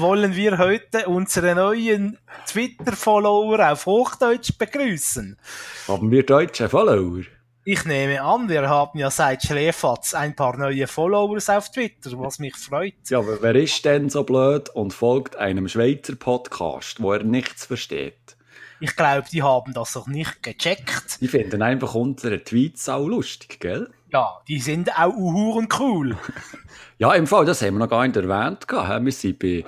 [0.00, 5.38] wollen wir heute unsere neuen Twitter-Follower auf Hochdeutsch begrüßen.
[5.88, 7.22] Haben wir deutsche Follower?
[7.64, 12.38] Ich nehme an, wir haben ja seit Schläfatz ein paar neue Followers auf Twitter, was
[12.38, 12.94] mich freut.
[13.08, 17.66] Ja, aber wer ist denn so blöd und folgt einem Schweizer Podcast, wo er nichts
[17.66, 18.36] versteht?
[18.80, 21.20] Ich glaube, die haben das noch nicht gecheckt.
[21.20, 23.90] Die finden einfach unsere Tweets auch lustig, gell?
[24.12, 26.16] Ja, die sind auch uhuren cool.
[26.98, 28.66] ja, im Fall, das haben wir noch gar nicht erwähnt.
[28.68, 29.64] Wir sind bei,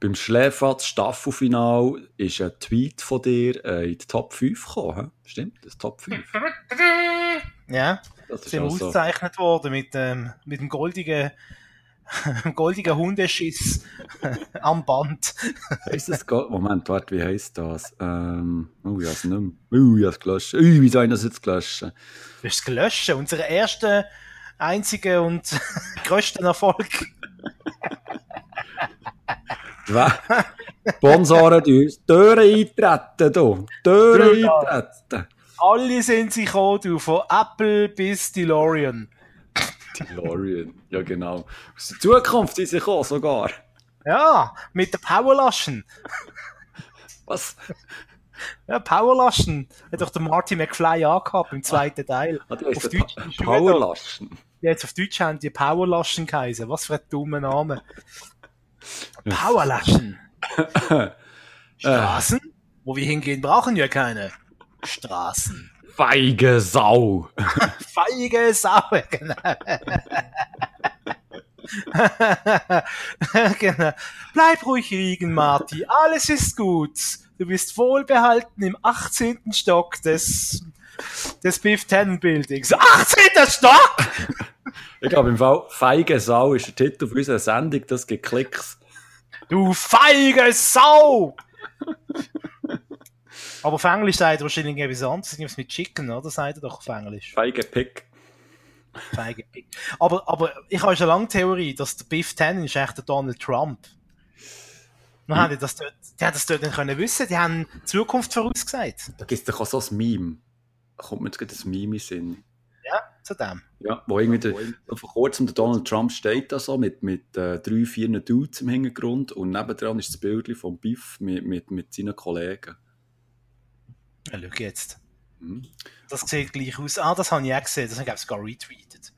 [0.00, 5.12] beim Schläfatz Staffelfinal ist ein Tweet von dir äh, in die Top 5 gekommen.
[5.24, 6.20] Stimmt, das Top 5.
[7.68, 8.86] ja, das ist sind also...
[8.86, 11.30] ausgezeichnet worden mit, ähm, mit dem goldigen
[12.54, 13.84] goldiger Hundeschiss
[14.60, 15.34] am Band.
[15.90, 17.94] heisst das Moment, warte, wie heisst das?
[18.00, 19.52] Ähm, oh, ich hab's nicht mehr.
[19.72, 20.54] Oh, ich hab's gelöscht.
[20.54, 21.92] Ui, wie soll ich das jetzt löschen?
[22.42, 23.10] Du hast es gelöscht?
[23.10, 24.06] Unser erster,
[24.58, 25.58] einziger und
[26.04, 26.88] größter Erfolg.
[30.96, 33.66] Sponsoren uns Türen eintreten, du.
[33.82, 35.26] Türen eintreten.
[35.58, 39.08] Alle sind sie gekommen, du, von Apple bis DeLorean.
[40.04, 41.46] DeLorean, ja genau.
[41.74, 43.50] Aus der Zukunft ist sie gekommen, sogar.
[44.04, 45.84] Ja, mit der Powerlaschen.
[47.24, 47.56] Was?
[48.66, 49.68] Ja, Powerlaschen.
[49.90, 52.40] Hat doch der Marty McFly angehabt im zweiten Teil.
[52.48, 54.30] Ah, auf Deutsch pa Powerlaschen.
[54.60, 56.68] Jetzt auf Deutsch haben die Powerlaschen geheißen.
[56.68, 57.82] Was für ein dummer Name.
[59.24, 60.18] Powerlaschen.
[61.78, 62.40] Straßen?
[62.84, 64.32] Wo wir hingehen, brauchen wir keine
[64.84, 65.70] Straßen.
[65.96, 67.30] Feige Sau.
[67.94, 69.34] Feige Sau, genau.
[73.58, 73.92] genau.
[74.34, 75.86] Bleib ruhig liegen, Marty.
[75.88, 76.98] Alles ist gut.
[77.38, 79.52] Du bist wohlbehalten im 18.
[79.52, 80.62] Stock des,
[81.42, 82.74] des Biff Ten Buildings.
[82.74, 83.46] 18.
[83.48, 83.96] Stock!
[85.00, 87.82] ich glaube, im Fall Feige Sau ist der Titel für unsere Sendung.
[87.86, 88.78] Das gibt Klicks.
[89.48, 91.34] Du feige Sau!
[93.62, 95.32] Aber auf Englisch sagt er wahrscheinlich etwas anderes.
[95.32, 96.30] Irgendwas mit Chicken, oder?
[96.30, 97.32] Sagt er doch auf Englisch.
[97.32, 98.06] Feige Pick.
[99.14, 99.66] Feige Pick.
[99.98, 103.40] Aber, aber ich habe schon lange Theorie, dass der Biff Tannen ist echt der Donald
[103.40, 103.78] Trump.
[105.26, 105.58] Man hm.
[105.58, 107.26] das dort, die haben das dort nicht können wissen.
[107.28, 109.12] Die haben die Zukunft vorausgesagt.
[109.18, 110.36] Da gibt es doch auch so ein Meme.
[110.96, 112.44] Da kommt mir jetzt gerade ein Meme in Sinn.
[112.84, 113.62] Ja, zu dem.
[113.80, 114.54] Ja, wo irgendwie der,
[114.96, 118.68] vor kurzem der Donald Trump steht da so mit, mit äh, drei, vier Dudes im
[118.68, 122.76] Hintergrund und nebendran ist das Bild von Biff mit, mit, mit seinen Kollegen.
[124.32, 124.98] Ja, schau jetzt.
[125.40, 125.66] Mhm.
[126.08, 126.98] Das sieht gleich aus.
[126.98, 127.88] Ah, das habe ich auch gesehen.
[127.88, 129.12] Das habe ich sogar retweetet.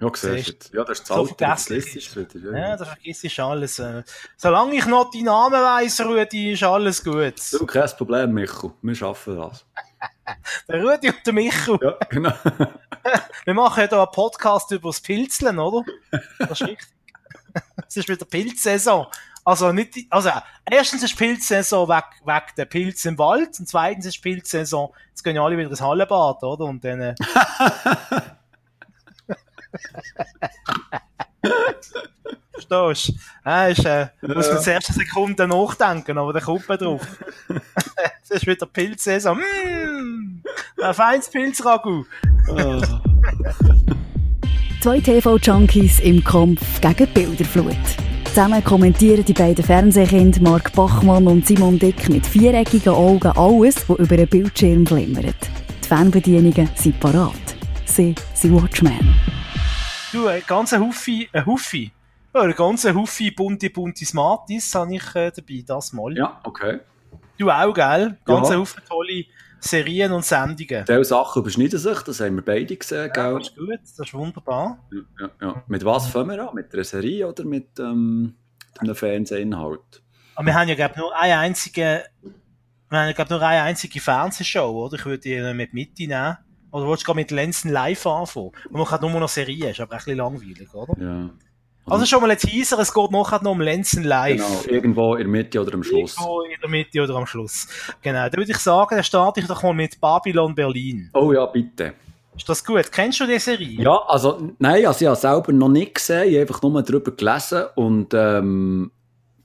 [0.00, 2.52] Ja, siehst Ja, das ist das so Alte, das wieder.
[2.52, 3.78] Ja, ja das vergisst ich alles.
[3.80, 4.04] Äh.
[4.36, 7.34] Solange ich noch deinen Namen weiss, Rudi, ist alles gut.
[7.52, 8.72] Du, kein Problem, Michael.
[8.80, 9.66] Wir schaffen das.
[10.68, 11.78] der Rudi und der Michael.
[11.82, 12.32] Ja, genau.
[13.44, 15.84] Wir machen ja hier einen Podcast über das Pilzeln, oder?
[16.38, 16.88] Das ist richtig.
[17.88, 19.06] Es ist wieder Pilzsaison.
[19.48, 20.28] Also nicht, also
[20.70, 25.36] erstens ist Pilzsaison weg, weg der Pilz im Wald und zweitens ist Pilzsaison, jetzt gehen
[25.36, 26.64] ja alle wieder ins Hallenbad, oder?
[26.66, 27.14] Und dann, äh,
[32.52, 33.14] Verstehst du?
[33.42, 37.06] Ah, ist, äh, muss man zuerst eine Sekunde nachdenken, aber dann kommt man drauf.
[37.48, 39.38] das ist wieder Pilzsaison.
[39.38, 40.42] Mmh,
[40.82, 42.04] ein feines Pilzragout.
[42.48, 42.82] oh.
[44.82, 48.07] Zwei TV-Junkies im Kampf gegen Bilderflut.
[48.28, 53.98] Zusammen kommentieren die beiden Fernsehkinder Mark Bachmann und Simon Dick mit viereckigen Augen alles, was
[53.98, 55.34] über einen Bildschirm glimmert.
[55.82, 57.32] Die Fernbedienungen sind parat.
[57.86, 59.14] Sie sind Watchmen.
[60.12, 61.90] Du, ein ganzer Huffi, ein Huffi,
[62.32, 66.16] ein ganzer Huffi bunte, bunte Smarties habe ich äh, dabei, das mal.
[66.16, 66.80] Ja, okay.
[67.38, 68.18] Du auch, gell?
[68.24, 68.56] Ganz ja.
[68.56, 69.24] Haufen tolle
[69.60, 70.84] Serien und Sendungen.
[70.84, 74.14] Diese Sachen überschneiden sich, das haben wir beide gesehen, ja, Das ist gut, das ist
[74.14, 74.78] wunderbar.
[75.20, 76.54] Ja, ja, Mit was fangen wir an?
[76.54, 78.34] Mit einer Serie oder mit ähm,
[78.78, 80.02] einem Fernsehinhalt?
[80.34, 82.04] Aber wir haben ja, glaube nur eine einzige,
[82.88, 84.96] wir haben, glaube nur eine einzige Fernsehshow, oder?
[84.96, 86.36] Ich würde die mit Mitte nehmen.
[86.70, 88.52] Oder willst du mit Lenzen live anfangen?
[88.68, 90.94] Und man kann nur noch Serien, ist aber ein bisschen langweilig, oder?
[91.02, 91.30] Ja.
[91.90, 94.36] Also schon mal ein Teaser, es geht nachher noch um Lenzen live.
[94.36, 96.16] Genau, irgendwo in der Mitte oder am Schluss.
[96.16, 97.68] Irgendwo in der Mitte oder am Schluss.
[98.02, 101.10] Genau, da würde ich sagen, dann starte ich doch mal mit Babylon Berlin.
[101.14, 101.94] Oh ja, bitte.
[102.36, 102.92] Ist das gut?
[102.92, 103.82] Kennst du die Serie?
[103.82, 107.10] Ja, also, nein, also ich habe selber noch nicht gesehen, ich habe einfach nur darüber
[107.10, 108.92] gelesen und ähm,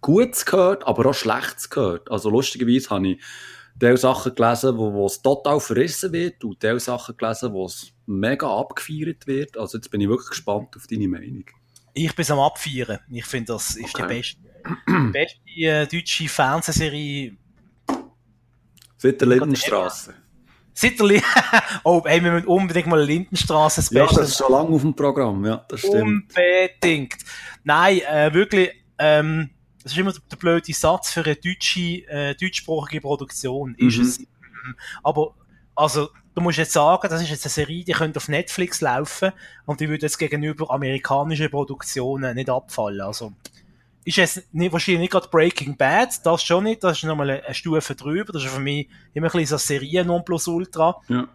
[0.01, 2.11] Gutes gehört, aber auch Schlechtes gehört.
[2.11, 3.21] Also lustigerweise habe ich
[3.79, 7.91] Teil Sachen gelesen, wo, wo es total verrissen wird und Teil Sachen gelesen, wo es
[8.05, 9.57] mega abgefeiert wird.
[9.57, 11.45] Also jetzt bin ich wirklich gespannt auf deine Meinung.
[11.93, 12.99] Ich bin am Abfeiern.
[13.11, 14.03] Ich finde, das ist okay.
[14.03, 14.37] die beste,
[14.87, 17.37] die beste äh, deutsche Fernsehserie.
[18.97, 20.13] Seit der Lindenstraße.
[20.73, 21.53] Seit der Lindenstraße.
[21.83, 24.07] oh, ey, wir müssen unbedingt mal Lindenstraße Special.
[24.07, 26.33] Ja, das ist schon lange auf dem Programm, ja, das stimmt.
[26.35, 27.15] Unbedingt.
[27.63, 29.51] Nein, äh, wirklich, ähm,
[29.83, 34.03] das ist immer der blöde Satz für eine deutsche, äh, deutschsprachige Produktion, ist Mhm.
[34.03, 34.19] es.
[34.19, 34.75] Mhm.
[35.03, 35.35] Aber,
[35.75, 39.31] also, du musst jetzt sagen, das ist jetzt eine Serie, die könnte auf Netflix laufen
[39.65, 43.01] und die würde jetzt gegenüber amerikanischen Produktionen nicht abfallen.
[43.01, 43.33] Also,
[44.05, 47.45] ist jetzt nicht, wahrscheinlich nicht gerade Breaking Bad, das schon nicht, das ist nochmal eine,
[47.45, 50.99] eine Stufe drüber, das ist für mich immer ein bisschen so Serie Nonplusultra.
[51.07, 51.27] Ja.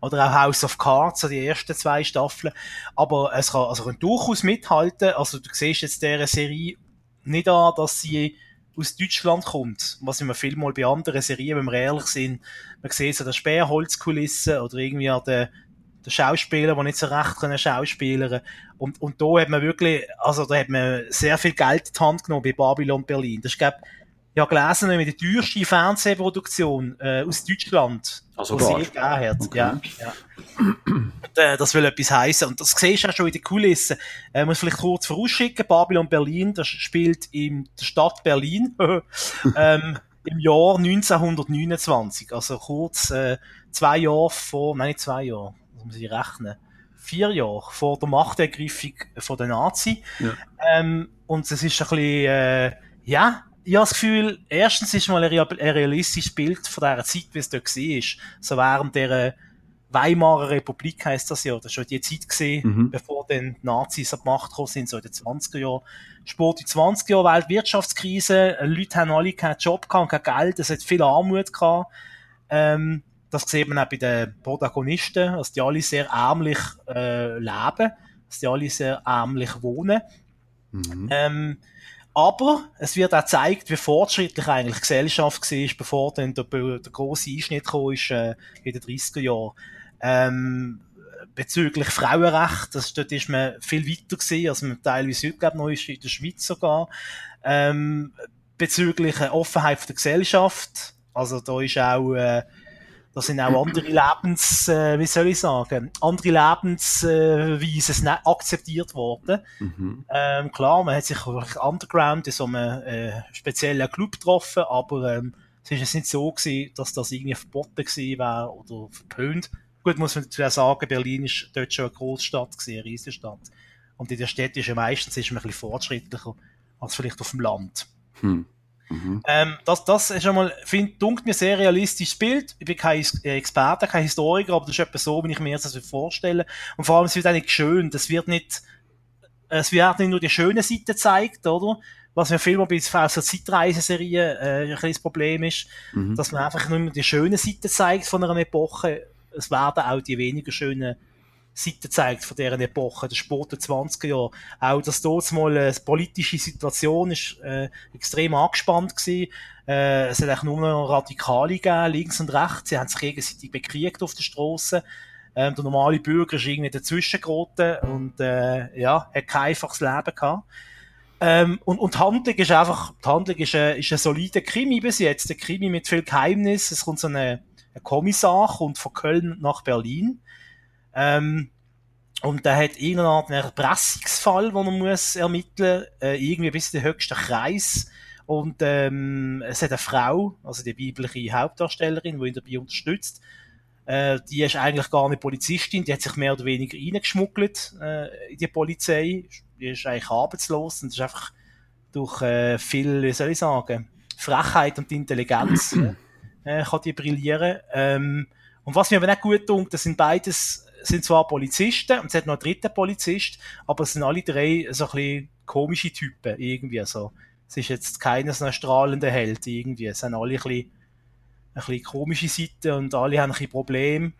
[0.00, 2.52] Oder auch House of Cards, so die ersten zwei Staffeln.
[2.94, 5.14] Aber es kann, also kann durchaus mithalten.
[5.14, 6.76] Also du siehst jetzt dieser Serie
[7.22, 8.36] nicht an, dass sie
[8.76, 9.98] aus Deutschland kommt.
[10.00, 12.40] Was immer viel mal bei anderen Serien, wenn wir ehrlich sind,
[12.82, 15.48] man sieht so die Sperrholzkulissen oder irgendwie an den,
[16.04, 18.40] den Schauspieler, die nicht so recht können schauspielern.
[18.78, 22.00] Und, und da hat man wirklich, also da hat man sehr viel Geld in die
[22.00, 23.40] Hand genommen bei Babylon Berlin.
[23.42, 24.03] Das ist, glaub, ich
[24.40, 29.40] habe gelesen, nämlich die teuerste Fernsehproduktion äh, aus Deutschland, Also die sie je hat.
[29.40, 29.58] Okay.
[29.58, 30.12] Ja, ja.
[30.86, 32.48] Und, äh, das will etwas heißen.
[32.48, 33.96] Und das siehst du auch schon in den Kulissen.
[34.32, 38.74] Äh, muss vielleicht kurz vorausschicken, Babylon Berlin, das spielt in der Stadt Berlin
[39.56, 42.32] ähm, im Jahr 1929.
[42.32, 43.38] Also kurz äh,
[43.70, 46.56] zwei Jahre vor, nein, nicht zwei Jahre, das muss ich rechnen.
[46.96, 50.02] Vier Jahre vor der Machtergreifung von den Nazi.
[50.18, 50.30] Ja.
[50.72, 52.72] Ähm, und es ist ein bisschen, äh,
[53.04, 57.04] ja, ich habe das Gefühl, erstens ist mal ein real- ein realistisches Bild von dieser
[57.04, 58.02] Zeit, wie es dort war.
[58.40, 59.34] So während der
[59.90, 61.54] Weimarer Republik heisst das ja.
[61.54, 62.90] Das war schon die Zeit gesehen, Mhm.
[62.90, 65.80] bevor dann die Nazis an die Macht gekommen sind, so in den 20er Jahren.
[66.24, 70.82] Sport in 20er Jahren, Weltwirtschaftskrise, Leute haben alle keinen Job gehabt, kein Geld, es hat
[70.82, 71.92] viel Armut gehabt.
[72.48, 76.58] Ähm, das sieht man auch bei den Protagonisten, dass die alle sehr ärmlich
[76.88, 77.92] äh, leben,
[78.28, 80.00] dass die alle sehr ärmlich wohnen.
[80.72, 81.08] Mhm.
[81.10, 81.58] Ähm,
[82.14, 87.30] aber es wird auch gezeigt, wie fortschrittlich eigentlich Gesellschaft war, bevor dann der, der große
[87.30, 89.52] Einschnitt kam, ist, äh, in den 30er Jahren.
[90.00, 90.80] Ähm,
[91.34, 95.68] bezüglich Frauenrecht, das, dort ist man viel weiter gewesen, als man teilweise heute, glaube noch
[95.68, 96.88] ist, in der Schweiz sogar.
[97.42, 98.12] Ähm,
[98.56, 102.42] bezüglich äh, Offenheit der Gesellschaft, also da ist auch, äh,
[103.14, 109.40] da sind auch andere Lebens, äh, wie soll ich sagen, andere Lebensweisen äh, akzeptiert worden.
[109.60, 110.04] Mhm.
[110.10, 115.34] Ähm, klar, man hat sich underground in so einem äh, speziellen Club getroffen, aber ähm,
[115.62, 119.50] es ist jetzt nicht so gewesen, dass das irgendwie verboten gewesen wäre oder verpönt.
[119.84, 123.38] Gut, muss man dazu auch sagen, Berlin ist dort schon eine Großstadt gewesen, eine Riesenstadt.
[123.96, 126.34] Und in der Stadt ist ja meistens ist man ein bisschen fortschrittlicher
[126.80, 127.86] als vielleicht auf dem Land.
[128.20, 128.46] Hm.
[128.88, 129.22] Mhm.
[129.26, 132.54] Ähm, das, das ist einmal, find, dunkt mir sehr realistisches Bild.
[132.58, 135.56] Ich bin kein äh, Experte, kein Historiker, aber das ist etwa so, wie ich mir
[135.56, 136.46] das vorstelle.
[136.76, 137.90] Und vor allem, es wird auch nicht schön.
[137.90, 138.62] Das wird nicht,
[139.48, 141.80] es wird nicht nur die schöne Seite gezeigt, oder?
[142.14, 146.14] Was mir viel bei so Zeitreiseserien äh, ein kleines Problem ist, Mhm.
[146.14, 149.06] dass man einfach nur die schöne Seite zeigt von einer Epoche.
[149.36, 150.96] Es werden auch die weniger schönen
[151.54, 154.30] Seiten zeigt von deren Epoche, der Sport der 20er Jahre.
[154.58, 159.32] Auch, dass dort mal eine politische Situation ist, äh, extrem angespannt gewesen.
[159.66, 162.70] Äh, es hat eigentlich nur noch Radikale gegeben, links und rechts.
[162.70, 164.82] Sie haben sich gegenseitig bekriegt auf der Straße.
[165.36, 170.14] Ähm, der normale Bürger ist irgendwie dazwischen geraten und, äh, ja, hat kein einfaches Leben
[170.14, 170.44] gehabt.
[171.20, 174.80] Ähm, und, und die Handlung ist einfach, die Handlung ist ein, ist ein solider Krimi
[174.80, 175.30] bis jetzt.
[175.30, 176.70] Ein Krimi mit viel Geheimnis.
[176.70, 177.42] Es kommt so eine,
[177.74, 180.20] ein Kommissar, kommt von Köln nach Berlin.
[180.94, 181.50] Ähm,
[182.22, 186.80] und der hat irgendeine Art einen Erpressungsfall, den er muss ermitteln, äh, irgendwie bis in
[186.80, 187.90] den höchsten Kreis.
[188.26, 193.20] Und ähm, es hat eine Frau, also die biblische Hauptdarstellerin, die ihn dabei unterstützt.
[193.86, 198.32] Äh, die ist eigentlich gar nicht Polizistin, die hat sich mehr oder weniger reingeschmuggelt äh,
[198.32, 199.28] in die Polizei.
[199.60, 201.32] Die ist eigentlich arbeitslos und ist einfach
[201.92, 205.76] durch äh, viel, wie soll ich sagen, Frechheit und Intelligenz
[206.44, 207.58] äh, kann die brillieren.
[207.72, 208.26] Ähm,
[208.64, 212.14] und was mir aber nicht gut tut, das sind beides, sind zwar Polizisten und es
[212.14, 216.38] hat noch einen dritten Polizist, aber es sind alle drei so ein bisschen komische Typen
[216.38, 216.80] irgendwie.
[216.80, 217.12] Also,
[217.48, 219.86] es ist jetzt keiner so ein strahlender Held irgendwie.
[219.86, 220.72] Es sind alle ein bisschen,
[221.54, 224.12] ein bisschen komische Seiten und alle haben ein bisschen Probleme.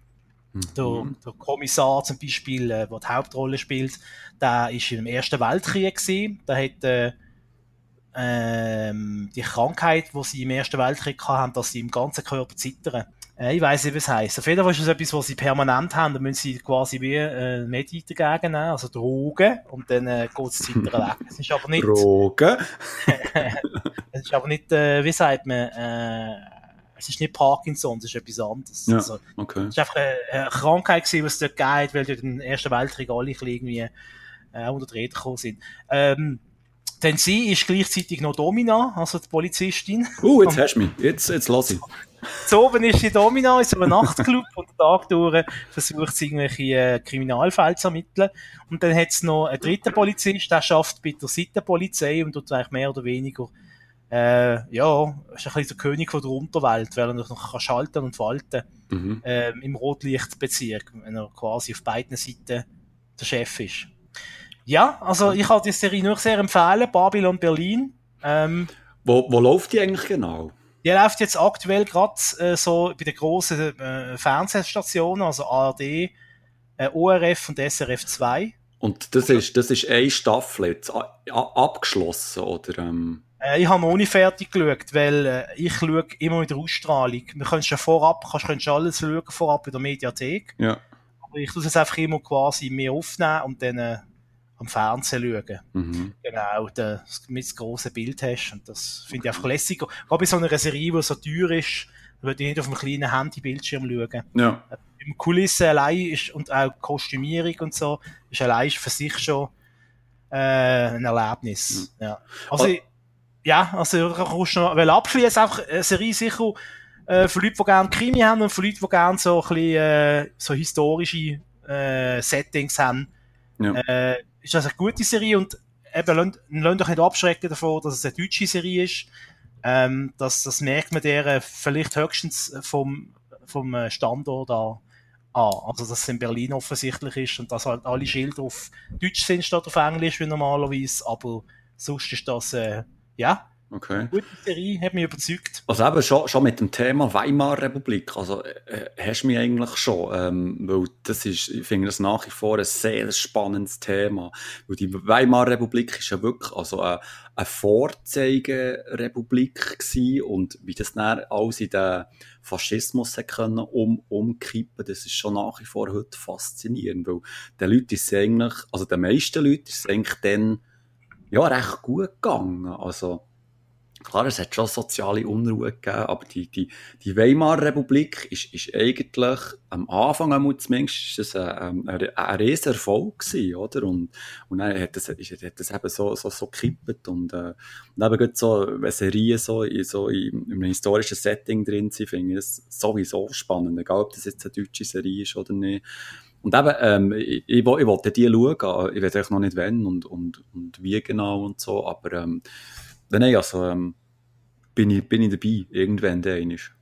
[0.76, 3.98] Der, der Kommissar zum Beispiel, äh, der die Hauptrolle spielt,
[4.40, 6.40] der ist im Ersten Weltkrieg gewesen.
[6.46, 7.12] Der hat äh,
[8.14, 13.06] ähm, die Krankheit, die sie im Ersten Weltkrieg hatten, dass sie im ganzen Körper zittern.
[13.36, 14.38] Äh, ich weiß nicht, was es heisst.
[14.38, 16.14] Auf jeden Fall ist es etwas, was sie permanent haben.
[16.14, 20.46] Da müssen sie quasi wie äh, Medien dagegen nehmen, also Drogen, und dann äh, geht
[20.46, 21.16] das Zittern weg.
[21.28, 22.56] Es ist aber nicht, Drogen.
[24.12, 26.36] es ist aber nicht äh, wie sagt man, äh,
[26.96, 28.86] es ist nicht Parkinson, es ist etwas anderes.
[28.86, 28.96] Ja.
[28.96, 29.66] Also, Okay.
[29.68, 32.70] es war einfach eine, Krankheit, gewesen, die es dort gegeben hat, weil dort im Ersten
[32.70, 33.88] Weltkrieg alle irgendwie
[34.52, 35.58] äh, unter die Räder gekommen sind.
[35.90, 36.38] Ähm,
[37.02, 40.06] Denn sie ist gleichzeitig noch Domina, also die Polizistin.
[40.22, 40.90] Uh, jetzt hast du mich.
[40.98, 41.80] Jetzt, jetzt lass ich.
[42.46, 46.26] So oben ist sie Domina in so einem Nachtclub und den Tag durch versucht sie
[46.26, 48.30] irgendwelche äh, Kriminalfälle zu ermitteln.
[48.70, 52.50] Und dann hat es noch einen dritten Polizist, der schafft bei der Seitenpolizei und tut
[52.50, 53.48] eigentlich mehr oder weniger
[54.10, 58.04] äh, ja, ist ein bisschen der König von der Unterwelt, weil er noch kann schalten
[58.04, 59.22] und walten Mhm.
[59.24, 62.64] ähm, im Rotlichtbezirk, wenn er quasi auf beiden Seiten
[63.18, 63.88] der Chef ist.
[64.64, 67.92] Ja, also ich kann die Serie nur sehr empfehlen, Babylon Berlin.
[68.22, 68.66] Ähm,
[69.04, 70.50] Wo, wo läuft die eigentlich genau?
[70.84, 76.10] die läuft jetzt aktuell gerade äh, so bei den grossen äh, Fernsehstationen, also ARD, äh,
[76.92, 78.52] ORF und SRF 2.
[78.80, 80.92] Und das ist, das ist eine Staffel jetzt
[81.30, 82.78] abgeschlossen, oder?
[82.78, 86.56] Ähm, Äh, ich habe noch nicht fertig geschaut, weil äh, ich schaue immer mit der
[86.56, 87.22] Ausstrahlung.
[87.34, 90.54] Wir können schon vorab, kannst, kannst alles schauen vorab in der Mediathek.
[90.58, 90.78] ja.
[91.20, 93.96] Aber ich tue es einfach immer quasi mir aufnehmen und dann äh,
[94.56, 95.60] am Fernsehen schauen.
[95.72, 96.14] Mhm.
[96.22, 98.52] Genau, das, mit das grosse Bild hast.
[98.52, 99.86] Und das finde ich einfach lässiger.
[100.08, 101.86] Gerade bei so einer Serie, die so teuer ist,
[102.20, 104.22] würde ich nicht auf einem kleinen Handybildschirm schauen.
[104.34, 104.64] Ja.
[104.98, 109.48] Im Kulisse allein ist, und auch Kostümierung und so, ist allein für sich schon
[110.30, 110.36] äh,
[110.96, 111.94] ein Erlebnis.
[112.00, 112.18] Ja.
[112.50, 112.78] Also, Oh.
[113.44, 116.52] ja, also du kannst noch, weil abschließen einfach eine Serie sicher
[117.06, 119.76] äh, für Leute, die gerne Krimi haben und für Leute, die gerne so ein bisschen
[119.76, 123.08] äh, so historische äh, Settings haben,
[123.58, 123.72] Ja.
[123.86, 125.58] äh, ist das eine gute Serie und
[125.94, 129.06] eben, lasst euch nicht abschrecken davon, dass es eine deutsche Serie ist.
[129.62, 133.14] Ähm, das, das merkt man der äh, vielleicht höchstens vom,
[133.46, 134.78] vom äh, Standort an.
[135.32, 135.52] an.
[135.66, 139.44] Also, dass es in Berlin offensichtlich ist und dass halt alle Schilder auf Deutsch sind
[139.44, 141.42] statt auf Englisch wie normalerweise, aber
[141.76, 142.84] sonst ist das, äh,
[143.16, 144.06] ja, Okay.
[144.08, 145.64] gute Serie, hat mich überzeugt.
[145.66, 149.76] Also eben schon, schon mit dem Thema Weimarer Republik, also äh, hast du mich eigentlich
[149.76, 154.30] schon, ähm, weil das ist, ich finde das nach wie vor ein sehr spannendes Thema,
[154.68, 157.00] weil die Weimarer Republik ist ja wirklich also eine,
[157.34, 162.04] eine Vorzeigerepublik gewesen und wie das dann alles in den
[162.42, 167.22] Faschismus können um, umkippen, das ist schon nach wie vor heute faszinierend, weil
[167.58, 170.60] den Leuten ist eigentlich, also den meisten Leuten ist es eigentlich dann
[171.30, 173.26] ja recht gut gegangen, also
[174.04, 176.68] Klar, es hat schon soziale Unruhe gegeben, aber die, die,
[177.02, 182.74] die Weimarer Republik ist, ist eigentlich am Anfang zumindest ist es ein, ein, ein riesen
[182.74, 183.82] Erfolg gewesen, oder?
[183.84, 184.10] Und,
[184.50, 187.54] und dann hat das, ist, hat das eben so, so, so gekippt und, äh,
[187.96, 192.10] und eben gerade so, wenn Serien so, so in, in einem historischen Setting drin sind,
[192.10, 195.82] finde ich das sowieso spannend, egal ob das jetzt eine deutsche Serie ist oder nicht.
[196.42, 199.86] Und eben, ähm, ich, ich, ich wollte die schauen, ich weiß eigentlich noch nicht wann
[199.86, 202.42] und, und, und wie genau und so, aber, ähm,
[203.18, 203.94] Nein, also ähm,
[204.74, 206.72] bin, ich, bin ich dabei, irgendwann der ist.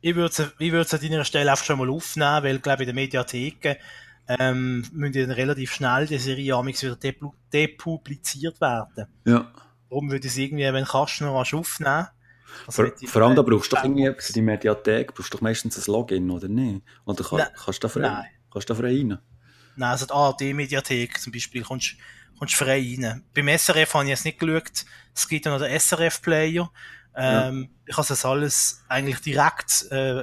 [0.00, 2.94] Ich würde ich sie an deiner Stelle einfach schon mal aufnehmen, weil, glaube ich, in
[2.94, 3.78] der Mediathek
[4.28, 6.96] ähm, müssen dann relativ schnell die Serie amigs wieder
[7.52, 9.06] depubliziert werden.
[9.24, 9.52] Ja.
[9.88, 12.06] Darum würde ich sie irgendwie, wenn kannst, noch rasch aufnehmen.
[12.66, 15.42] Also Vor, vor allem, da brauchst du doch irgendwie für die Mediathek, brauchst du doch
[15.42, 16.82] meistens ein Login, oder nicht?
[17.04, 19.18] Oder kann, kannst du da frei, kannst du da frei rein?
[19.76, 21.96] Nein, also die ARD-Mediathek zum Beispiel kommst,
[22.38, 23.22] kommst frei rein.
[23.34, 24.84] Beim SRF habe ich jetzt nicht geschaut.
[25.14, 26.70] Es gibt ja noch den SRF-Player.
[27.16, 30.22] Ähm, Ich habe das alles eigentlich direkt äh,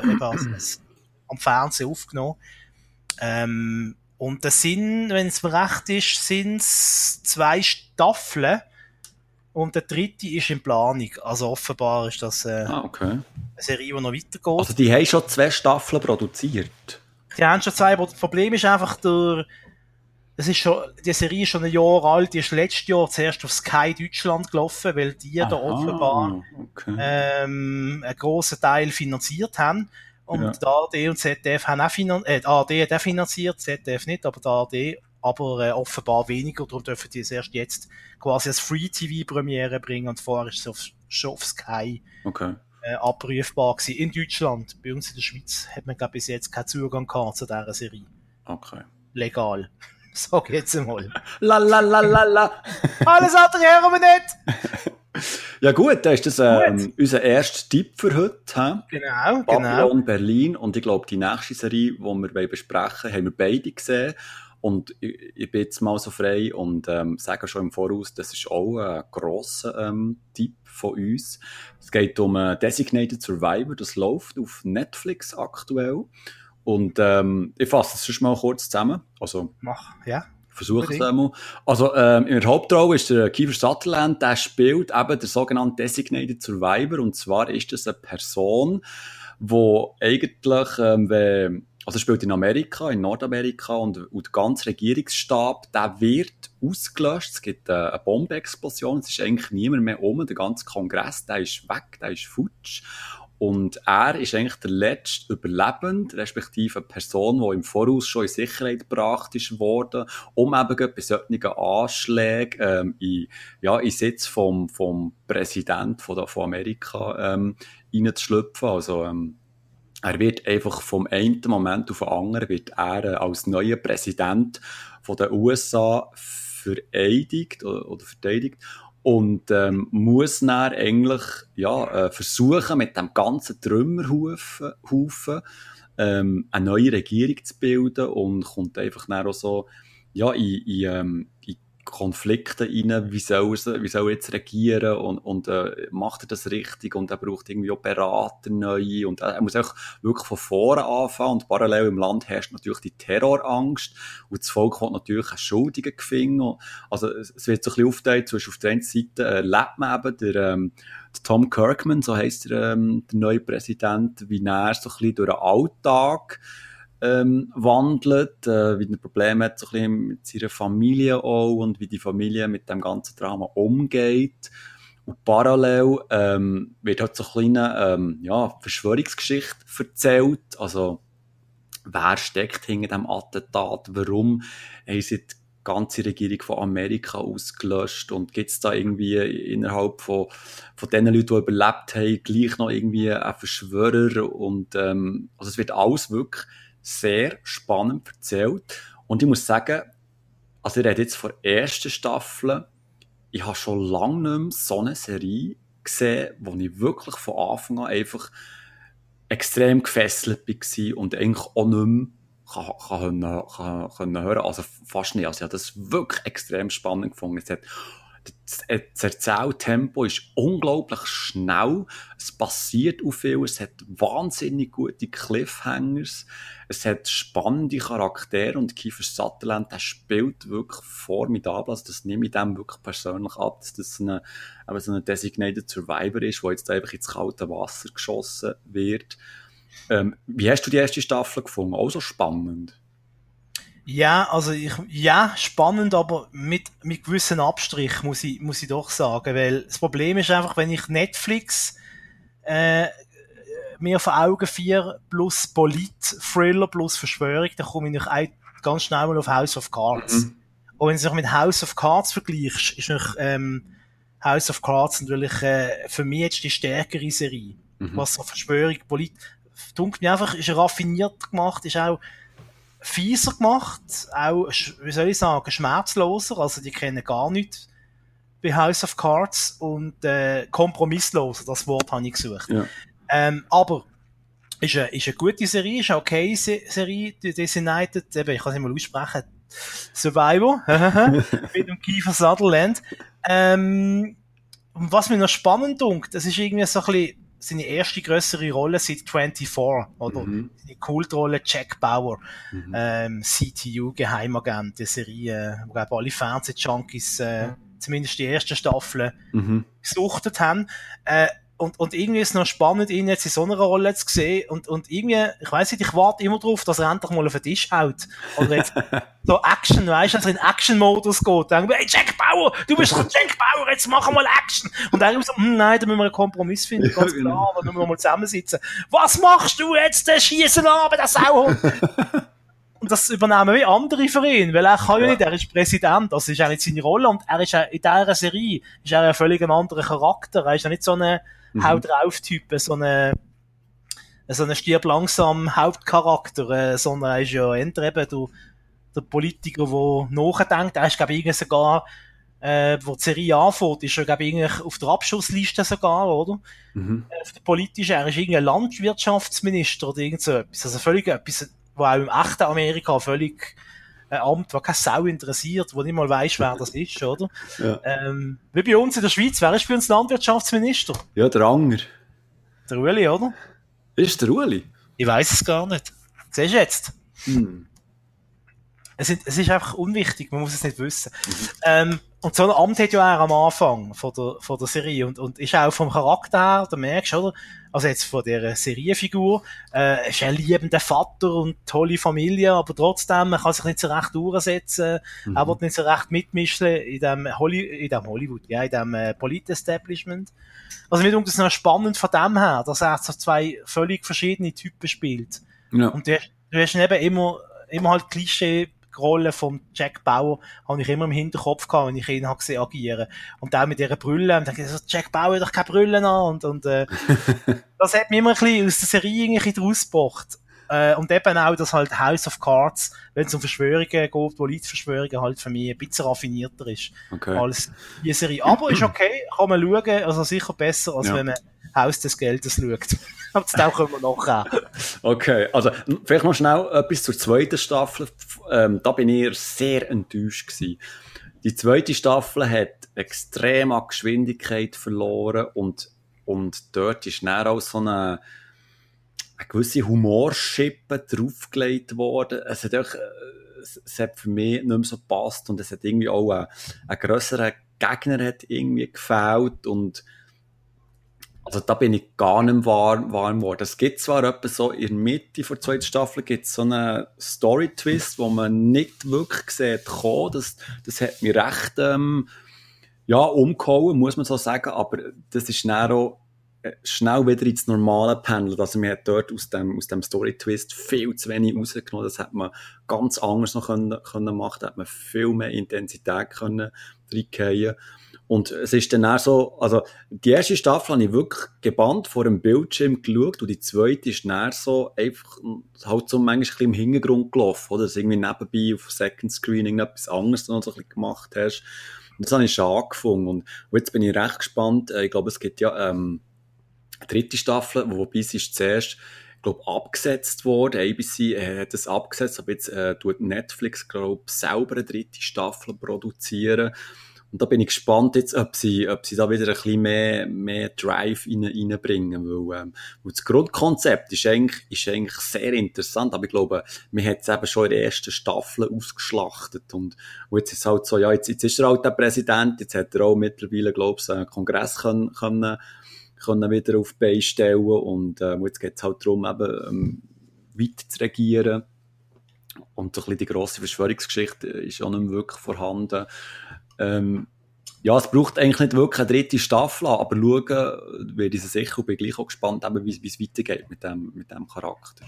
[1.28, 2.36] am Fernsehen aufgenommen.
[3.20, 8.62] Ähm, und das sind, wenn es mir recht ist, sind es zwei Staffeln.
[9.54, 11.10] Und der dritte ist in Planung.
[11.24, 13.04] Also offenbar ist das äh, Ah, okay.
[13.12, 13.24] eine
[13.58, 14.42] Serie, die noch weitergeht.
[14.46, 17.02] Also die haben schon zwei Staffeln produziert.
[17.38, 19.46] Die haben schon zwei, das Problem ist einfach der,
[20.42, 23.44] es ist schon, die Serie ist schon ein Jahr alt, die ist letztes Jahr zuerst
[23.46, 26.44] auf Sky Deutschland gelaufen, weil die da Aha, offenbar
[26.76, 26.96] Okay.
[27.00, 29.90] ähm, einen grossen Teil finanziert haben.
[30.26, 30.52] Und Ja.
[30.52, 34.40] die ARD und ZDF haben auch äh, die ARD hat auch finanziert, ZDF nicht, aber
[34.40, 37.88] die ARD aber äh, offenbar weniger, darum dürfen die es erst jetzt
[38.20, 42.56] quasi als Free-TV-Premiere bringen und vorher ist es auf, schon auf Sky okay.
[42.82, 43.98] äh, abrufbar gewesen.
[43.98, 47.38] In Deutschland, bei uns in der Schweiz hat man glaube bis jetzt keinen Zugang gehabt
[47.38, 48.06] zu dieser Serie.
[48.46, 48.82] Okay.
[49.14, 49.70] Legal.
[50.14, 51.10] Sag jetzt einmal.
[51.40, 52.52] La la la la la.
[53.06, 55.26] Alles andere hören wir nicht!
[55.60, 58.56] Ja gut, dann ist das ähm, unser erster Tipp für heute.
[58.56, 58.82] Hä?
[58.90, 59.46] Genau, genau.
[59.46, 63.72] Babylon Berlin und ich glaube, die nächste Serie, die wir besprechen wollen, haben wir beide
[63.72, 64.14] gesehen.
[64.62, 68.34] Und ich, ich bin jetzt mal so frei und ähm, sage schon im Voraus, das
[68.34, 71.40] ist auch ein grosser ähm, Tipp von uns.
[71.80, 76.06] Es geht um äh, Designated Survivor, das läuft auf Netflix aktuell.
[76.74, 79.02] Und ähm, ich fasse es sonst mal kurz zusammen.
[79.20, 80.26] Also Mach, ja.
[80.54, 81.32] Versuche es einmal.
[81.66, 86.42] Also, ähm, in der Hauptrolle ist der Kiefer Sutherland, der spielt eben der sogenannte Designated
[86.42, 87.00] Survivor.
[87.00, 88.82] Und zwar ist das eine Person,
[89.40, 95.72] wo eigentlich, ähm, wenn, also spielt in Amerika, in Nordamerika und, und der ganze Regierungsstab,
[95.72, 97.32] der wird ausgelöscht.
[97.32, 101.68] Es gibt eine Bombenexplosion, es ist eigentlich niemand mehr um, der ganze Kongress, der ist
[101.70, 102.84] weg, der ist futsch.
[103.42, 108.28] Und er ist eigentlich der letzte Überlebende, respektive eine Person, die im Voraus schon in
[108.28, 110.06] Sicherheit gebracht ist worden,
[110.36, 113.28] um eben bei solchen Anschlägen ähm, in,
[113.62, 117.56] ja, in Sitz vom, vom Präsident von, von Amerika ähm,
[117.92, 118.70] reinzuschlüpfen.
[118.70, 119.40] Also, ähm,
[120.04, 124.62] er wird einfach vom einen Moment auf den anderen wird er äh, als neuer Präsident
[125.02, 128.60] von den USA vereidigt oder, oder verteidigt
[129.04, 131.24] und ähm, muss dann eigentlich
[131.56, 135.42] ja, äh, versuchen, mit dem ganzen Trümmerhaufen
[135.98, 139.68] ähm, eine neue Regierung zu bilden und kommt einfach dann auch so
[140.14, 141.56] ja, in, in, ähm, in
[141.92, 144.98] Konflikte rein, wie soll er, wie soll er jetzt regieren?
[144.98, 146.96] Und, und äh, macht er das richtig?
[146.96, 149.06] Und er braucht irgendwie auch Berater neu.
[149.08, 151.34] Und er, er muss auch wirklich von vorne anfangen.
[151.34, 153.94] Und parallel im Land herrscht natürlich die Terrorangst.
[154.30, 156.58] Und das Volk hat natürlich einen Schuldigen gefunden.
[156.90, 158.30] Also es wird so ein bisschen aufgeteilt.
[158.30, 160.72] Zwischen auf der einen Seite äh, lebt man eben der, ähm,
[161.16, 165.16] der Tom Kirkman, so heisst der, ähm, der neue Präsident, wie er so ein bisschen
[165.16, 166.40] durch den Alltag
[167.02, 171.80] ähm, wandelt, äh, wie er Probleme hat so ein bisschen mit seiner Familie auch und
[171.80, 174.52] wie die Familie mit dem ganzen Drama umgeht.
[175.06, 180.60] Und parallel ähm, wird halt so eine kleine ähm, ja, Verschwörungsgeschichte erzählt.
[180.60, 181.02] Also,
[181.86, 183.90] wer steckt hinter dem Attentat?
[183.92, 184.44] Warum
[184.88, 188.12] haben sie die ganze Regierung von Amerika ausgelöscht?
[188.12, 190.28] Und gibt es da irgendwie innerhalb von,
[190.76, 194.32] von den Leuten, die überlebt haben, gleich noch irgendwie einen Verschwörer?
[194.32, 196.46] Und ähm, also es wird alles wirklich
[196.82, 198.82] sehr spannend erzählt.
[199.08, 199.84] Und ich muss sagen,
[200.62, 202.68] also ich rede jetzt von der ersten Staffel,
[203.32, 207.80] ich habe schon lange nicht mehr so eine Serie gesehen, wo ich wirklich von Anfang
[207.80, 208.32] an einfach
[209.30, 212.08] extrem gefesselt war und eigentlich auch nicht mehr
[212.52, 215.26] kann, kann, kann, kann hören Also fast nicht.
[215.26, 217.38] Also ich habe das wirklich extrem spannend gefunden.
[217.38, 217.62] Es hat
[218.24, 218.62] das
[218.98, 221.86] Erzähltempo ist unglaublich schnell.
[222.18, 223.44] Es passiert auf viel.
[223.44, 226.26] Es hat wahnsinnig gute Cliffhangers.
[226.68, 231.72] Es hat spannende Charaktere und Kiefer Sutherland, der spielt wirklich formidabel.
[231.72, 234.22] Also das nehme ich dem wirklich persönlich ab, dass das eine,
[234.70, 239.18] eben so eine Designated Survivor ist, wo jetzt einfach ins kalte Wasser geschossen wird.
[239.90, 241.74] Ähm, wie hast du die erste Staffel gefunden?
[241.74, 242.81] Auch so spannend?
[243.94, 248.90] Ja, also ich, ja, spannend, aber mit, mit gewissen Abstrich, muss ich, muss ich doch
[248.90, 251.76] sagen, weil das Problem ist einfach, wenn ich Netflix,
[252.44, 252.88] äh,
[253.80, 259.18] mir vor Augen vier plus Polit-Thriller plus Verschwörung, dann komme ich nicht ganz schnell mal
[259.18, 260.14] auf House of Cards.
[260.14, 260.36] Mhm.
[260.78, 263.76] Und wenn du es mit House of Cards vergleichst, ist noch, ähm,
[264.24, 267.56] House of Cards natürlich, äh, für mich jetzt die stärkere Serie.
[267.80, 267.92] Mhm.
[267.96, 269.14] Was so Verschwörung, Polit,
[269.76, 272.00] dunkelt mir einfach, ist raffiniert gemacht, ist auch,
[272.82, 273.82] fieser gemacht,
[274.14, 277.70] auch, wie soll ich sagen, schmerzloser, also die kennen gar nichts
[278.42, 282.50] bei House of Cards und äh, kompromissloser, das Wort habe ich gesucht.
[282.50, 282.66] Ja.
[283.10, 283.86] Ähm, aber
[284.60, 288.54] ist eine, ist eine gute Serie, ist eine okay Serie, die Designated, eben, ich kann
[288.54, 289.24] es nicht mal aussprechen,
[289.94, 290.64] Survivor,
[291.54, 292.82] mit dem Kiefer Sutherland.
[293.28, 294.16] Ähm,
[294.74, 298.80] was mir noch spannend dunkt, das ist irgendwie so ein bisschen, seine erste größere Rolle
[298.80, 300.24] seit 24, oder?
[300.24, 300.52] Mhm.
[300.68, 302.20] Die Kultrolle Jack Bauer,
[302.52, 302.74] mhm.
[302.76, 307.50] ähm, CTU, Geheimagent, die Serie, wo glaube alle Fernsehjunkies, äh,
[307.80, 309.66] zumindest die erste Staffel, mhm.
[309.82, 310.68] gesuchtet haben.
[311.04, 311.28] Äh,
[311.62, 314.50] und, und irgendwie ist es noch spannend, ihn jetzt in so einer Rolle zu sehen.
[314.50, 317.34] Und, und irgendwie, ich weiß nicht, ich warte immer drauf, dass er endlich mal auf
[317.34, 318.08] den Tisch haut.
[318.38, 318.74] Oder jetzt
[319.24, 321.52] so Action, weißt du, dass er in Action-Modus geht.
[321.52, 324.72] Dann, hey, Jack Bauer, du bist doch Jack Bauer, jetzt machen wir mal Action.
[324.92, 327.54] Und dann so, hm, nein, da müssen wir einen Kompromiss finden, ganz klar, genau.
[327.56, 328.60] da müssen wir mal zusammensitzen.
[328.90, 331.60] Was machst du jetzt, der Schießen an, der Sauhund?
[332.80, 335.54] Und das übernehmen wie andere für ihn, weil er kann ja, ja nicht, er ist
[335.54, 338.92] Präsident, das ist ja nicht seine Rolle und er ist ja in dieser Serie, ist
[338.92, 341.22] er ein völlig anderer Charakter, er ist ja nicht so eine,
[341.54, 341.64] mhm.
[341.64, 343.14] Hau drauf Typen, so eine,
[344.28, 348.28] so eine stirb langsam Hauptcharakter, äh, sondern er ist ja eher eben der,
[348.96, 350.76] der Politiker, der nachdenkt.
[350.76, 351.86] Er ist, glaube ich, sogar,
[352.40, 356.40] äh, wo die Serie anfängt, ist er, glaube ich, auf der Abschussliste sogar, oder?
[356.74, 357.06] Mhm.
[357.10, 360.66] Äh, auf der politischen, er ist irgendein Landwirtschaftsminister oder irgend so etwas.
[360.66, 363.56] Also völlig etwas, wo auch im echten Amerika völlig
[364.12, 367.30] ein Amt, das keine Sau interessiert, wo nicht mal weiss, wer das ist, oder?
[367.58, 367.80] Ja.
[367.84, 370.94] Ähm, wie bei uns in der Schweiz, wer ist bei uns Landwirtschaftsminister?
[371.16, 371.78] Ja, der Anger.
[372.70, 373.34] Der Uli, oder?
[373.96, 374.66] Ist der Uli?
[374.98, 375.94] Ich weiß es gar nicht.
[376.30, 376.94] Siehst du jetzt?
[377.24, 377.68] Hm.
[379.02, 381.12] Es, sind, es ist einfach unwichtig, man muss es nicht wissen.
[381.26, 381.48] Mhm.
[381.66, 385.08] Ähm, und so ein Amt hat ja er am Anfang von der, von der Serie
[385.08, 387.34] und, und ist auch vom Charakter her, da merkst du, oder?
[387.72, 389.42] Also jetzt von der Serienfigur,
[389.74, 393.88] äh, ist ein liebender Vater und tolle Familie, aber trotzdem, man kann sich nicht so
[393.88, 395.36] recht durchsetzen, mhm.
[395.36, 398.94] er wird nicht so recht mitmischen in dem, Holly, in dem Hollywood, ja, in dem
[398.94, 400.30] äh, Polit-Establishment.
[400.92, 404.88] Also mir das noch spannend von dem her, dass er so zwei völlig verschiedene Typen
[404.88, 405.42] spielt.
[405.72, 405.88] Ja.
[405.88, 406.20] Und du,
[406.52, 411.12] du hast eben immer, immer halt Klischee Rolle von Jack Bauer habe ich immer im
[411.12, 413.08] Hinterkopf gehabt, wenn ich ihn habe gesehen agieren.
[413.40, 416.06] Und auch mit ihrer Brille, und dann so, Jack Bauer hat doch keine Brille an,
[416.06, 416.86] und, und, äh,
[417.78, 420.40] das hat mich immer ein bisschen aus der Serie irgendwie rausgebracht.
[420.72, 425.20] Äh, und eben auch, dass halt House of Cards, wenn es um Verschwörungen geht, Politverschwörungen,
[425.20, 427.38] halt für mich ein bisschen raffinierter ist okay.
[427.38, 427.72] als
[428.06, 428.46] die Serie.
[428.46, 431.16] Aber ist okay, kann man schauen, also sicher besser, als ja.
[431.16, 431.36] wenn man
[431.76, 432.98] Haus des Geldes schaut.
[433.34, 434.46] Aber das kommen wir noch
[435.02, 435.72] Okay, also
[436.04, 438.10] vielleicht noch schnell etwas zur zweiten Staffel.
[438.50, 440.80] Ähm, da bin ich sehr enttäuscht gewesen.
[441.44, 445.90] Die zweite Staffel hat extrem an Geschwindigkeit verloren und,
[446.26, 448.20] und dort ist dann auch so eine,
[449.38, 452.42] eine gewisse Humorschippe draufgelegt worden.
[452.46, 455.84] Es hat, auch, äh, es hat für mich nicht mehr so gepasst und es hat
[455.84, 456.48] irgendwie auch einen,
[456.88, 460.04] einen grösseren Gegner hat irgendwie gefällt und
[461.52, 463.64] also da bin ich gar nicht warm, warm geworden.
[463.64, 468.20] Es gibt zwar etwas so in der Mitte der zweiten Staffel gibt so einen Story-Twist,
[468.20, 470.32] wo man nicht wirklich sieht kommen.
[470.32, 472.30] Das, das hat mich recht, ähm,
[473.06, 474.70] ja, umgehauen, muss man so sagen.
[474.70, 474.98] Aber
[475.30, 476.22] das ist dann auch
[476.62, 478.58] äh, schnell wieder ins normale Panel.
[478.58, 482.06] Also man hat dort aus dem, aus dem Story-Twist viel zu wenig rausgenommen.
[482.06, 482.52] Das hätte man
[482.88, 484.60] ganz anders noch können, können machen.
[484.62, 486.72] Da hätte man viel mehr Intensität können
[487.14, 487.76] reingehen
[488.32, 492.24] und es ist dann auch so, also die erste Staffel habe ich wirklich gebannt vor
[492.24, 495.38] dem Bildschirm geschaut und die zweite ist dann so einfach
[495.84, 497.84] halt so manchmal ein bisschen im Hintergrund gelaufen, oder?
[497.84, 501.64] Dass irgendwie nebenbei auf Second Screening etwas anderes noch so ein bisschen gemacht hast.
[502.18, 503.28] Und das habe ich schon angefangen.
[503.28, 504.92] Und, jetzt bin ich recht gespannt.
[504.92, 506.22] Äh, ich glaube, es gibt ja ähm,
[507.00, 508.96] eine dritte Staffel, wobei sie ist zuerst
[509.36, 510.80] ich glaube, abgesetzt worden.
[510.80, 515.74] ABC äh, hat das abgesetzt, aber jetzt äh, tut Netflix, glaube selber eine dritte Staffel
[515.74, 516.72] produzieren.
[517.32, 520.28] Und da bin ich gespannt jetzt, ob sie, ob sie da wieder ein bisschen mehr,
[520.28, 526.14] mehr Drive rein, reinbringen, weil, ähm, weil das Grundkonzept ist eigentlich, ist eigentlich sehr interessant,
[526.14, 529.96] aber ich glaube, man hat es eben schon in der ersten Staffel ausgeschlachtet und,
[530.30, 532.76] und jetzt ist es halt so, ja, jetzt, jetzt ist er halt der Präsident, jetzt
[532.76, 535.58] hat er auch mittlerweile, glaube ich, einen Kongress können, können,
[536.22, 540.02] können wieder auf die Beine stellen und, äh, jetzt geht es halt darum, eben, ähm,
[540.54, 541.64] weiter zu regieren.
[542.76, 546.06] Und so ein bisschen die grosse Verschwörungsgeschichte ist auch nicht mehr wirklich vorhanden.
[546.82, 547.28] Ähm,
[547.84, 551.86] ja, es braucht eigentlich nicht wirklich eine dritte Staffel, aber schauen werde ich sicher und
[551.86, 555.06] bin gleich auch gespannt, wie es weitergeht mit dem, mit dem Charakter.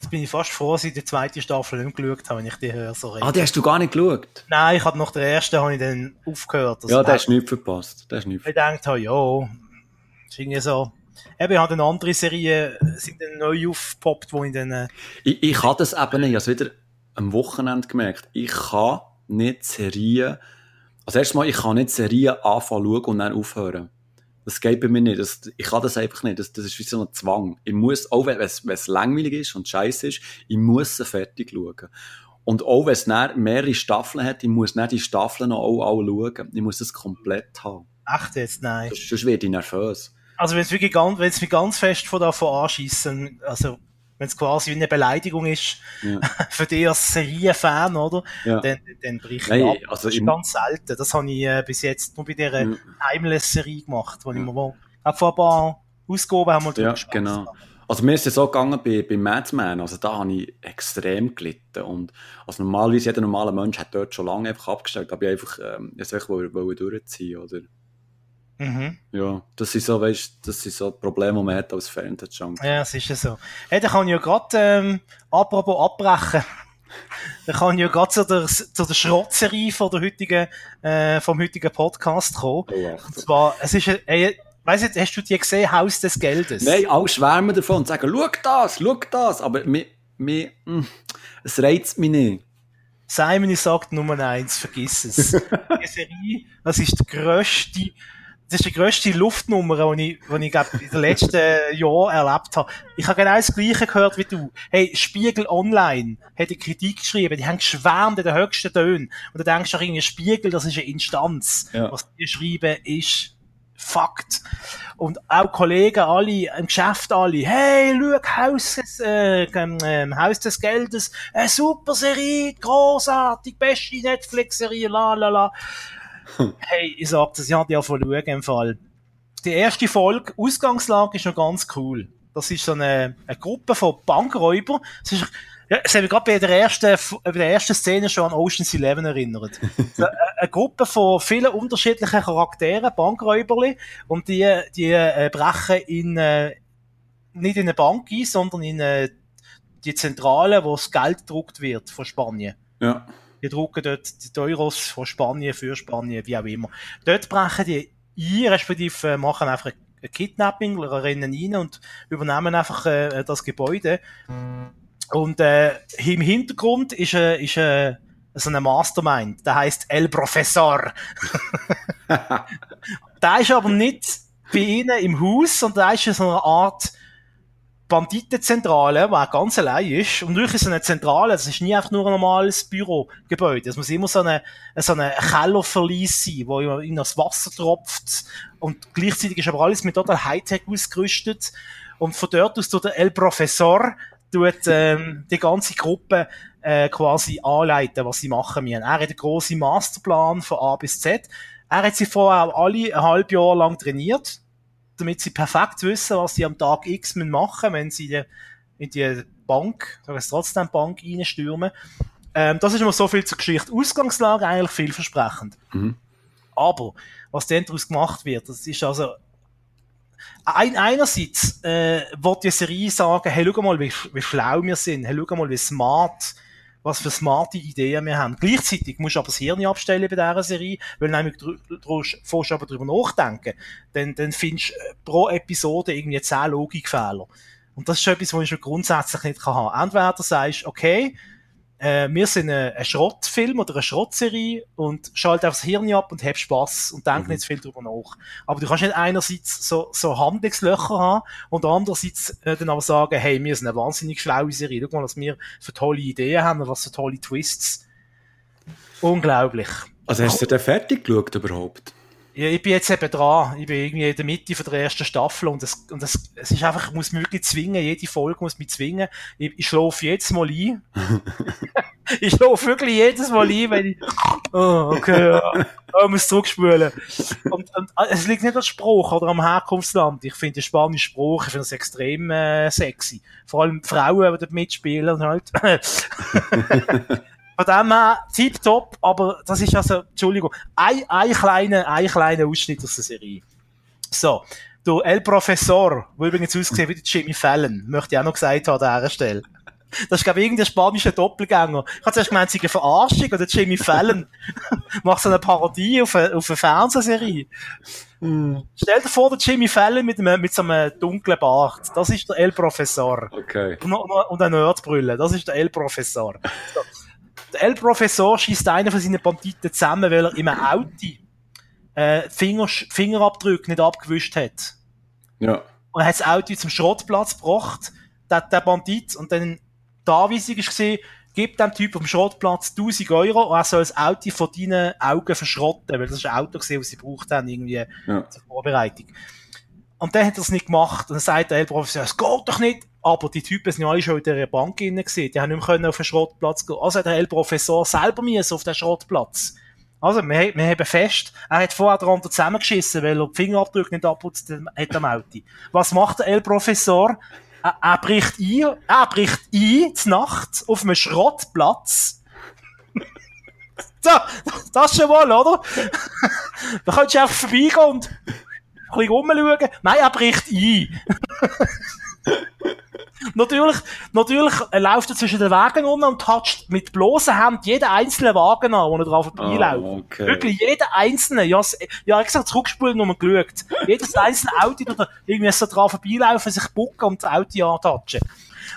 [0.00, 2.54] Jetzt bin ich fast froh, dass ich die zweite Staffel nicht geschaut habe, wenn ich
[2.56, 2.94] die höre.
[2.94, 4.44] So ah, die hast du gar nicht geschaut?
[4.48, 6.84] Nein, ich habe nach der ersten habe ich dann aufgehört.
[6.88, 8.10] Ja, der hast nichts verpasst.
[8.10, 9.48] Der hast nichts ich dachte, ja,
[10.28, 10.92] ist irgendwie so.
[11.38, 14.70] Eben, ich habe eine andere Serie, sind dann neu aufgepoppt, wo ich dann...
[14.70, 14.88] Äh,
[15.24, 16.70] ich, ich habe das eben nicht, ich habe es wieder
[17.14, 18.28] am Wochenende gemerkt.
[18.32, 20.38] Ich kann nicht Serien
[21.08, 23.88] also erstmal, ich kann nicht Serien anfangen schauen und dann aufhören.
[24.44, 25.18] Das geht bei mir nicht.
[25.18, 26.38] Das, ich kann das einfach nicht.
[26.38, 27.58] Das, das ist wie so ein Zwang.
[27.64, 31.52] Ich muss, auch wenn es, es langweilig ist und scheiße ist, ich muss es fertig
[31.54, 31.88] schauen.
[32.44, 36.08] Und auch wenn es mehrere Staffeln hat, ich muss nicht die Staffeln noch auch alle
[36.08, 36.50] schauen.
[36.52, 37.86] Ich muss das komplett haben.
[38.06, 38.62] Echt jetzt?
[38.62, 38.90] Nein.
[38.94, 40.14] Sonst werde ich nervös.
[40.36, 43.78] Also wenn es wirklich ganz, wenn es mich ganz fest von davon anschießen, also
[44.18, 46.20] wenn es quasi eine Beleidigung ist ja.
[46.50, 48.22] für dich als Serienfan, oder?
[48.44, 48.60] Ja.
[48.60, 49.76] Dann, dann bricht Nein, ab.
[49.88, 50.96] Also das ist ganz selten.
[50.96, 52.76] Das habe ich äh, bis jetzt nur bei dieser ja.
[53.12, 54.38] Timeless-Serie gemacht, wo ja.
[54.38, 54.74] ich mir wohl,
[55.14, 57.46] vor ein paar Ausgaben haben wir drüber Ja, genau.
[57.86, 61.84] Also mir ist es so gegangen bei, bei Madman, also da habe ich extrem gelitten
[61.84, 62.12] und
[62.46, 65.94] also normalerweise jeder normale Mensch hat dort schon lange einfach abgestellt, aber ich einfach, ähm,
[65.96, 67.60] jetzt einfach wollen durchziehen, oder?
[68.58, 68.98] Mhm.
[69.12, 72.66] Ja, das ist so, weißt, das ist so ein Problem, das man hat als Fernsehjunkie.
[72.66, 73.38] Ja, das ist ja so.
[73.70, 76.44] Hey, da kann ich ja gerade, ähm, apropos abbrechen.
[77.46, 80.48] da kann ich ja gerade zu der, zu der Schrottserie von der heutigen,
[80.82, 82.64] äh, vom heutigen Podcast kommen.
[82.72, 86.64] Oh, und zwar, es ist, äh, weiss nicht, hast du die gesehen, Haus des Geldes?
[86.64, 90.86] Nein, alle schwärmen davon und sagen, schau das, schau das, aber mir, mir, mh, hm,
[91.44, 92.44] es reizt mich nicht.
[93.06, 95.30] Simon sagt Nummer eins, vergiss es.
[95.82, 97.90] die Serie, das ist die grösste
[98.50, 101.36] das ist die grösste Luftnummer, die ich, die ich glaub, in den letzten
[101.74, 102.70] Jahren erlebt habe.
[102.96, 104.50] Ich habe genau das Gleiche gehört wie du.
[104.70, 109.12] Hey, Spiegel Online hat eine Kritik geschrieben, die haben geschwärmt in den höchsten Tönen.
[109.32, 111.68] Und du denkst doch irgendwie, Spiegel, das ist eine Instanz.
[111.74, 111.92] Ja.
[111.92, 113.34] Was die schreiben, ist
[113.80, 114.42] Fakt.
[114.96, 120.58] Und auch Kollegen, alle, im Geschäft alle, hey, schau, Haus, des, äh, ähm, Haus des
[120.58, 125.52] Geldes, eine super Serie, großartig, beste Netflix-Serie, la, la, la.
[126.58, 128.78] hey, ich sag das, ich hatte ja von schauen im Fall.
[129.44, 132.08] Die erste Folge, Ausgangslage ist noch ganz cool.
[132.34, 134.80] Das ist so eine, eine Gruppe von Bankräubern.
[135.04, 135.26] Es ist,
[135.68, 138.72] ja, es hat mich gerade bei der ersten, bei der ersten Szene schon an Ocean's
[138.74, 139.60] Eleven erinnert.
[139.96, 146.16] so, eine, eine Gruppe von vielen unterschiedlichen Charakteren, Bankräuberli, und die, die äh, brechen in,
[146.16, 146.54] äh,
[147.32, 149.10] nicht in eine Bank ein, sondern in äh,
[149.84, 152.54] die Zentrale, wo das Geld gedruckt wird von Spanien.
[152.80, 153.06] Ja.
[153.42, 156.70] Die drucken dort die Euros von Spanien für Spanien, wie auch immer.
[157.04, 159.72] Dort brechen die ein, respektive machen einfach
[160.02, 164.00] ein Kidnapping, rennen rein und übernehmen einfach äh, das Gebäude.
[165.12, 167.94] Und äh, im Hintergrund ist, äh, ist äh,
[168.34, 170.92] so ein Mastermind, der heißt El Professor.
[172.08, 174.04] der ist aber nicht
[174.52, 176.92] bei ihnen im Haus, sondern der ist in so einer Art
[177.88, 180.22] Banditenzentrale, die ganz allein ist.
[180.22, 183.70] Und wirklich so eine Zentrale, das ist nie einfach nur ein normales Bürogebäude.
[183.70, 184.42] Es muss immer so eine,
[184.76, 188.24] so eine Kellerverlies sein, wo in das Wasser tropft.
[188.58, 191.52] Und gleichzeitig ist aber alles mit total Hightech ausgerüstet.
[191.98, 193.96] Und von dort aus tut der El Professor
[194.32, 196.28] tut, ähm, die ganze Gruppe
[196.60, 198.82] äh, quasi anleiten, was sie machen müssen.
[198.82, 201.26] Er hat einen grossen Masterplan von A bis Z.
[201.70, 204.40] Er hat sie vorher auch alle ein halbes Jahr lang trainiert
[204.98, 208.22] damit sie perfekt wissen, was sie am Tag X machen wenn sie
[208.78, 211.70] in die Bank, sagen es trotzdem Bank reinstürmen.
[212.34, 213.72] Ähm, das ist immer so viel zur Geschichte.
[213.72, 215.56] Ausgangslage eigentlich vielversprechend.
[215.72, 215.96] Mhm.
[216.54, 216.94] Aber,
[217.30, 219.14] was dann daraus gemacht wird, das ist also,
[220.44, 225.04] ein, einerseits, äh, wird die Serie sagen, hey, schau mal, wie, wie schlau wir sind,
[225.04, 226.34] hey, schau mal, wie smart
[226.88, 228.36] was für smarte Ideen wir haben.
[228.40, 231.56] Gleichzeitig musst du aber das Hirn abstellen bei dieser Serie, weil nämlich du
[232.22, 233.54] fährst aber darüber nachdenken,
[233.92, 237.26] dann, dann findest du äh, pro Episode irgendwie 10 Logikfehler.
[237.74, 239.82] Und das ist etwas, was ich schon grundsätzlich nicht haben kann.
[239.84, 241.14] Entweder du sagst, okay,
[241.78, 246.22] äh, wir sind ein, ein Schrottfilm oder eine Schrottserie und schalt aufs Hirn ab und
[246.24, 247.34] hab Spaß und denk mhm.
[247.34, 248.16] nicht viel drüber nach.
[248.46, 253.18] Aber du kannst nicht einerseits so, so Handlungslöcher haben und andererseits äh, dann aber sagen,
[253.18, 254.80] hey, wir sind eine wahnsinnig schlaue Serie.
[254.80, 257.86] Guck mal, was wir für tolle Ideen haben und was für tolle Twists.
[259.00, 259.68] Unglaublich.
[260.06, 261.92] Also hast du den fertig geschaut überhaupt?
[262.38, 263.58] Ja, ich bin jetzt eben dran.
[263.58, 266.52] Ich bin irgendwie in der Mitte von der ersten Staffel und es, und es, es
[266.52, 267.82] ist einfach, ich muss mich wirklich zwingen.
[267.82, 269.08] Jede Folge muss mich zwingen.
[269.38, 270.80] Ich, ich schlafe jedes Mal ein.
[272.20, 273.96] ich schlafe wirklich jedes Mal ein, wenn ich,
[274.52, 275.52] oh, okay, ja,
[276.04, 276.92] ich muss zurückspülen.
[277.50, 280.24] Und, und, äh, es liegt nicht am Spruch oder am Herkunftsland.
[280.24, 283.20] Ich finde den spanischen Spruch, ich finde es extrem äh, sexy.
[283.46, 285.50] Vor allem Frauen, die dort mitspielen halt.
[287.58, 292.84] Von dem her, tipptopp, aber das ist also, Entschuldigung, ein, ein kleiner, ein kleiner Ausschnitt
[292.84, 293.42] aus der Serie.
[294.10, 294.44] So.
[294.84, 298.80] Du El Professor, wo übrigens aussieht wie Jimmy Fallon, möchte ich auch noch gesagt haben
[298.80, 299.42] an dieser Stelle.
[300.08, 301.84] Das ist, glaube ich, irgendein spanischer Doppelgänger.
[301.98, 304.26] Ich habe zuerst gemeint, es eine Verarschung oder Jimmy Fallon
[305.02, 307.46] macht so eine Parodie auf eine, auf eine Fernsehserie.
[308.20, 308.58] Mm.
[308.76, 311.90] Stell dir vor, der Jimmy Fallon mit, einem, mit so einem dunklen Bart.
[311.94, 313.28] Das ist der El Professor.
[313.32, 313.78] Okay.
[313.82, 315.16] Und, und eine Nerdbrille.
[315.16, 316.34] Das ist der El Professor.
[316.72, 316.80] So.
[317.52, 321.06] Der El Professor schießt einen von seinen Banditen zusammen, weil er im Auto
[321.94, 324.74] äh, Finger, Fingerabdrücke nicht abgewischt hat.
[325.40, 325.62] Ja.
[325.92, 327.92] Und er hat das Auto zum Schrottplatz gebracht,
[328.30, 329.58] der, der Bandit, und dann
[330.06, 330.98] die Anweisung ist gesehen,
[331.34, 335.34] gib dem Typ am Schrottplatz 1000 Euro und er soll das Auto von deinen Augen
[335.34, 338.28] verschrotten, weil das ist ein Auto gesehen, das sie braucht haben, irgendwie ja.
[338.28, 339.06] zur Vorbereitung.
[339.98, 341.10] Und dann hat er es nicht gemacht.
[341.10, 342.86] Und dann sagt der El Professor, es geht doch nicht.
[343.08, 345.32] Aber die Typen sind ja alle schon in der Bank gesehen.
[345.32, 346.76] Die haben nicht mehr auf den Schrottplatz gehen.
[346.78, 349.54] Also hat der El Professor selber müssen auf den Schrottplatz.
[350.00, 354.04] Also, wir, wir haben fest, er hat vorher darunter zusammengeschissen, weil er die Fingerabdrücke nicht
[354.04, 355.40] abputzt hat am Auto.
[355.72, 357.18] Was macht der El Professor?
[357.62, 362.22] Er, er bricht ein, er bricht ein, zur Nacht, auf einem Schrottplatz.
[364.00, 364.10] so,
[364.72, 365.62] das schon mal, oder?
[366.84, 368.34] da könntest du einfach vorbeigehen und ein
[368.92, 369.68] bisschen rumschauen.
[369.82, 371.00] Nein, er bricht ein.
[373.34, 373.76] natürlich,
[374.12, 378.74] natürlich läuft er zwischen den Wagen um und toucht mit bloßen Händen jeden einzelnen Wagen
[378.74, 379.82] an, wo er drauf vorbeiläuft.
[379.82, 380.26] Oh, okay.
[380.26, 381.44] Wirklich, jeder einzelne.
[381.44, 381.60] Ja,
[382.04, 383.64] ja, ich gesagt, zurückspulen und geschaut.
[383.86, 388.20] Jedes einzelne Auto, da irgendwie so drauf vorbeilaufen, sich bucken und das Auto antatschen.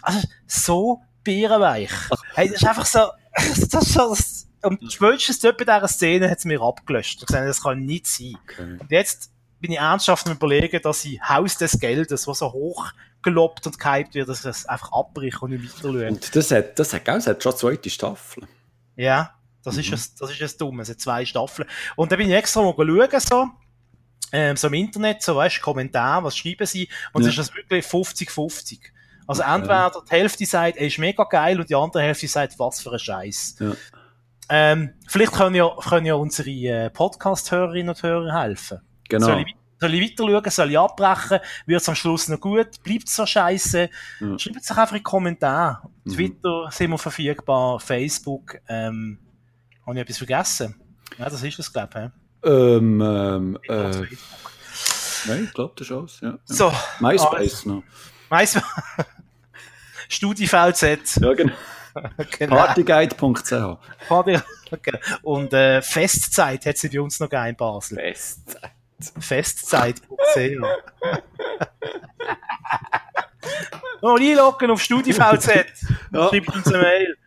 [0.02, 1.92] Also, so bärenweich.
[2.34, 3.00] Hey, das ist einfach so,
[3.36, 7.22] das ist so, das, und spätestens dort bei dieser Szene hat es mir abgelöscht.
[7.22, 8.38] Ich gesagt, das kann nicht sein.
[8.44, 8.78] Okay.
[8.80, 12.92] Und jetzt bin ich ernsthaft am überlegen, dass ich Haus des Geldes, was so hoch
[13.22, 16.94] gelobt und gehypt wird, dass es einfach abbricht und nicht weiter Und das hat, das
[16.94, 18.48] hat, das hat schon zweite Staffel.
[18.96, 19.82] Ja, das, mhm.
[19.82, 20.80] ist es, das ist es dumm.
[20.80, 21.68] Es hat zwei Staffeln.
[21.96, 23.48] Und dann bin ich extra mal schauen, so.
[24.32, 27.30] ähm, so im Internet, so weißt Kommentar, was schreiben sie, und Ja.
[27.30, 28.80] es ist das wirklich 50-50.
[29.28, 32.82] Also entweder die Hälfte sagt, ey, ist mega geil, und die andere Hälfte sagt, was
[32.82, 33.56] für ein Scheiß.
[33.60, 33.72] Ja.
[34.50, 38.82] Ähm, vielleicht können ja, können ja unsere äh, Podcast-Hörerinnen und Hörer helfen.
[39.12, 39.26] Genau.
[39.28, 42.82] Soll ich, soll ich weiter schauen, soll ich abbrechen, wird es am Schluss noch gut,
[42.84, 43.90] bleibt es so scheiße?
[44.22, 44.40] Ja.
[44.40, 45.82] Schreibt es doch einfach in die Kommentare.
[46.06, 46.12] Mhm.
[46.14, 49.20] Twitter sind wir verfügbar, Facebook, ähm,
[49.86, 50.76] habe ich etwas vergessen?
[51.18, 52.12] Ja, das ist es, glaube
[52.44, 53.70] Ähm, ähm, ich.
[53.70, 54.08] äh,
[55.28, 56.20] nein, ich glaube, das ist alles.
[56.22, 56.30] Ja.
[56.30, 56.38] ja.
[56.46, 57.84] so, MySpace noch.
[58.30, 58.58] weiss
[60.10, 61.54] StudiVZ, Ja, genau.
[62.40, 62.56] genau.
[62.56, 63.78] Partyguide.ch.
[64.08, 64.40] Party.
[64.74, 64.98] Okay.
[65.24, 67.98] Und äh, Festzeit hat sie bei uns noch gegeben in Basel.
[67.98, 68.58] Best.
[69.20, 70.38] Festzeit.ch.
[74.02, 75.66] Noch einloggen auf StudiVZ.
[76.12, 76.30] Ja.
[76.30, 77.18] Schreibt uns eine Mail.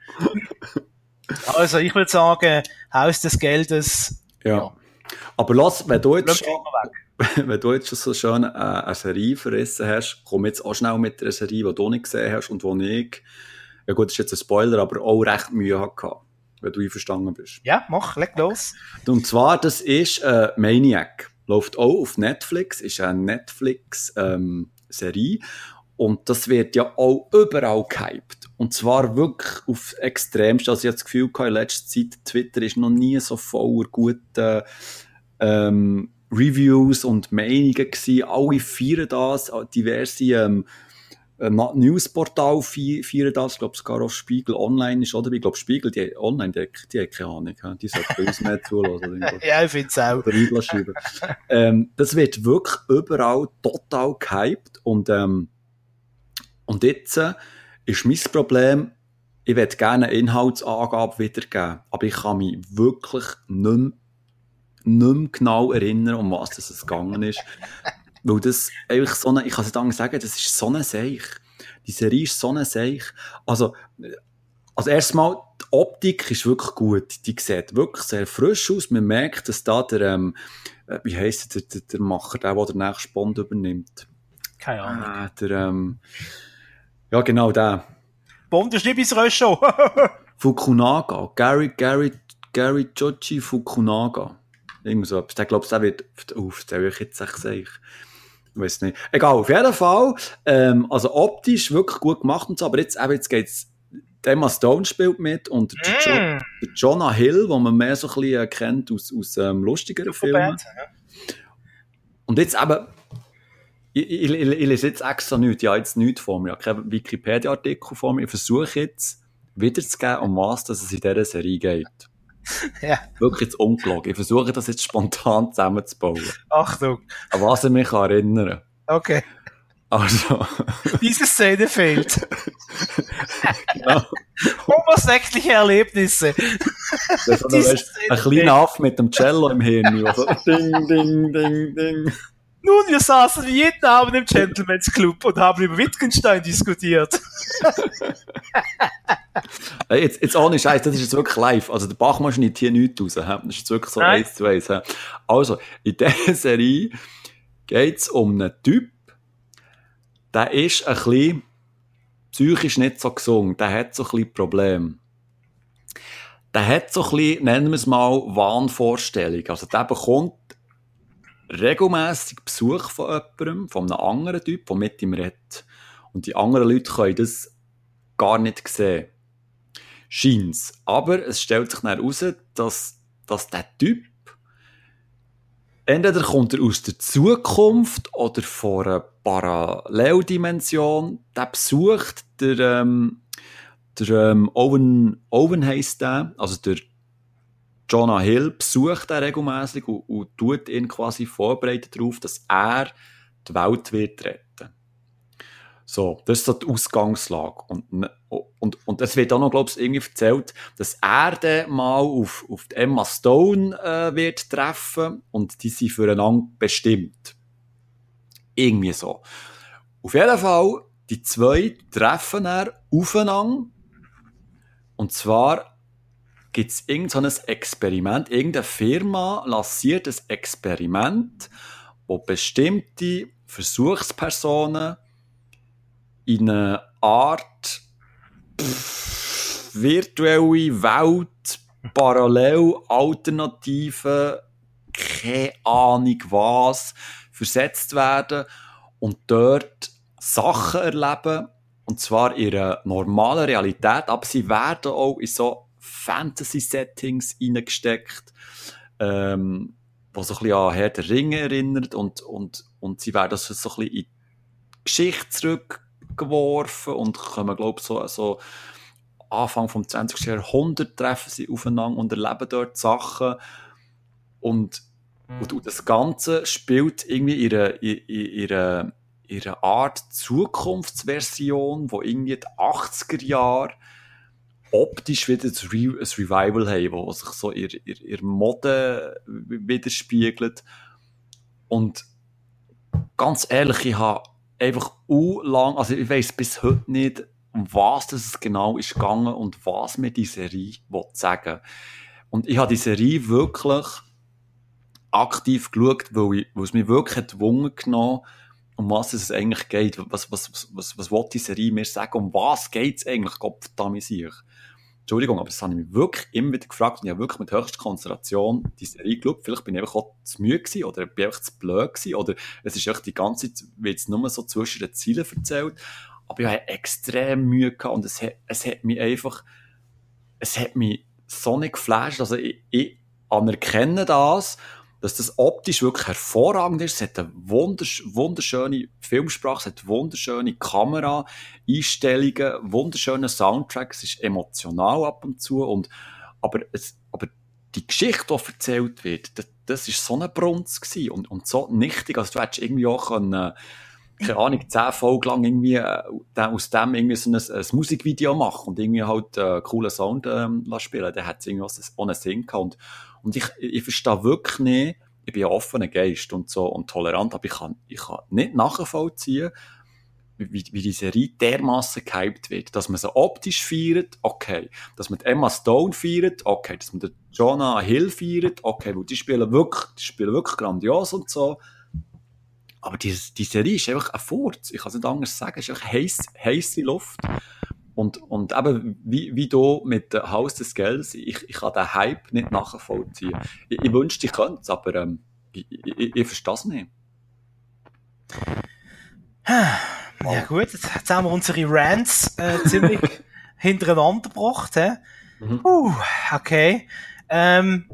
[1.57, 4.25] Also, ich würde sagen, Haus des Geldes.
[4.43, 4.75] Ja.
[5.37, 7.37] Aber lass, wenn du jetzt, weg.
[7.47, 10.99] wenn du jetzt schon so schön äh, eine Serie verrissen hast, komm jetzt auch schnell
[10.99, 13.23] mit einer Serie, die du nicht gesehen hast und wo ich,
[13.87, 16.13] ja gut, das ist jetzt ein Spoiler, aber auch recht Mühe hatte,
[16.61, 17.61] wenn du einverstanden bist.
[17.65, 18.75] Ja, mach, leg los.
[19.07, 21.31] Und zwar, das ist äh, Maniac.
[21.47, 25.39] Läuft auch auf Netflix, ist eine Netflix-Serie.
[25.97, 28.49] und das wird ja auch überall gehypt.
[28.57, 30.69] Und zwar wirklich auf extremst.
[30.69, 33.89] Also ich habe das Gefühl gehabt, in letzter Zeit, Twitter ist noch nie so voller
[33.91, 34.63] guten
[35.41, 38.25] ähm, Reviews und Meinungen gewesen.
[38.25, 40.71] Alle feiern das, diverse ähm, äh,
[41.39, 43.55] Newsportal fe- feiern das.
[43.55, 45.33] Ich glaube, sogar auch Spiegel Online ist, oder?
[45.33, 47.31] Ich glaube, Spiegel, die online, die, die haben keine
[47.65, 47.79] Ahnung.
[47.79, 49.25] Die sollten bei uns mehr zulassen.
[49.45, 50.19] Ja, ich finde es auch.
[50.19, 50.33] oder
[51.49, 55.49] ähm, das wird wirklich überall total gehypt und, ähm,
[56.67, 57.35] und jetzt äh,
[57.85, 58.93] ist mein Problem,
[59.45, 63.93] ich würde gerne eine Inhaltsangabe wiedergeben, aber ich kann mich wirklich nicht mehr,
[64.85, 67.41] nicht mehr genau erinnern, um was es gegangen ist.
[68.25, 70.83] Weil das eigentlich so eine, ich kann es nicht anders sagen, das ist so eine
[70.83, 71.23] Seich.
[71.87, 73.05] Die Serie ist so eine Seich.
[73.45, 73.77] Also,
[74.75, 77.27] also erstmal, die Optik ist wirklich gut.
[77.27, 78.91] Die sieht wirklich sehr frisch aus.
[78.91, 80.35] Man merkt, dass da der, ähm,
[80.87, 84.09] äh, wie heisst der, der, der Macher, der, der den nächsten Bond übernimmt.
[84.59, 85.05] Keine Ahnung.
[85.05, 85.99] Ah, der, ähm,
[87.11, 87.85] ja genau, der.
[88.49, 89.61] Bond ist nicht bis Röscho.
[90.39, 91.31] Fukunaga.
[91.37, 92.13] Gary, Gary,
[92.55, 94.39] Gary Joji Fukunaga.
[94.83, 95.35] Irgend so etwas.
[95.35, 97.67] Der glaubt, der wird, uff, der will ich jetzt sagen.
[98.55, 98.97] Ich weiß nicht.
[99.11, 100.15] Egal, auf jeden Fall,
[100.47, 103.71] ähm, also optisch wirklich gut gemacht und so, aber jetzt, eben, jetzt geht's,
[104.25, 107.97] der Emma Stone spielt mit und der, jo Mm, der Jonah Hill, den man mehr
[107.97, 110.57] so ein bisschen äh, kennt aus, aus ähm, lustigeren Filmen.
[110.59, 110.85] Ja.
[112.27, 112.87] Und jetzt eben,
[113.93, 116.67] ich, ich, ich, ich lese jetzt extra nichts, ich habe jetzt nichts vor mir, ich
[116.67, 119.23] habe keinen Wikipedia-Artikel vor mir, ich versuche jetzt
[119.57, 122.09] wiederzugeben, um was dass es in dieser Serie geht.
[122.83, 122.99] Ja.
[123.19, 124.11] Wirklich jetzt ungelogen.
[124.11, 126.23] Ich versuche das jetzt spontan zusammenzubauen.
[126.51, 127.01] Achtung.
[127.31, 129.23] An was ich mich kann erinnern Okay.
[129.91, 130.45] Also,
[131.01, 132.27] Diese Szene fehlt.
[133.75, 134.03] genau.
[134.67, 136.35] Homosexuelle Erlebnisse.
[137.27, 140.05] Das ist ein, kleiner Aff mit dem Cello im Hirn.
[140.05, 142.13] Also, ding, ding, ding, ding.
[142.67, 147.21] Nun, wir saßen jeden Abend im Gentleman's Club und haben über Wittgenstein diskutiert.
[149.89, 151.69] Äh, Jetzt, jetzt ohne Scheiß, das ist jetzt wirklich live.
[151.69, 153.15] Also der Bachmann schneidet hier nichts raus.
[153.15, 154.23] Das ist jetzt wirklich so Nein.
[154.23, 154.71] eins zu eins.
[155.27, 156.91] Also, in dieser Serie
[157.67, 158.91] geht es um einen Typ,
[160.33, 161.43] der ist ein bisschen
[162.31, 163.61] psychisch nicht so gesund.
[163.61, 164.95] Der hat so ein bisschen Probleme.
[166.55, 169.49] Der hat so ein bisschen, nennen wir es mal, Wahnvorstellungen.
[169.49, 170.35] Also der bekommt
[171.51, 175.65] regelmäßig Besuch von jemandem, von einem anderen Typ, der mit ihm redet.
[176.13, 177.53] Und die anderen Leute können das
[178.17, 179.09] gar nicht sehen.
[180.09, 180.73] Scheint's.
[180.85, 184.05] Aber es stellt sich dann heraus, dass, dass der Typ
[185.87, 191.21] entweder kommt er aus der Zukunft oder von einer Paralleldimension.
[191.37, 193.21] Der besucht der, ähm,
[193.99, 196.77] der ähm, Owen, Owen heisst der, also der
[197.95, 202.91] Jonah Hill besucht er regelmäßig und, und tut ihn quasi vorbereitet darauf, dass er
[203.47, 204.75] die Welt wird retten.
[205.87, 207.63] So, das ist so die Ausgangslage.
[207.69, 208.11] Und,
[208.59, 212.45] und, und es wird auch noch, glaube ich, irgendwie erzählt, dass er dann mal auf,
[212.51, 217.37] auf Emma Stone äh, wird treffen und die sind füreinander bestimmt.
[218.57, 219.23] Irgendwie so.
[220.03, 223.67] Auf jeden Fall, die zwei treffen er aufeinander.
[224.97, 225.74] Und zwar
[226.55, 228.31] gibt es irgendein so Experiment.
[228.31, 231.51] Irgendeine Firma lanciert ein Experiment,
[232.07, 234.97] wo bestimmte Versuchspersonen
[236.25, 237.83] in eine Art
[238.59, 241.59] pff, virtuelle Welt,
[241.93, 244.43] parallel, alternative,
[244.93, 246.95] keine Ahnung was
[247.33, 248.45] versetzt werden
[249.01, 251.49] und dort Sachen erleben,
[251.85, 255.64] und zwar in einer normalen Realität, aber sie werden auch in so
[256.05, 258.33] Fantasy-Settings hineingesteckt,
[258.99, 259.75] ähm,
[260.13, 263.55] wo so ein bisschen an Herr der Ringe erinnert und, und, und sie werden so,
[263.55, 264.09] so ein bisschen in die
[264.85, 268.41] Geschichte zurückgeworfen und kommen, glaube ich, so, so
[269.31, 270.27] Anfang vom 20.
[270.27, 273.37] Jahrhundert treffen sie aufeinander und erleben dort Sachen
[274.41, 274.83] und,
[275.41, 278.93] und, das Ganze spielt irgendwie ihre, ihre,
[279.27, 283.73] ihre Art Zukunftsversion, wo irgendwie die 80er Jahre
[284.75, 290.65] optisch wieder ein, Re ein Revival haben, wo sich so ihr, ihr, ihr Mode widerspiegelt.
[291.69, 292.05] Und
[293.17, 294.93] ganz ehrlich, ich habe einfach
[295.43, 299.97] lang, also ich weiß bis heute nicht, um was das genau ist gegangen und was
[299.97, 300.75] mir die Serie
[301.13, 301.61] sagen
[302.31, 303.87] Und ich habe die Serie wirklich
[305.13, 308.23] aktiv geschaut, weil, ich, weil es mich wirklich gezwungen genommen
[308.77, 309.99] um was es eigentlich geht.
[310.11, 312.19] Was, was, was, was, was will die Serie mir sagen?
[312.19, 313.39] Um was geht es eigentlich?
[313.39, 313.65] Gott
[314.01, 314.33] sich.
[315.05, 317.53] Entschuldigung, aber das habe ich mich wirklich immer wieder gefragt und ich habe wirklich mit
[317.53, 319.45] höchster Konzentration die Serie geschaut.
[319.45, 322.35] Vielleicht bin ich einfach auch zu müde gewesen oder bin einfach zu blöd gewesen oder
[322.63, 325.75] es ist echt die ganze Zeit, wie es nur so zwischen den Zielen erzählt.
[326.27, 329.45] Aber ich habe extrem Mühe gehabt und es hat, es hat mich einfach,
[330.39, 332.21] es hat mich so nicht geflasht.
[332.21, 332.99] Also ich, ich
[333.29, 334.57] anerkenne das
[335.05, 336.95] dass das optisch wirklich hervorragend ist.
[336.95, 345.05] Es hat eine wundersch wunderschöne Filmsprache, es hat wunderschöne Kamera-Einstellungen, wunderschönen Soundtrack, es ist emotional
[345.05, 345.63] ab und zu.
[345.63, 345.91] Und,
[346.41, 347.27] aber, es, aber
[347.75, 350.81] die Geschichte, die erzählt wird, das, das ist so eine Brunz
[351.11, 352.17] und, und so nichtig.
[352.17, 353.53] Also du hättest irgendwie auch können,
[354.21, 356.03] keine Ahnung, zehn Folgen lang irgendwie äh,
[356.35, 360.65] aus dem irgendwie so ein, ein Musikvideo machen und irgendwie halt äh, coolen Sound ähm,
[360.79, 361.13] spielen.
[361.13, 362.65] Dann hat es irgendwie auch einen Sinn gehabt.
[362.65, 362.79] Und,
[363.25, 367.35] und ich, ich verstehe wirklich nicht, ich bin ein offener Geist und so und tolerant,
[367.35, 369.51] aber ich kann, ich kann nicht nachvollziehen,
[370.37, 372.77] wie, wie die Serie dermaßen gehypt wird.
[372.77, 374.69] Dass man sie optisch feiert, okay.
[374.97, 376.77] Dass man Emma Stone feiert, okay.
[376.77, 378.95] Dass man Jonah Hill feiert, okay.
[378.95, 381.59] Weil die spielen wirklich, die spielen wirklich grandios und so.
[382.81, 384.71] Aber die, die Serie ist einfach ein Furz.
[384.71, 385.59] Ich kann es nicht anders sagen.
[385.59, 387.19] Es ist einfach heiß, heisse Luft.
[387.95, 391.95] Und, und eben, wie, wie du mit dem Haus des Geldes, ich, ich kann den
[391.95, 393.39] Hype nicht nachvollziehen.
[393.69, 395.21] Ich, ich wünschte, ich könnte es, aber ähm,
[395.53, 396.89] ich, ich, ich verstehe es nicht.
[399.47, 403.01] Ja gut, jetzt haben wir unsere Rants äh, ziemlich
[403.57, 404.75] hintereinander gebracht.
[404.75, 404.91] He?
[405.41, 405.61] Mhm.
[405.65, 405.95] Uh,
[406.33, 406.89] okay.
[407.29, 407.91] Ähm,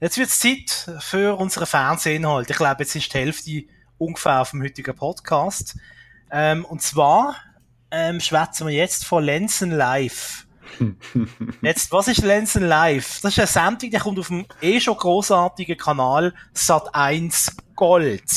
[0.00, 2.50] jetzt wird es Zeit für unsere Fernsehinhalt.
[2.50, 3.64] Ich glaube, jetzt ist die Hälfte
[3.98, 5.76] ungefähr vom heutigen Podcast.
[6.30, 7.36] Ähm, und zwar
[7.90, 10.46] ähm, schwätzen wir jetzt von Lenzen Live.
[11.62, 13.20] Jetzt, was ist Lenzen Live?
[13.22, 18.22] Das ist eine Sendung, die kommt auf dem eh schon großartigen Kanal Sat1 Gold.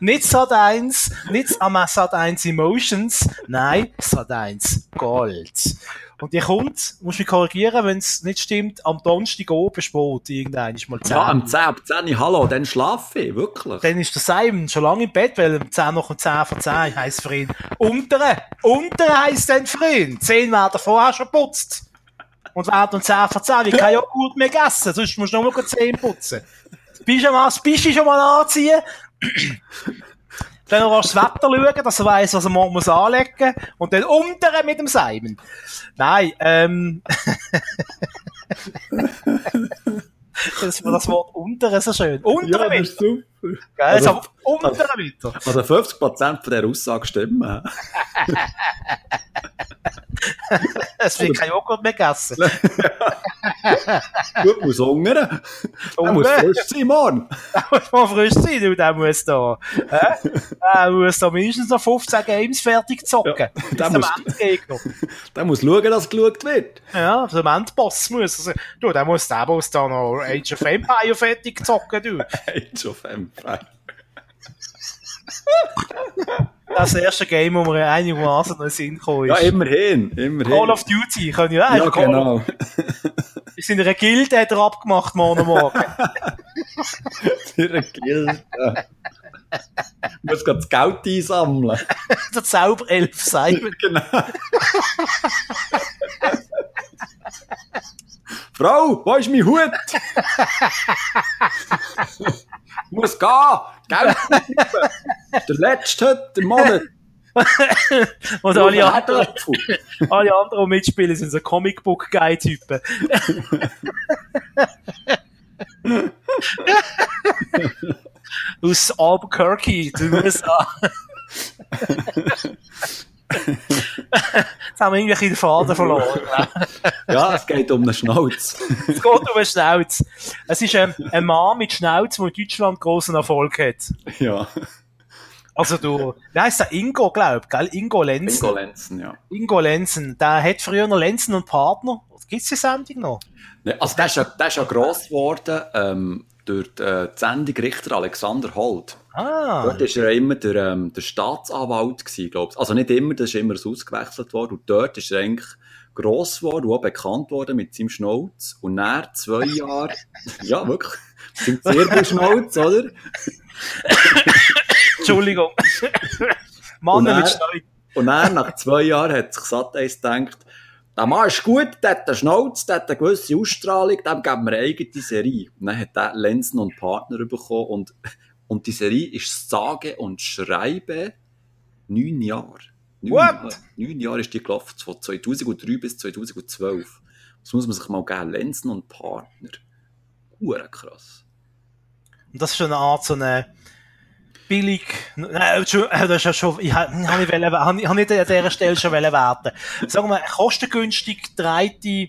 [0.00, 5.76] nicht Sat1, nicht Sat1 Emotions, nein, Sat1 Gold.
[6.24, 10.74] Und die kommt, muss mich korrigieren, wenn es nicht stimmt, am Donnerstag oben spät, irgendein
[10.74, 11.14] ist mal 10.
[11.14, 13.82] Ja, am 10, ab 10, hallo, dann schlafe ich, wirklich.
[13.82, 16.60] Dann ist der Simon schon lange im Bett, weil am 10 noch um 10 von
[16.60, 17.48] 10 heisst für ihn.
[17.76, 20.18] Untere, untere heisst dann für ihn.
[20.18, 21.90] 10 werden vorher schon putzt.
[22.54, 25.52] Und werden um 10 von 10, wie kein Joghurt mehr gegessen, sonst musst du nur
[25.52, 26.40] noch 10 putzen.
[27.04, 28.80] Pyjamas, bist du schon mal anziehen?
[30.68, 33.54] Dann noch das Wetter schauen, dass er weiss, was er morgen muss anlegen muss.
[33.78, 35.36] Und dann unten mit dem Simon.
[35.96, 37.02] Nein, ähm.
[40.60, 42.22] das, das Wort untere so schön.
[42.22, 42.84] Untere ja,
[43.76, 45.32] das ist also, also untere Meter.
[45.34, 47.62] Also 50% von dieser Aussage stimmen.
[50.98, 52.36] es wird kein Joghurt mehr gegessen.
[54.42, 55.40] Gut, muss hungern.
[55.98, 57.28] Der muss frisch sein, Mann.
[57.54, 59.58] Der muss mal frisch sein, du, der muss da.
[59.90, 63.34] Der muss da mindestens noch 15 Games fertig zocken.
[63.38, 64.06] Ja, der, muss,
[65.34, 66.82] der muss schauen, dass geschaut wird.
[66.92, 68.38] Ja, der Endboss muss.
[68.38, 72.20] Also, du, der muss, der muss da noch Age of Empire fertig zocken, du.
[72.20, 73.33] Age of Empire.
[76.76, 79.40] Das erste Game, wo mir einigermaßen noch Sinn gekommen ist.
[79.40, 80.52] Ja, immerhin, immerhin.
[80.52, 82.42] Call of Duty, können ja, ja genau.
[83.54, 85.84] Wir sind in einer Gilde, hat er abgemacht, morgen morgen.
[87.56, 88.42] in einer Gilde.
[90.02, 91.78] Ich muss gerade das Geld einsammeln.
[92.34, 93.74] Der Zauberelf Simon.
[93.80, 94.02] genau.
[98.52, 99.70] Frau, wo ist mein Hut?
[102.94, 103.58] Muss gehen.
[103.88, 104.16] Geld
[105.48, 106.82] Der letzte heute, der Monat.
[108.42, 109.26] Und alle anderen,
[110.10, 112.80] alle anderen, mitspielen, sind so Comicbook-Guy-Typen.
[118.62, 120.66] Aus Albuquerque, den USA.
[123.46, 126.20] Jetzt haben wir irgendwie den Faden verloren.
[127.08, 128.56] ja, es geht um eine Schnauz.
[128.88, 130.04] es geht um eine Schnauz.
[130.48, 133.76] Es ist ein, ein Mann mit Schnauz, der in Deutschland großen Erfolg hat.
[134.18, 134.46] Ja.
[135.54, 136.72] Also du, wie heisst der?
[136.72, 137.68] Ingo, glaub, gell?
[137.72, 138.44] Ingo Lenzen.
[138.44, 139.14] Ingo Lenzen, ja.
[139.30, 140.18] Ingo Lenzen.
[140.18, 142.02] Der hat früher noch Lenzen und Partner.
[142.28, 143.20] Gibt's die Sendung noch?
[143.62, 147.18] Ne, also der ist ja, der ist ja gross geworden ähm, durch die, äh, die
[147.18, 148.96] Sendung Richter Alexander Holt.
[149.12, 149.64] Ah.
[149.64, 153.36] Dort war er immer der, ähm, der Staatsanwalt, gewesen, glaubst Also nicht immer, das ist
[153.36, 154.58] immer ausgewechselt worden.
[154.58, 155.48] Und dort ist er eigentlich
[155.94, 158.56] gross geworden und auch bekannt worden mit seinem Schnauz.
[158.60, 159.94] Und nach zwei Jahren,
[160.42, 160.94] ja wirklich,
[161.46, 162.84] mit seinem Zirbelschnauz, oder?
[164.98, 165.50] Entschuldigung.
[166.80, 167.62] Mann mit Schnauz.
[167.94, 170.38] Und dann, nach zwei Jahren, hat sich Sat1 gedacht,
[170.96, 174.44] der Mann ist gut, der hat einen Schnauz, der hat eine gewisse Ausstrahlung, dem geben
[174.44, 175.50] wir eine eigene Serie.
[175.58, 177.94] Und dann hat er Lenzen und Partner bekommen und,
[178.46, 181.14] und die Serie ist sage und schreibe
[181.88, 182.58] neun Jahre.
[183.00, 183.20] Neun What?
[183.20, 187.00] Jahre, neun Jahre ist die gelaufen, von 2003 bis 2012.
[187.42, 189.50] Das muss man sich mal geben, Lenzen und Partner.
[190.40, 191.24] Hure krass.
[192.32, 193.53] Und das ist schon eine Art so eine
[194.48, 194.82] billig,
[195.16, 197.96] nein, schon, das ist ja schon, ich habe hab ich, wollen, hab, hab nicht an
[197.96, 199.50] dieser Stelle schon werten.
[199.88, 202.08] Sagen wir, kostengünstig dreite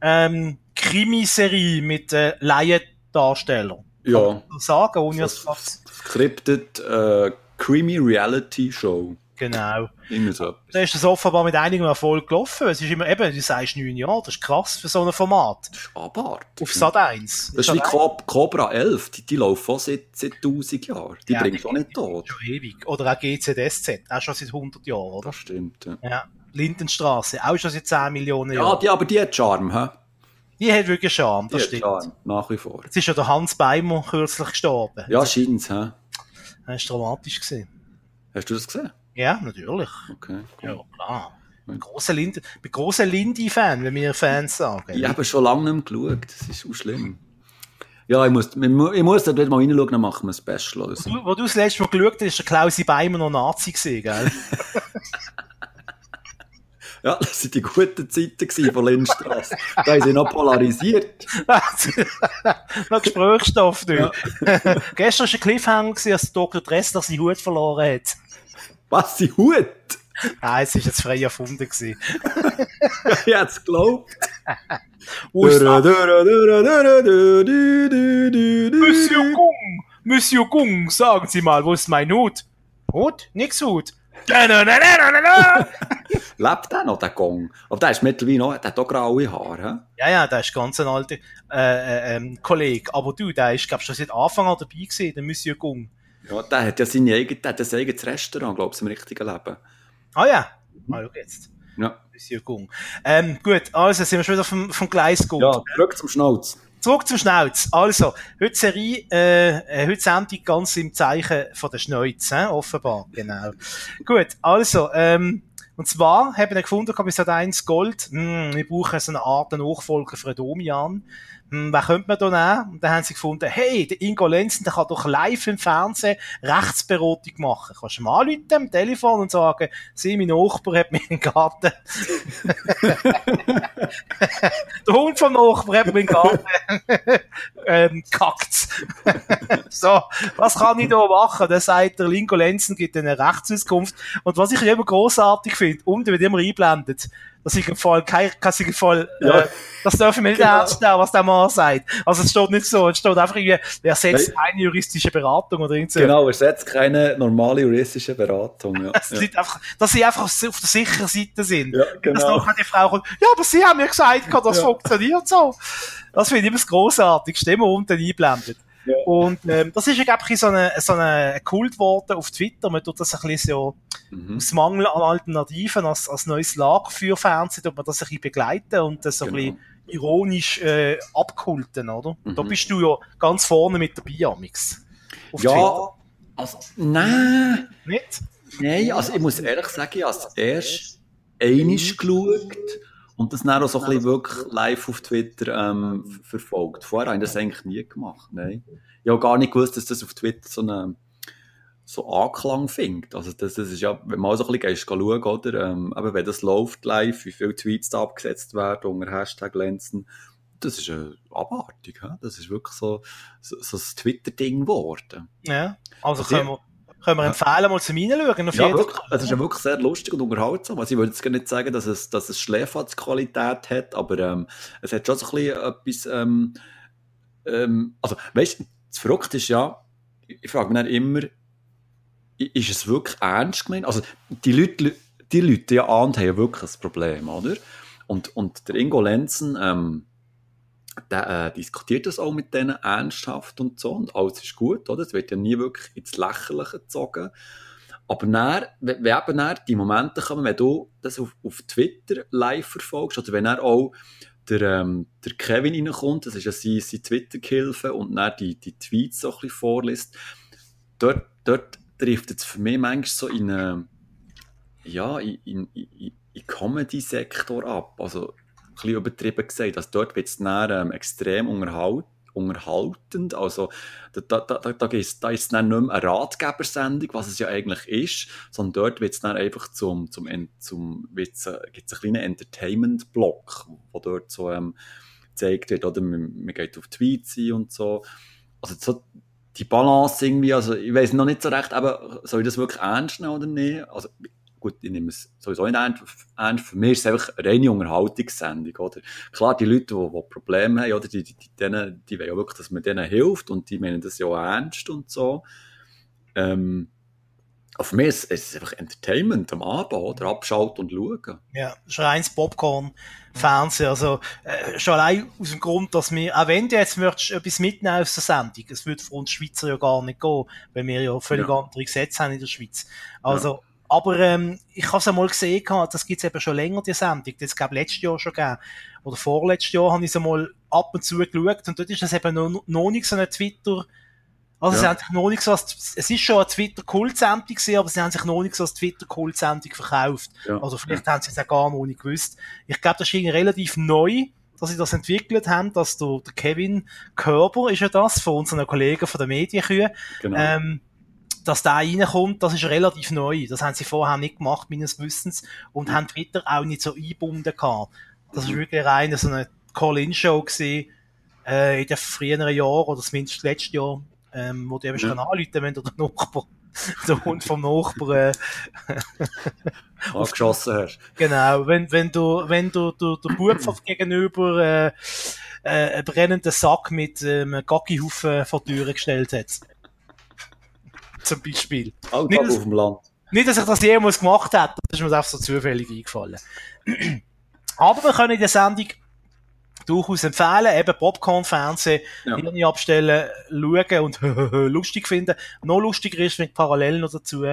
[0.00, 3.84] ähm, Krimiserie mit äh, Laiendarstellern.
[4.04, 4.42] Ja.
[4.58, 9.16] Sagen, ohne Das dass Scripted äh, Creamy Reality Show.
[9.36, 9.88] Genau.
[10.08, 10.54] Immer so.
[10.72, 12.68] Da ist das offenbar mit einigem Erfolg gelaufen.
[12.68, 15.68] Es ist immer, eben, du sagst neun Jahre, das ist krass für so ein Format.
[15.70, 16.62] Das ist abartig.
[16.62, 17.52] Auf Sat 1.
[17.54, 21.16] Das ist wie Co Cobra 11, die, die laufen auch seit, seit 1000 Jahren.
[21.28, 22.28] Die Ja, bringen auch nicht tot.
[22.28, 22.86] Schon ewig.
[22.86, 25.28] Oder auch GZSZ, auch schon seit 100 Jahren, oder?
[25.30, 25.84] Das stimmt.
[25.84, 26.24] Ja, Ja.
[26.52, 28.78] Lindenstraße, auch schon seit 10 Millionen ja Jahren.
[28.80, 29.88] die, aber die hat Charme, hä?
[30.58, 31.82] Die hat wirklich Charme, Die das hat stimmt.
[31.82, 32.80] Charme, nach wie vor.
[32.84, 35.04] Jetzt ist ja der Hans Beimer kürzlich gestorben.
[35.08, 35.90] Ja, scheint's, hä?
[36.66, 37.40] Das war dramatisch.
[37.40, 37.68] Gewesen.
[38.34, 38.90] Hast du das gesehen?
[39.16, 39.88] Ja, natürlich.
[40.12, 40.38] Okay.
[40.62, 41.32] Ja, klar.
[41.60, 42.40] Ich bin großer Lindy,
[42.70, 44.84] großer Lindy-Fan, wenn wir Fans sagen.
[44.94, 46.26] Ich habe schon lange nicht mehr geschaut.
[46.38, 47.18] Das ist auch schlimm.
[48.08, 50.58] Ja, ich muss, ich mu- ich muss dort wieder mal reinschauen, dann machen wir ein
[50.60, 50.88] Special.
[50.90, 51.10] Also.
[51.10, 54.02] Du, wo du das letzte Mal geschaut hast, ist der Klausi Beimer noch Nazi gewesen,
[54.02, 54.30] gell?
[57.02, 59.56] Ja, das waren die guten Zeiten von Lindstrasse.
[59.76, 61.24] da haben sie noch polarisiert.
[62.90, 64.10] noch Gesprächsstoff, du.
[64.96, 66.60] Gestern war ein Cliffhanger, als Dr.
[66.60, 68.16] Dressler seinen Hut verloren hat.
[68.88, 69.66] Was, sie Hut?
[70.40, 71.56] Nein, es war jetzt frei erfunden.
[71.58, 72.00] Gewesen.
[73.26, 74.10] ich hätte es geglaubt.
[78.72, 82.44] Monsieur Gung, Monsieur Gung, sagen Sie mal, wo ist mein Hut?
[82.92, 83.28] Hut?
[83.34, 83.92] Nix Hut.
[86.38, 87.50] Lebt der noch, der Gong?
[87.68, 89.86] Aber der ist mittlerweile noch, der hat auch graue Haare.
[89.96, 91.16] Ja, ja, der ist ganz ein alter
[91.52, 92.92] äh, äh, ähm, Kollege.
[92.92, 95.90] Aber du, der ist, glaub ich, schon seit Anfang an dabei gewesen, der Monsieur Gung.
[96.28, 99.26] Ja, der hat ja seine eigene, der hat ein eigenes Restaurant, glaubst du, im richtigen
[99.26, 99.56] Leben.
[100.14, 100.50] Ah ja,
[100.90, 101.50] ah, schau jetzt.
[101.76, 102.00] Ja.
[102.12, 102.70] Monsieur Gung.
[103.04, 105.42] Ähm, gut, also sind wir schon wieder vom, vom Gleis gut.
[105.42, 106.58] Ja, zurück zum Schnauz.
[106.80, 107.68] Zurück zum Schnauz.
[107.72, 113.06] Also, heute Serie, äh, äh, heute Sendung ganz im Zeichen von der Schnauz, äh, offenbar,
[113.12, 113.50] genau.
[114.04, 115.42] Gut, also, ähm,
[115.76, 119.52] und zwar haben wir gefunden, bei Sat 1 Gold, hm, wir brauchen so eine Art
[119.52, 121.02] Nachfolger für Domian.
[121.50, 122.72] Hm, wer könnte man da nehmen?
[122.72, 126.16] Und dann haben sie gefunden, hey, der Ingo Lenzen, der kann doch live im Fernsehen
[126.42, 127.76] Rechtsberatung machen.
[127.78, 131.72] Kannst du mal anrufen am Telefon und sagen, sie, mein Nachbar hat mir im Garten
[134.86, 136.44] der Hund vom Nachbar hat mir im Garten
[137.66, 138.68] ähm, kackt.
[139.70, 140.02] so,
[140.36, 141.46] was kann ich da machen?
[141.48, 143.94] Dann sagt der Lingo Lenzen, gibt eine Rechtsauskunft.
[144.24, 147.08] Und was ich immer großartig finde, unten wird immer einblendet,
[147.46, 149.42] dass ich im Fall kein, dass ich im Fall, Ja.
[149.42, 149.48] äh,
[149.84, 150.58] das dürfen wir nicht Genau.
[150.58, 151.88] ernst nehmen, was der Mann sagt.
[152.04, 155.74] Also es steht nicht so, es steht einfach irgendwie, er setzt eine juristische Beratung oder
[155.74, 156.00] irgend so.
[156.00, 158.74] Genau, er setzt keine normale juristische Beratung.
[158.84, 159.20] Ja, Das ja.
[159.20, 161.72] liegt einfach, dass sie einfach auf der sicheren Seite sind.
[161.76, 162.38] Ja, Dass genau.
[162.38, 164.64] nachher die Frau kommt, ja, aber sie haben mir gesagt, das Ja.
[164.64, 165.54] funktioniert so.
[166.12, 168.56] Das finde ich immer das Grossartigste, immer unten einblendet.
[168.86, 168.94] Ja.
[169.04, 172.70] Und ähm, das ist ja, glaube ich, so eine, so eine Kult geworden auf Twitter.
[172.70, 173.76] Man tut das ein bisschen so
[174.10, 174.36] Mhm.
[174.36, 178.20] aus Mangel an Alternativen als, als neues Lager für Fernsehen, tut man das ein bisschen
[178.20, 179.52] begleiten und das so ein Genau.
[179.56, 182.16] bisschen ironisch äh, abkulten, oder?
[182.24, 182.48] Da Mhm.
[182.48, 184.84] bist du ja ganz vorne mit dabei, Amix.
[185.32, 185.88] Auf Ja,
[186.36, 187.68] also, nein.
[187.84, 188.00] Twitter.
[188.04, 188.20] Nicht?
[188.60, 191.00] Nein, also ich muss ehrlich sagen, ich habe es erst
[191.42, 192.56] einisch geschaut
[193.16, 196.84] und das dann auch so ein bisschen wirklich live auf Twitter ähm, verfolgt.
[196.84, 198.64] Vorher habe ich das eigentlich nie gemacht, nein.
[199.04, 200.96] Ich habe gar nicht gewusst, dass das auf Twitter so einen
[201.84, 203.14] so Anklang findet.
[203.14, 205.94] Also das, das ist ja, wenn man mal so ein bisschen gehst, schauen, oder, ähm,
[205.96, 210.06] eben wenn das läuft live, wie viele Tweets da abgesetzt werden unter Hashtag Lenzen,
[210.58, 212.00] das ist eine Abartig.
[212.20, 213.02] Das ist wirklich so,
[213.40, 215.28] so, so ein Twitter-Ding geworden.
[215.42, 216.58] Ja, also, also können wir,
[217.06, 218.52] können wir empfehlen, mal zum Reinschauen.
[218.52, 220.78] ja, wirklich, es ist ja wirklich sehr lustig und unterhaltsam.
[220.78, 224.48] Also ich würde jetzt gar nicht sagen, dass es, dass es Schläferz-Qualität hat, aber ähm,
[224.82, 226.06] es hat schon so ein bisschen etwas...
[226.06, 226.54] Ähm,
[227.46, 229.84] ähm, also, weißt du, das Verrückte ist ja,
[230.26, 231.20] ich frage mich dann immer,
[232.38, 233.86] ist es wirklich ernst gemeint?
[233.86, 234.92] Also, die Leute,
[235.30, 237.56] die Leute, die ahnt, haben ja wirklich ein Problem, oder?
[238.08, 240.06] Und, und der Ingo Lenzen, ähm,
[241.10, 245.02] äh, diskutiert das auch mit denen ernsthaft und so und alles ist gut, oder?
[245.02, 247.30] Es wird ja nie wirklich ins Lächerliche gezogen.
[248.08, 252.66] Aber dann, wenn eben dann die Momente kommen, wenn du das auf, auf Twitter live
[252.66, 253.92] verfolgst, oder wenn er auch
[254.48, 258.78] der, ähm, der Kevin reinkommt, das ist ja sein, sein Twitter-Gehilfe, und dann die, die
[258.78, 260.16] Tweets so ein bisschen vorliest,
[260.98, 263.76] dort, dort trifft es für mich manchmal so in, äh,
[264.84, 268.00] ja, in, in, in, in Comedy-Sektor ab.
[268.00, 268.34] Also,
[268.76, 269.76] bisschen übertrieben gesagt.
[269.76, 273.34] Also dort wird es ähm, extrem unterhalt, unterhaltend.
[273.34, 273.70] Also,
[274.12, 277.48] da, da, da, da, ist, da ist dann nicht mehr eine Ratgebersendung, was es ja
[277.48, 282.00] eigentlich ist, sondern dort wird es dann einfach zum, zum, zum wird's, äh, gibt's einen
[282.00, 284.74] kleinen Entertainment-Block, wo dort so ähm,
[285.30, 288.04] gezeigt wird, oder man, man geht auf Tweets ein und so.
[288.60, 289.04] Also so
[289.56, 292.80] die Balance irgendwie, also ich weiß noch nicht so recht, aber soll ich das wirklich
[292.80, 293.88] ernst nehmen oder nicht?
[293.88, 294.08] Also
[294.66, 296.66] gut, ich nehme es sowieso nicht ernst.
[296.66, 299.00] Für mich ist es einfach eine reine Unterhaltungssendung, oder?
[299.32, 302.36] Klar, die Leute, die, die Probleme haben, oder, die, die, die, denen, die wollen ja
[302.36, 305.44] wirklich, dass man denen hilft und die meinen das ja auch ernst und so.
[306.34, 306.88] Ähm,
[307.78, 310.26] für mich ist es einfach Entertainment am Abend, oder?
[310.26, 311.38] Abschalten und schauen.
[311.52, 312.92] Ja, schon reines Popcorn.
[313.34, 313.88] Fernsehen.
[313.88, 317.58] Also, äh, schon allein aus dem Grund, dass wir, auch wenn du jetzt möchtest, etwas
[317.58, 321.02] mitnehmen aus der Sendung, es würde für uns Schweizer ja gar nicht gehen, weil wir
[321.02, 321.54] ja völlig ja.
[321.58, 322.86] andere Gesetze haben in der Schweiz.
[323.22, 323.75] Also, ja.
[323.88, 327.34] Aber ähm, ich habe es einmal gesehen, das gibt es eben schon länger, die Sendung.
[327.38, 328.56] Das gab letztes Jahr schon gegeben.
[329.04, 332.12] Oder vorletztes Jahr habe ich es einmal ab und zu geschaut und dort ist es
[332.12, 333.86] eben noch, noch nicht so ein Twitter,
[334.58, 334.80] also ja.
[334.80, 338.00] sie haben sich noch nicht so als, es ist schon eine Twitter-Kult-Sendung gewesen, aber sie
[338.00, 340.30] haben sich noch nicht so als Twitter-Kult-Sendung verkauft.
[340.46, 340.58] Ja.
[340.62, 341.12] Also vielleicht ja.
[341.12, 342.38] haben sie es auch gar noch nicht gewusst.
[342.66, 344.24] Ich glaube, das ist irgendwie relativ neu,
[344.58, 348.66] dass sie das entwickelt haben, dass der, der Kevin Körber ist ja das, von unseren
[348.66, 350.38] Kollegen von der Medienkühe, genau.
[350.38, 350.80] ähm,
[351.46, 353.46] dass der reinkommt, das ist relativ neu.
[353.48, 355.42] Das haben sie vorher nicht gemacht, meines Wissens,
[355.72, 355.92] und mhm.
[355.92, 357.92] haben Twitter auch nicht so eingebunden gehabt.
[358.32, 358.50] Das mhm.
[358.50, 360.90] ist wirklich rein so eine Call-In-Show gewesen,
[361.46, 365.48] äh, in den früheren Jahren, oder zumindest letztes Jahr, ähm, wo du eben schon anrufen
[365.52, 366.44] wenn du den Nachbar,
[367.08, 368.32] der Hund vom Nachbarn,
[368.88, 368.98] äh,
[370.14, 370.98] angeschossen hast.
[371.14, 374.92] Genau, wenn, wenn du, wenn du, du, der Bub gegenüber, äh,
[375.62, 379.60] äh, einen brennenden Sack mit ähm, einem Gaggihaufen vor die Tür gestellt hat
[381.26, 381.92] zum Beispiel.
[382.10, 382.98] Alltag nicht, auf dem Land.
[383.30, 386.38] Nicht, dass ich das jemals gemacht hätte, das ist mir einfach so zufällig eingefallen.
[387.76, 388.86] Aber wir können in der Sendung
[389.84, 392.68] durchaus empfehlen, eben Popcorn-Fernsehen, ja.
[392.68, 394.18] abstellen, schauen und
[394.72, 395.34] lustig finden.
[395.62, 397.44] Noch lustiger ist, wenn parallel noch dazu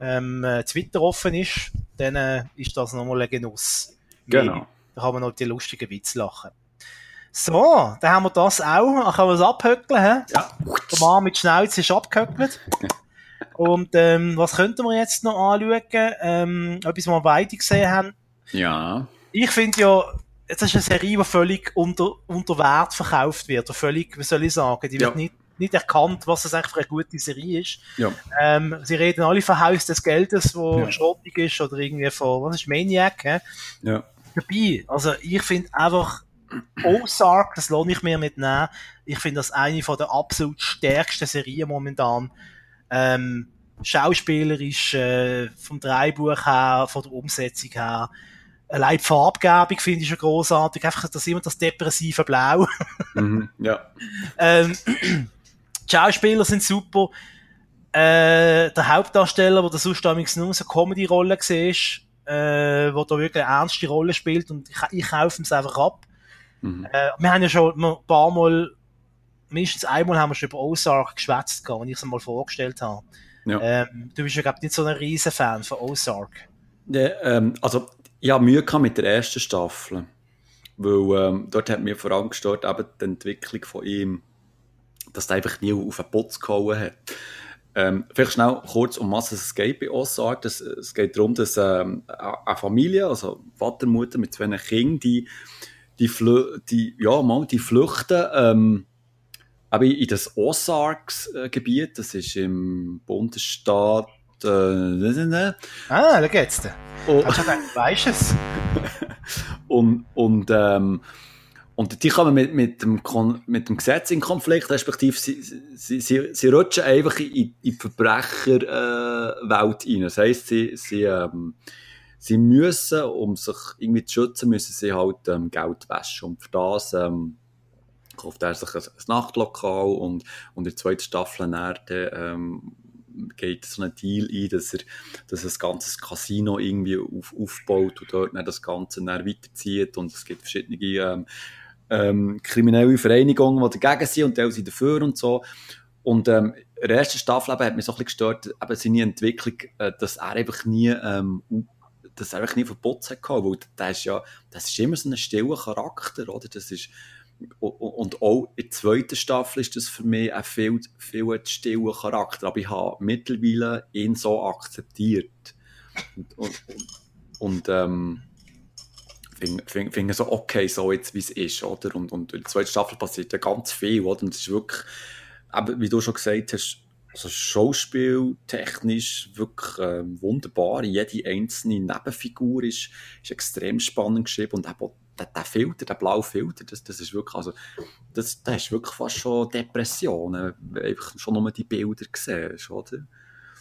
[0.00, 3.96] ähm, Twitter offen ist, dann äh, ist das nochmal ein Genuss.
[4.26, 4.66] Genau.
[4.94, 6.50] Da kann man noch die lustigen Witze lachen.
[7.30, 9.04] So, dann haben wir das auch.
[9.04, 10.02] Dann können wir es abhöckeln.
[10.02, 10.34] He?
[10.34, 10.50] Ja.
[10.90, 12.60] Der Mann mit Schnauze ist abgehöckelt.
[13.54, 15.82] Und ähm, was könnten wir jetzt noch anschauen?
[16.20, 18.14] Ähm, etwas, was wir beide gesehen haben.
[18.52, 19.06] Ja.
[19.32, 20.04] Ich finde ja,
[20.48, 23.68] das ist eine Serie, die völlig unter, unter Wert verkauft wird.
[23.68, 26.80] Oder völlig, wie soll ich sagen, die wird nicht, nicht erkannt, was das eigentlich für
[26.80, 27.78] eine gute Serie ist.
[27.96, 28.12] Ja.
[28.40, 30.92] Ähm, sie reden alle von Haus des Geldes, wo ja.
[30.92, 33.38] schrottig ist, oder irgendwie von, was ist Maniac, he?
[33.82, 34.04] Ja.
[34.34, 36.24] Dabei, also ich finde einfach,
[36.84, 38.68] Ozark, das lohne ich mir mitnehmen.
[39.04, 42.30] Ich finde das eine von der absolut stärksten Serien momentan
[42.92, 43.48] ähm,
[43.82, 48.10] schauspielerisch, äh, vom Dreibuch her, von der Umsetzung her.
[48.68, 50.84] Allein die Farbgebung finde ich schon großartig.
[50.84, 52.66] Einfach das immer das depressive Blau.
[53.14, 53.80] mhm, ja.
[54.38, 57.08] ähm, die Schauspieler sind super.
[57.92, 63.52] Äh, der Hauptdarsteller, der sonst damals nur so Comedy-Rolle war, äh, wo da wirklich eine
[63.52, 66.06] ernste Rolle spielt und ich, ich kaufe es einfach ab.
[66.62, 66.86] Mhm.
[66.90, 68.70] Äh, wir haben ja schon ein paar Mal
[69.52, 73.04] mindestens einmal haben wir schon über Ozark geschwätzt, wenn ich es mal vorgestellt habe.
[73.44, 73.60] Ja.
[73.60, 76.48] Ähm, du bist ja, glaube ich, nicht so ein riesen Fan von Ozark.
[76.86, 77.88] Ja, ähm, also,
[78.20, 80.06] ich habe Mühe mit der ersten Staffel.
[80.76, 84.22] Weil ähm, dort hat mir vor allem gestört, eben die Entwicklung von ihm,
[85.12, 86.94] dass er einfach nie auf den Putz gehauen hat.
[87.74, 90.42] Ähm, vielleicht schnell kurz um was es geht bei Ozark.
[90.42, 95.28] Das, es geht darum, dass ähm, eine Familie, also Vater, Mutter mit zwei Kindern, die,
[95.98, 96.10] die,
[96.70, 98.86] die, ja, mal, die flüchten ähm,
[99.72, 104.06] aber in das Ozarks-Gebiet, das ist im Bundesstaat.
[104.44, 105.52] Äh,
[105.88, 106.74] ah, da geht's dir.
[107.06, 107.24] Oh.
[107.24, 108.34] Hast du weißt es?
[109.68, 111.00] und, und, ähm,
[111.74, 113.00] und die kommen mit, mit, dem,
[113.46, 117.72] mit dem Gesetz in Konflikt, respektive sie, sie, sie, sie rutschen einfach in, in die
[117.72, 120.02] Verbrecherwelt äh, rein.
[120.02, 121.54] Das heisst, sie, sie, ähm,
[122.18, 126.28] sie müssen, um sich irgendwie zu schützen, müssen sie halt ähm, Geld waschen.
[126.28, 127.38] Und für das ähm,
[128.22, 132.76] kauft er sich ein, ein Nachtlokal und, und in der zweiten Staffel dann, ähm,
[133.36, 134.80] geht so einen Deal ein, dass er,
[135.28, 139.96] dass er das ganze Casino irgendwie auf, aufbaut und dort dann das Ganze dann weiterzieht
[139.96, 141.26] und es gibt verschiedene ähm,
[141.90, 145.44] ähm, kriminelle Vereinigungen, die dagegen sind und die sind dafür und so.
[146.02, 149.58] Und ähm, in der ersten Staffel hat mich so ein bisschen gestört, eben seine Entwicklung,
[149.78, 151.42] äh, dass er einfach nie, ähm,
[152.16, 155.16] dass er einfach nie verboten hat, weil das ist ja, das ist immer so ein
[155.16, 156.48] stiller Charakter, oder?
[156.48, 156.88] Das ist,
[157.60, 162.48] und auch in der zweiten Staffel ist das für mich ein viel, viel stiller Charakter,
[162.48, 165.54] aber ich habe mittlerweile ihn so akzeptiert.
[166.16, 166.62] Und, und,
[167.38, 168.22] und ähm,
[169.38, 171.94] finde find, find so, okay, so jetzt wie es ist, oder?
[171.94, 174.22] Und, und in der zweiten Staffel passiert ja ganz viel, oder?
[174.22, 174.82] Und es ist wirklich,
[175.54, 176.78] eben, wie du schon gesagt hast,
[177.12, 180.84] also schauspieltechnisch wirklich äh, wunderbar.
[180.84, 182.90] Jede einzelne Nebenfigur ist,
[183.22, 187.12] ist extrem spannend geschrieben und eben der, der Filter, der blaue Filter, das, das ist
[187.12, 187.52] wirklich, also,
[188.14, 193.06] das, das ist wirklich fast schon Depressionen, einfach schon nur die Bilder gesehen, oder?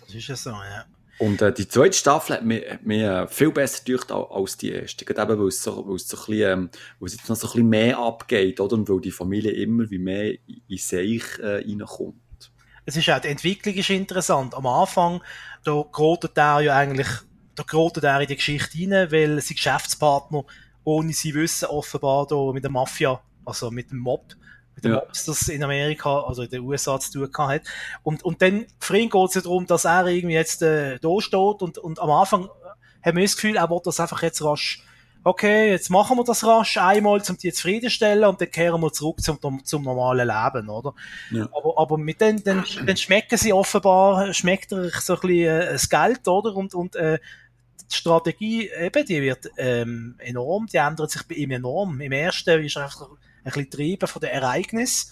[0.06, 0.86] Das ist ja so, ja.
[1.22, 4.72] Und äh, die zweite Staffel hat mir, hat mir äh, viel besser durch als die
[4.72, 5.06] erste.
[5.06, 7.36] Gerade eben, weil es, so, weil es, so ein bisschen, ähm, weil es jetzt noch
[7.36, 8.74] so ein bisschen mehr abgeht, oder?
[8.74, 10.34] Und weil die Familie immer wie mehr
[10.68, 12.16] in sich äh, reinkommt.
[12.86, 14.56] Es ist auch, die Entwicklung ist interessant.
[14.56, 15.22] Am Anfang,
[15.64, 17.10] da gerät er ja eigentlich,
[17.54, 20.44] da gerät er in die Geschichte rein, weil sein Geschäftspartner
[20.84, 24.34] ohne sie Wissen offenbar da mit der Mafia, also mit dem Mob,
[24.76, 25.00] mit dem ja.
[25.00, 27.64] Mobs, das in Amerika, also in den USA zu tun hat.
[28.04, 31.22] Und, und dann, für ihn geht es ja darum, dass er irgendwie jetzt äh, da
[31.22, 32.50] steht und, und am Anfang
[33.04, 34.84] haben wir das Gefühl, er will das einfach jetzt rasch
[35.24, 39.22] okay, jetzt machen wir das rasch einmal, um die zufriedenstellen und dann kehren wir zurück
[39.22, 40.94] zum, zum normalen Leben, oder?
[41.30, 41.48] Ja.
[41.52, 45.72] Aber, aber mit denen, dann, dann schmecken sie offenbar, schmeckt er so ein bisschen äh,
[45.74, 46.56] das Geld, oder?
[46.56, 47.20] Und, und äh,
[47.92, 52.00] die Strategie, eben, die wird ähm, enorm, die ändert sich bei ihm enorm.
[52.02, 55.12] Im ersten ist er einfach ein bisschen getrieben von den Ereignissen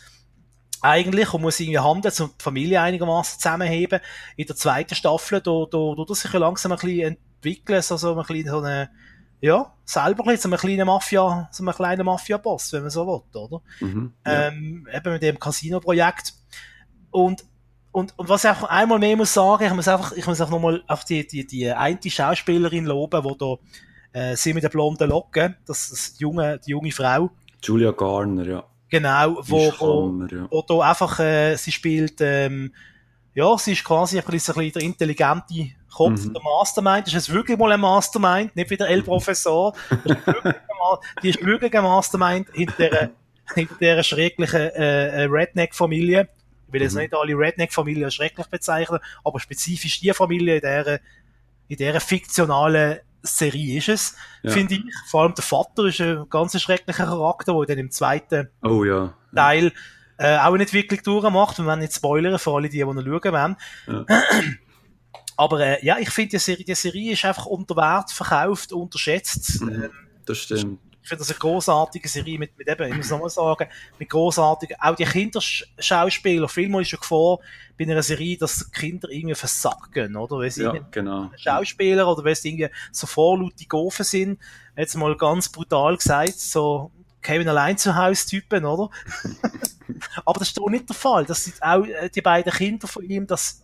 [0.82, 4.00] eigentlich und muss irgendwie handeln, um die Familie einigermaßen zusammenheben.
[4.38, 7.98] In der zweiten Staffel, da, da, da, da sich ja langsam ein bisschen entwickeln, so,
[7.98, 8.90] so ein bisschen so eine,
[9.42, 13.08] ja, selber ein bisschen so ein kleiner Mafia, so ein kleiner Mafia-Boss, wenn man so
[13.08, 13.62] will, oder?
[13.80, 14.48] Mhm, ja.
[14.48, 16.34] ähm, eben mit dem Casino-Projekt.
[17.12, 17.44] Und
[17.92, 20.50] und, und was ich auch einmal mehr muss sagen, ich muss einfach, ich muss auch
[20.50, 23.56] nochmal auf die, die, die eine Schauspielerin loben, wo da,
[24.12, 27.32] äh, sie mit der blonden Locke, das ist die junge, die junge Frau.
[27.64, 28.64] Julia Garner, ja.
[28.90, 30.48] Genau, wo, Hammer, ja.
[30.50, 32.74] wo, wo da einfach, äh, sie spielt, ähm,
[33.34, 36.34] ja, sie ist quasi ein bisschen, der intelligente Kopf, mhm.
[36.34, 37.08] der Mastermind.
[37.08, 39.74] Das ist wirklich mal ein Mastermind, nicht wie der El-Professor.
[41.24, 43.10] die ist wirklich ein Mastermind hinter der,
[43.54, 46.30] hinter der schrecklichen äh, äh Redneck-Familie.
[46.70, 47.02] Ich will jetzt mhm.
[47.02, 51.00] nicht alle Redneck-Familien schrecklich bezeichnen, aber spezifisch die Familie in dieser,
[51.68, 54.52] in dieser fiktionalen Serie ist es, ja.
[54.52, 54.84] finde ich.
[55.08, 59.14] Vor allem der Vater ist ein ganz schrecklicher Charakter, der dann im zweiten oh, ja.
[59.34, 59.74] Teil
[60.20, 61.58] äh, auch eine Entwicklung durchmacht.
[61.58, 63.56] Wir werden nicht spoilern für alle, die, die noch schauen wollen.
[63.88, 64.06] Ja.
[65.38, 69.62] Aber äh, ja, ich finde, die Serie, die Serie ist einfach unter Wert verkauft, unterschätzt.
[69.62, 69.90] Mhm,
[70.26, 70.80] das stimmt
[71.10, 74.96] finde das eine großartige Serie mit, mit eben, ich muss nochmal sagen, mit großartigen, auch
[74.96, 77.40] die Kinderschauspieler, vielmal ist ja Gefahr
[77.78, 80.38] bei einer Serie, dass Kinder irgendwie versacken, oder?
[80.38, 81.32] Weil sie ja, genau.
[81.38, 84.40] Schauspieler oder weil sie irgendwie so vorlaute Gofen sind,
[84.78, 86.92] jetzt mal ganz brutal gesagt, so
[87.22, 88.90] Kevin allein zu Haus Typen, oder?
[90.26, 91.26] Aber das ist doch nicht der Fall.
[91.26, 93.62] Das sind auch äh, die beiden Kinder von ihm, das,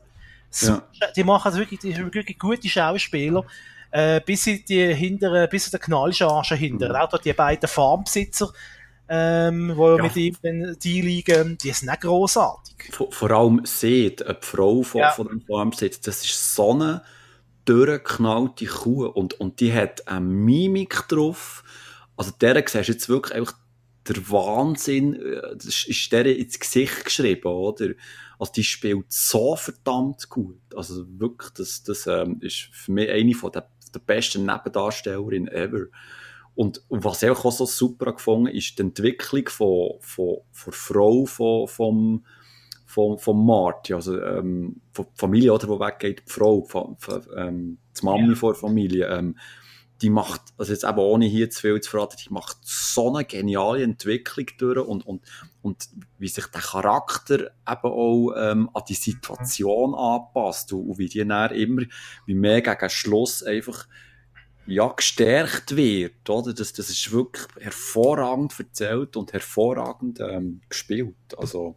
[0.62, 0.82] ja.
[1.16, 3.46] die machen wirklich, die sind wirklich gute Schauspieler
[3.96, 6.90] äh, bis in die hinteren, bis in der Knallcharge hinter.
[6.90, 6.96] Mhm.
[6.96, 8.52] Auch die beiden Farmbesitzer,
[9.08, 10.04] ähm, wo ja.
[10.04, 10.36] mit ihm
[10.84, 12.90] die liegen, die sind nicht grossartig.
[12.92, 15.12] Vor, vor allem sieht eine Frau von, ja.
[15.12, 17.04] von dem Farmbesitzer, das ist so eine
[17.64, 21.64] durchgeknallte Kuh und, und die hat eine Mimik drauf.
[22.18, 23.54] Also der siehst du jetzt wirklich einfach
[24.08, 27.92] der Wahnsinn, äh, das ist der ins Gesicht geschrieben, oder?
[28.38, 30.60] Also die spielt so verdammt gut.
[30.76, 33.64] Also wirklich, das, das ähm, ist für mich eine von den
[33.96, 35.88] der besten Nebendarstellerin ever.
[36.56, 41.68] Und, was ich auch so super gefunden ist die Entwicklung von, von, von Frau von,
[41.68, 42.26] vom,
[42.86, 47.26] von, von Marty, also ähm, von der Familie, oder, die weggeht, die Frau, von, von,
[47.36, 48.36] ähm, die Mami ja.
[48.36, 49.38] von der Familie, ähm,
[50.02, 53.26] die macht, also jetzt eben ohne hier zu viel zu verraten, die macht so eine
[53.26, 55.24] geniale Entwicklung durch und, und,
[55.66, 55.90] und
[56.20, 61.28] wie sich der Charakter eben auch ähm, an die Situation anpasst und, und wie die
[61.28, 61.82] dann immer,
[62.28, 63.88] wie mehr gegen Schluss einfach
[64.68, 66.54] ja, gestärkt wird, oder?
[66.54, 71.16] Das, das ist wirklich hervorragend erzählt und hervorragend ähm, gespielt.
[71.36, 71.76] Also,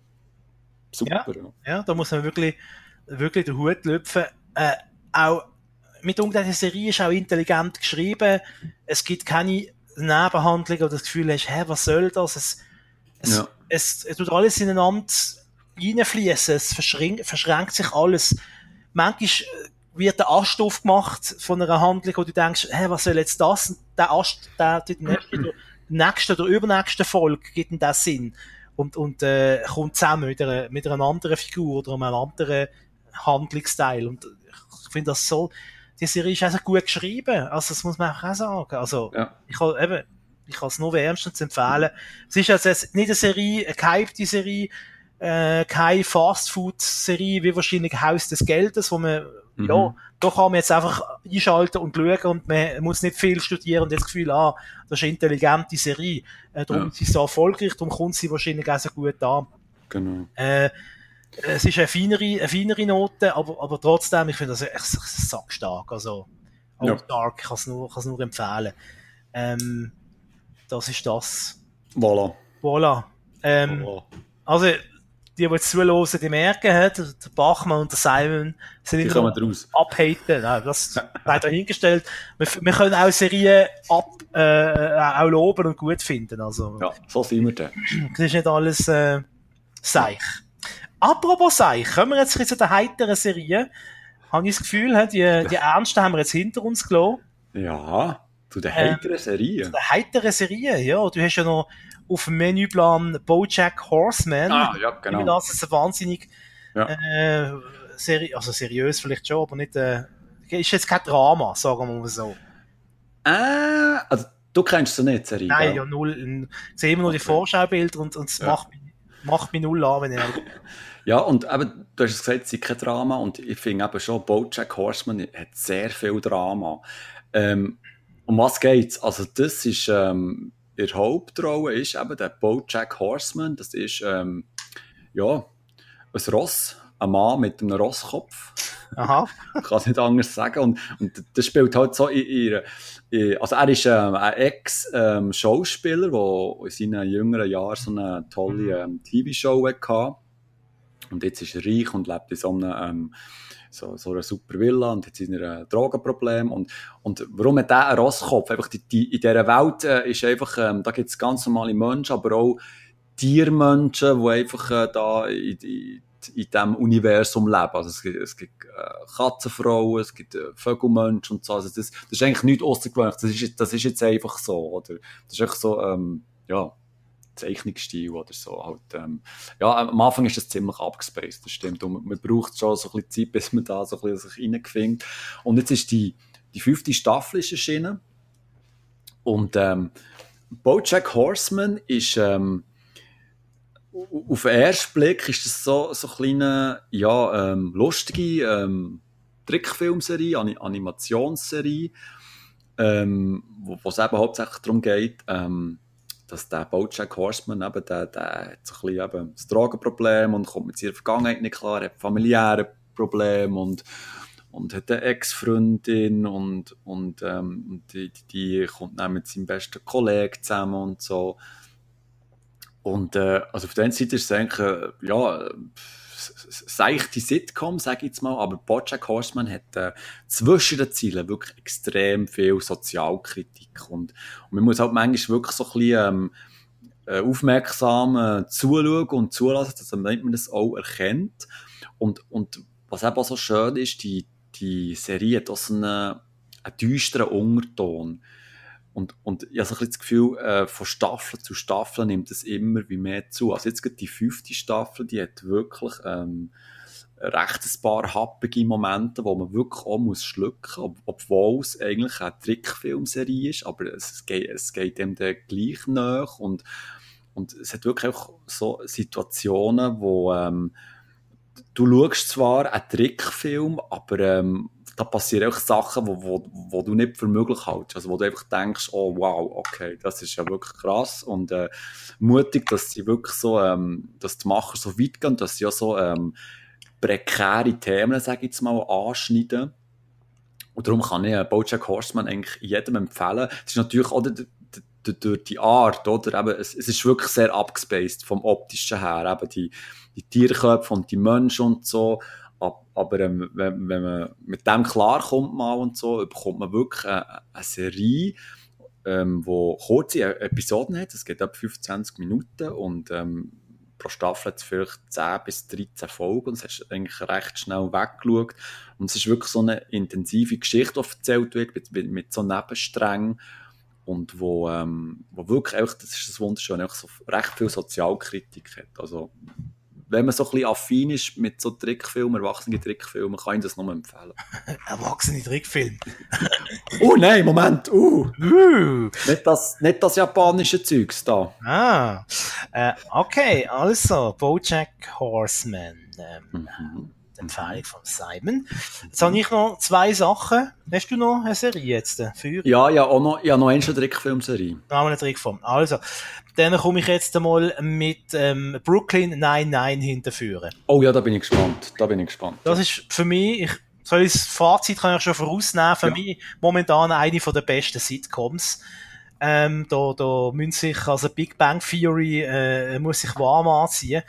[0.93, 1.25] super.
[1.27, 1.53] Ja, ja.
[1.67, 2.57] ja, da muss man wirklich,
[3.07, 4.25] wirklich den Hut lüpfen.
[4.55, 4.73] Äh,
[5.13, 5.45] auch
[6.03, 8.41] mit dieser Serie ist auch intelligent geschrieben.
[8.85, 9.67] Es gibt keine
[9.97, 12.37] Nebenhandlung oder das Gefühl hast, hä, was soll das?
[12.37, 12.59] Es,
[13.21, 13.49] es, ja.
[13.69, 15.13] Es, es tut alles ineinander
[15.81, 18.37] reinfließen, es verschränkt, verschränkt sich alles.
[18.93, 19.47] Manchmal
[19.95, 23.77] wird der Ast aufgemacht von einer Handlung, wo du denkst, hä, was soll jetzt das?
[23.97, 25.53] Der Ast, der, der, der
[25.89, 28.35] nächste oder übernächste Folge gibt denn das Sinn
[28.77, 32.69] und, und äh, kommt zusammen mit einer, mit einer anderen Figur oder einem anderen
[33.13, 34.07] Handlungsteil.
[34.07, 35.51] Und ich finde das so,
[36.01, 37.49] die Serie ist also gut geschrieben.
[37.49, 38.77] Also, das muss man auch sagen.
[38.77, 39.35] Also, ja.
[39.49, 40.05] ich kann eben,
[40.49, 41.91] ich kann es nur wärmstens empfehlen.
[42.29, 44.69] Es ist also nicht eine Serie, eine gehypte Serie,
[45.19, 49.27] äh, keine Fast-Food-Serie, wie wahrscheinlich Haus des Geldes, wo man,
[49.57, 49.67] mhm.
[49.67, 53.85] ja, da kann man jetzt einfach einschalten und schauen und man muss nicht viel studieren
[53.85, 54.55] und das Gefühl, ah,
[54.89, 56.23] das ist eine intelligente Serie.
[56.53, 56.89] Äh, darum ja.
[56.89, 59.47] ist sie so erfolgreich, darum kommt sie wahrscheinlich auch so gut an.
[59.89, 60.27] Genau.
[60.35, 60.71] Äh,
[61.43, 65.93] es ist eine feinere, eine feinere Note, aber, aber trotzdem, ich finde das echt sackstark.
[65.93, 66.27] Also,
[66.79, 66.95] auch ja.
[66.95, 68.73] Dark, ich kann es nur, nur empfehlen.
[69.33, 69.93] Ähm,
[70.69, 71.61] das ist das.
[71.95, 72.35] Voilà.
[72.63, 73.05] Voilà.
[73.43, 74.03] Ähm, voilà.
[74.45, 76.93] Also, die, die jetzt zuhören, die merken, der
[77.35, 79.69] Bachmann und der Simon sind kommen raus.
[79.73, 80.43] abhaten.
[80.43, 80.95] Nein, das
[81.25, 82.05] sei dahingestellt.
[82.39, 86.41] Wir, wir können auch Serien ab, äh, auch loben und gut finden.
[86.41, 87.71] Also, ja, so sind wir dann.
[88.17, 89.21] Das ist nicht alles äh,
[89.81, 90.19] seich.
[91.01, 93.71] Apropos seich, kommen wir jetzt zu der heiteren Serie.
[94.33, 97.23] Habe ich das Gefühl, die, die Ernsten haben wir jetzt hinter uns gelassen.
[97.55, 99.65] Ja, zu der heiteren ähm, Serie.
[99.65, 101.09] Zu der heiteren Serie, ja.
[101.09, 101.69] Du hast ja noch
[102.09, 104.51] auf dem Menüplan Bojack Horseman.
[104.51, 105.25] Ah, ja, genau.
[105.25, 106.29] Das ist eine wahnsinnig
[106.75, 106.89] ja.
[106.89, 107.53] äh,
[107.97, 110.05] seri also seriös vielleicht schon, aber nicht, äh,
[110.49, 112.37] ist jetzt kein Drama, sagen wir mal so.
[113.25, 115.49] Äh, also du kennst sie nicht, Serie?
[115.49, 116.49] Nein, ja, null.
[116.75, 117.19] Ich sehe immer nur okay.
[117.19, 118.47] die Vorschaubilder und, und es ja.
[118.47, 118.81] macht, mich,
[119.25, 120.21] macht mich null an, wenn ich
[121.05, 124.27] Ja, und eben, du hast gesagt, es ist kein Drama und ich finde eben schon,
[124.27, 126.83] Bojack Horseman hat sehr viel Drama.
[127.33, 127.79] Ähm,
[128.29, 129.03] um was geht's?
[129.03, 133.57] Also das ist ähm, in der Hauptrolle ist eben der Bojack Horseman.
[133.57, 134.45] Das ist, ähm,
[135.15, 135.47] ja,
[136.13, 138.53] ein Ross, ein Mann mit einem Rosskopf.
[138.95, 139.27] Aha.
[139.57, 140.61] ich kann es nicht anders sagen.
[140.61, 142.63] Und, und das spielt halt so in ihrer,
[143.41, 149.03] also er ist ähm, ein Ex-Schauspieler, der in seinen jüngeren Jahren so eine tolle ähm,
[149.03, 150.17] TV-Show hatte.
[151.11, 153.15] Und jetzt ist er reich und lebt in so einem, ähm,
[153.71, 156.53] so, so einer super Villa und hat seine Drogenprobleme.
[156.53, 156.71] Und,
[157.03, 158.51] und warum hat der einen Rosskopf?
[158.51, 161.75] Einfach die, die, in dieser Welt äh, ist einfach, ähm, da gibt es ganz normale
[161.75, 162.57] Menschen, aber auch
[163.17, 166.03] Tiermenschen, die einfach äh, da in, in,
[166.35, 167.71] in diesem Universum leben.
[167.73, 171.55] Also es gibt, es gibt äh, Katzenfrauen, es gibt äh, Vögelmenschen und so.
[171.55, 173.21] Also das, das ist eigentlich nichts außergewöhnliches.
[173.23, 174.95] Das ist, das ist jetzt einfach so, oder?
[175.27, 176.73] Das ist einfach so, ähm, ja,
[177.39, 178.65] Zeichnungsstil oder so.
[178.65, 179.23] Halt, ähm,
[179.61, 181.83] ja, am Anfang ist das ziemlich abgespaced, das stimmt.
[181.83, 185.05] Und man braucht schon so ein bisschen Zeit, bis man da so ein bisschen sich.
[185.45, 186.15] Und jetzt ist die,
[186.55, 188.01] die fünfte Staffel ist erschienen.
[189.23, 189.91] Und ähm,
[190.51, 192.65] Bojack Horseman ist ähm,
[194.29, 199.01] auf den ersten Blick ist das so, so eine kleine, ja, ähm, lustige ähm,
[199.47, 201.91] Trickfilmserie, Animationsserie,
[202.79, 205.79] ähm, wo es eben hauptsächlich darum geht, ähm,
[206.29, 210.47] dass der Bojack Horseman eben, der, der hat so ein bisschen eben das Drogenproblem und
[210.47, 213.83] kommt mit seiner Vergangenheit nicht klar, hat familiäre Probleme und,
[214.53, 218.27] und hat eine Ex-Freundin und, und, ähm, die, die,
[218.61, 221.37] die kommt dann mit seinem besten Kollegen zusammen und so.
[222.83, 225.49] Und äh, also auf der einen Seite ist es eigentlich, äh, ja,
[226.19, 229.93] seichte Sitcom, sage ich jetzt mal, aber Bojack Horseman hat äh,
[230.27, 235.65] zwischen den Zielen wirklich extrem viel Sozialkritik und, und man muss halt manchmal wirklich so
[235.65, 236.31] ein bisschen ähm,
[237.07, 241.47] äh, aufmerksam äh, zuschauen und zulassen, dass man das auch erkennt
[241.99, 245.85] und, und was eben auch so schön ist, die, die Serie hat auch so einen,
[245.85, 248.23] einen düsteren Unterton.
[248.99, 252.43] Und, und ich habe so ein das Gefühl, äh, von Staffel zu Staffel nimmt es
[252.43, 253.53] immer wie mehr zu.
[253.53, 256.51] Also jetzt gerade die fünfte Staffel, die hat wirklich ähm,
[257.21, 262.21] recht ein paar happige Momente, wo man wirklich auch muss schlucken muss, obwohl es eigentlich
[262.21, 266.65] eine Trickfilmserie ist, aber es geht, es geht dem dann gleich nach und,
[267.35, 270.75] und es hat wirklich auch so Situationen, wo ähm,
[271.75, 276.95] du schaust zwar einen Trickfilm, aber ähm, da passieren auch Sachen, wo, wo, wo du
[276.95, 277.95] nicht für möglich hältst.
[277.95, 281.69] Also wo du einfach denkst, oh wow, okay, das ist ja wirklich krass und äh,
[282.19, 285.71] mutig, dass sie wirklich so, ähm, dass die Macher so weit gehen, dass sie ja
[285.71, 286.35] so ähm,
[287.01, 289.73] prekäre Themen, sage ich jetzt mal, anschneiden.
[290.75, 293.49] Und darum kann ich Bojack Horseman eigentlich jedem empfehlen.
[293.65, 294.23] Es ist natürlich auch
[295.03, 296.41] durch die Art, oder?
[296.41, 299.39] Eben, es, es ist wirklich sehr abgespaced vom optischen her.
[299.41, 299.71] Eben die,
[300.17, 302.21] die Tierköpfe und die Menschen und so.
[302.99, 307.43] Aber ähm, wenn, wenn man mit dem klarkommt mal und so, bekommt man wirklich eine,
[307.53, 308.35] eine Serie,
[309.05, 311.15] ähm, wo kurze Episoden hat.
[311.15, 313.53] Es geht ab 25 Minuten und ähm,
[313.99, 317.93] pro Staffel hat es vielleicht 10 bis 13 Folgen und es ist eigentlich recht schnell
[317.93, 318.55] weggeschaut.
[318.99, 323.41] Und es ist wirklich so eine intensive Geschichte, die erzählt wird, mit, mit so Nebensträngen
[324.05, 328.77] und wo, ähm, wo wirklich einfach, das ist das Wunderschöne, einfach so recht viel Sozialkritik
[328.77, 328.99] hat.
[328.99, 329.31] Also,
[330.09, 333.77] wenn man so ein bisschen affin ist mit so Trickfilmen, erwachsenen Trickfilmen, kann ich das
[333.77, 334.33] nur empfehlen.
[334.87, 335.99] Erwachsene Trickfilm?
[337.01, 338.31] oh nein, Moment, uh.
[338.41, 339.11] uh.
[339.27, 341.53] Nicht, das, nicht das japanische Zeugs da.
[341.65, 342.25] Ah,
[342.73, 345.97] äh, okay, also, Bojack Horseman.
[346.19, 347.11] Ähm, mhm.
[347.39, 348.67] Empfehlung von Simon.
[349.05, 350.73] Jetzt habe ich noch zwei Sachen.
[350.93, 352.21] Hast du noch eine Serie jetzt?
[352.21, 352.67] Äh, für?
[352.67, 354.77] Ja, ja, auch noch, ja, noch eine Trickfilmserie.
[354.91, 355.59] Noch eine Trickfilm.
[355.63, 355.99] Also,
[356.57, 360.75] dann komme ich jetzt einmal mit ähm, Brooklyn 99 hinterführen.
[360.87, 361.93] Oh ja, da bin ich gespannt.
[361.99, 362.59] Da bin ich gespannt.
[362.65, 363.71] Das ist für mich, ich,
[364.03, 366.15] soll ich das Fazit kann ich schon vorausnehmen, für ja.
[366.15, 368.81] mich momentan eine der besten Sitcoms.
[369.41, 374.23] Ähm, da, da müssen sich, also Big Bang Theory, äh, muss sich warm anziehen.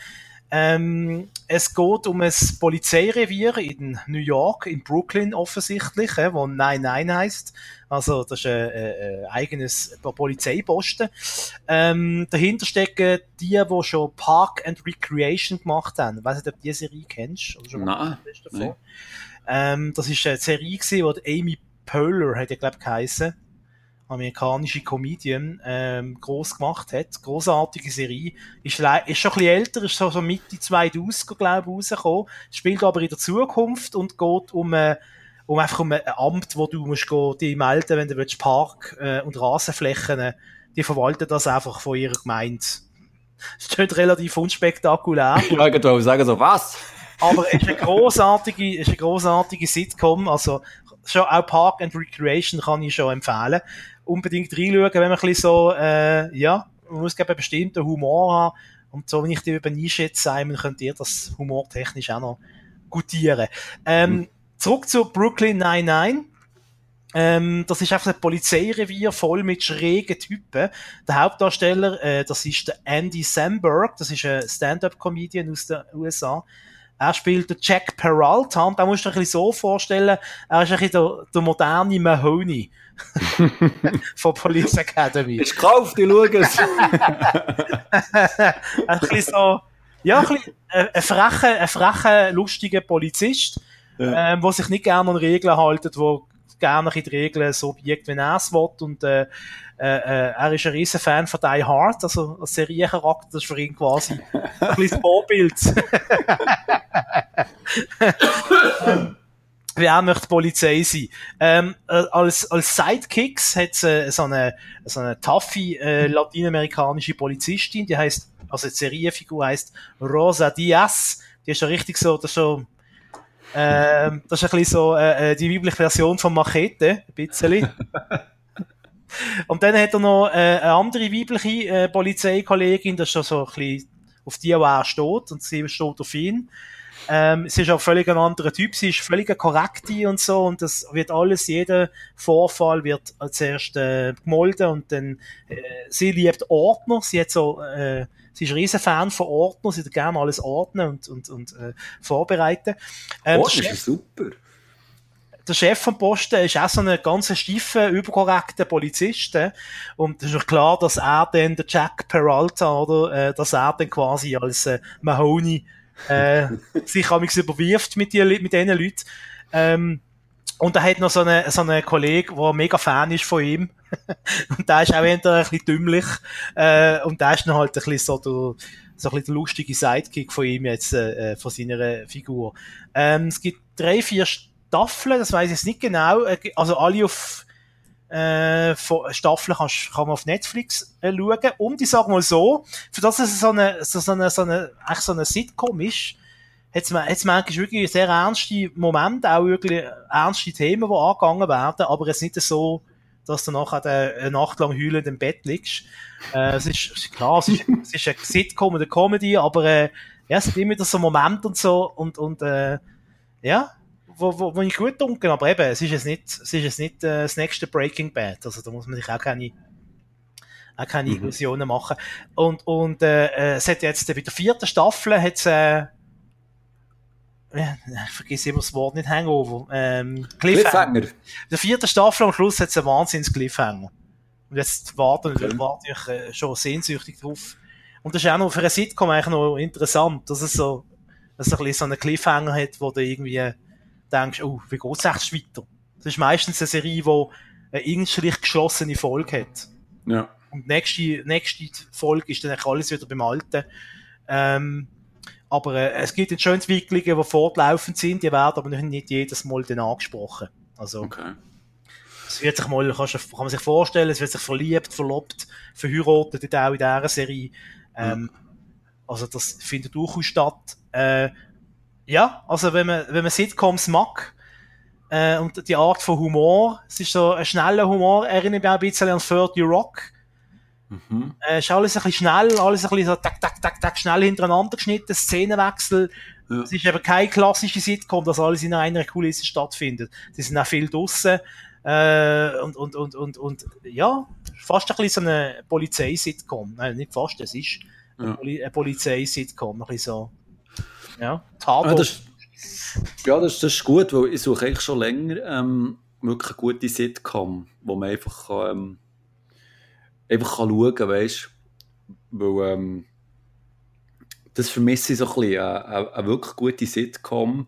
[0.51, 7.15] Ähm, es geht um ein Polizeirevier in New York, in Brooklyn offensichtlich, äh, wo 99
[7.15, 7.53] heißt.
[7.89, 11.09] Also das ist ein, ein, ein eigenes Polizeiposten.
[11.67, 16.19] Ähm, dahinter stecken die, die schon Park and Recreation gemacht haben.
[16.19, 17.57] Ich weiß nicht, ob du diese Serie kennst.
[17.57, 18.17] Oder schon Nein.
[18.51, 18.75] Nein.
[19.47, 23.35] Ähm, das ist eine Serie gewesen, die Amy Poehler hat ja, glaube ich, geheissen
[24.09, 27.21] amerikanische Comedian ähm, groß gemacht hat.
[27.21, 28.33] Großartige Serie.
[28.63, 32.25] Ist, ist schon ein bisschen älter, ist so, so Mitte 2000, glaube ich, rausgekommen.
[32.51, 34.95] Spielt aber in der Zukunft und geht um, äh,
[35.45, 38.97] um einfach um ein Amt, wo du musst gehen, die melden, wenn du willst, Park
[38.99, 40.33] äh, und Rasenflächen,
[40.75, 42.65] die verwalten das einfach von ihrer Gemeinde.
[43.57, 45.41] Das ist relativ unspektakulär.
[45.49, 46.77] ja, ich würde sagen, so was?
[47.21, 50.61] Aber es ist eine großartige, ist eine großartige Sitcom, also
[51.05, 53.61] schon auch Park and Recreation kann ich schon empfehlen
[54.09, 58.57] unbedingt reinschauen, wenn man ein bisschen so, äh, ja, man muss einen bestimmten Humor haben.
[58.91, 62.39] Und so, wenn ich die über einschätze, Simon, könnt ihr das humortechnisch auch noch
[62.89, 63.47] gutieren.
[63.85, 64.27] Ähm, mhm.
[64.57, 66.25] Zurück zu Brooklyn 99.
[67.15, 70.69] Ähm, das ist einfach ein Polizeirevier voll mit schrägen Typen.
[71.07, 76.43] Der Hauptdarsteller, äh, das ist der Andy Samberg, das ist ein Stand-up-Comedian aus den USA.
[76.99, 80.17] Er spielt den Jack Peralta und da musst du dir ein bisschen so vorstellen,
[80.49, 82.69] er ist ein bisschen der, der moderne Mahoney.
[84.15, 85.37] von Police Academy.
[85.37, 86.57] Ist gekauft, ich schaue es.
[88.87, 89.61] ein bisschen so,
[90.03, 93.59] ja, ein, bisschen, äh, ein frecher, ein frecher, lustiger Polizist,
[93.97, 94.33] ja.
[94.33, 96.19] ähm, der sich nicht gerne an Regeln hält, der
[96.59, 98.69] gerne in die Regeln so biegt, wie er es will.
[98.81, 99.27] Und äh,
[99.77, 103.59] äh, er ist ein riesen Fan von Die Hard, also als Seriencharakter, das ist für
[103.59, 104.19] ihn quasi
[104.59, 105.55] ein bisschen Vorbild.
[109.79, 111.09] wer möchte Polizei sein?
[111.39, 114.55] Ähm, äh, als, als Sidekicks hat es äh, so eine,
[114.85, 121.21] so eine taffe äh, lateinamerikanische Polizistin, die heißt, also die Serienfigur heißt Rosa Diaz.
[121.45, 122.65] Die ist ja richtig so, das ist so,
[123.55, 127.69] ähm, das ist ein bisschen so äh, äh die weibliche Version von Machete, ein bisschen.
[129.47, 133.39] Und dann hat er noch äh, eine andere weibliche äh, Polizeikollegin, das ist schon so
[133.39, 133.89] ein bisschen
[134.25, 136.49] auf die, wo er steht, und sie steht auf ihn.
[137.11, 140.61] Ähm, sie ist auch völlig ein anderer Typ, sie ist völlig korrekte und so und
[140.61, 145.55] das wird alles, jeder Vorfall wird zuerst äh, gemolden und dann, äh,
[145.89, 149.79] sie liebt Ordner, sie hat so, äh, sie ist ein riesen Fan von Ordner, sie
[149.79, 152.75] würde gerne alles ordnen und, und, und äh, vorbereiten.
[153.25, 154.25] Ähm, Ordner ist super
[155.49, 159.33] der Chef vom Posten ist auch so ein ganz steifer, überkorrekter Polizist.
[159.35, 159.51] Äh?
[159.97, 163.89] Und es ist klar, dass er dann, der Jack Peralta, oder, äh, dass er dann
[163.89, 165.65] quasi als äh, Mahoney
[166.07, 166.47] äh,
[166.85, 169.03] sich amigs überwirft mit, die, mit diesen Leuten.
[169.51, 170.01] Ähm,
[170.59, 173.69] und er hat noch so einen, so einen Kollegen, der mega Fan ist von ihm.
[174.57, 176.05] und der ist auch eher ein bisschen dümmlich.
[176.55, 179.73] Äh, und der ist dann halt ein bisschen so der, so ein bisschen der lustige
[179.73, 182.53] Sidekick von ihm jetzt, äh, von seiner Figur.
[182.93, 186.25] Ähm, es gibt drei, vier Staffeln, das weiß ich jetzt nicht genau.
[186.25, 187.45] Äh, also alle auf
[188.09, 191.51] äh, Staffeln kannst, kann man auf Netflix äh, schauen.
[191.57, 195.01] Und ich sag mal so, für das es so eine, so, eine, so eine, echt
[195.01, 196.15] so eine Sitcom ist,
[196.73, 202.07] hat's, hat's manchmal wirklich sehr ernste Momente, auch wirklich ernste Themen, die angegangen werden, aber
[202.07, 202.81] es ist nicht so,
[203.25, 205.83] dass du nachher eine Nacht lang heulend im Bett liegst.
[206.33, 209.89] Äh, es ist, klar, es ist, es ist eine Sitcom oder Comedy, aber äh,
[210.27, 212.79] ja, es sind immer so Momente und so und, und äh,
[213.41, 213.71] ja,
[214.19, 216.79] wo, wo, wo ich gut dunkel, aber eben, es ist jetzt nicht, es ist jetzt
[216.79, 218.45] nicht äh, das nächste Breaking Bad.
[218.45, 219.51] Also da muss man sich auch keine,
[220.75, 221.17] auch keine mhm.
[221.17, 221.97] Illusionen machen.
[222.35, 225.85] Und, und äh, äh es hat jetzt bei der vierten Staffel hat's, äh,
[227.51, 231.01] ich vergesse immer das Wort nicht, Hangover, ähm, Cliffhanger.
[231.01, 231.15] Cliffhanger.
[231.49, 233.91] Der vierten Staffel am Schluss hat es einen Wahnsinns Cliffhanger.
[234.49, 235.51] Und jetzt warten okay.
[235.57, 237.55] warte ich äh, schon sehnsüchtig drauf.
[238.01, 240.85] Und das ist auch noch für eine Sitcom eigentlich noch interessant, dass es so,
[241.37, 243.53] dass es ein bisschen so einen Cliffhanger hat, wo du irgendwie
[244.11, 245.67] denkst, oh, wie geht's echt weiter?
[245.97, 247.25] Das ist meistens eine Serie, die
[247.71, 249.67] eine irgendwie geschlossene Folge hat.
[250.05, 250.29] Ja.
[250.51, 253.63] Und die nächste, nächste Folge ist dann alles wieder beim Alten.
[254.27, 254.87] Ähm,
[255.49, 259.45] aber äh, es gibt jetzt schon Entwicklungen, die fortlaufend sind, die werden aber nicht jedes
[259.45, 260.49] Mal dann angesprochen.
[260.77, 261.33] Also, okay.
[262.27, 266.55] es wird sich mal, kann, kann man sich vorstellen, es wird sich verliebt, verlobt, verheiratet,
[266.55, 267.51] auch in dieser Serie.
[267.95, 268.29] Ähm, mhm.
[269.07, 270.77] Also das findet durchaus statt.
[270.91, 271.29] Äh,
[272.09, 274.33] ja, also wenn man, wenn man Sitcoms mag,
[275.09, 278.73] äh, und die Art von Humor, es ist so ein schneller Humor, erinnert mich auch
[278.75, 280.01] ein bisschen an 30 Rock.
[280.89, 281.35] Mhm.
[281.47, 284.23] Äh, ist alles ein bisschen schnell, alles ein bisschen so tak, tak, tak, tak, schnell
[284.23, 286.09] hintereinander geschnitten, Szenenwechsel.
[286.49, 286.61] Ja.
[286.61, 290.11] Es ist aber keine klassische Sitcom, dass alles in einer Kulisse stattfindet.
[290.31, 291.39] Sie sind auch viel draussen.
[291.83, 296.73] Äh, und, und, und, und, und, ja, fast ein bisschen so eine Polizei-Sitcom.
[296.75, 297.79] Nein, nicht fast, es ist
[298.19, 298.37] ja.
[298.39, 299.81] eine Polizei-Sitcom.
[299.81, 300.31] Ein bisschen so,
[301.19, 301.91] ja, Tatort.
[301.91, 302.21] Ja, das,
[303.25, 306.89] ja, das, das ist gut, weil ich suche eigentlich schon länger ähm, wirklich eine gute
[306.89, 308.99] Sitcom, wo man einfach ähm,
[310.29, 311.49] einfach kann schauen kann, weißt
[312.31, 313.05] Weil, ähm,
[314.53, 317.67] das vermisse ich so ein bisschen, eine, eine, eine wirklich gute Sitcom,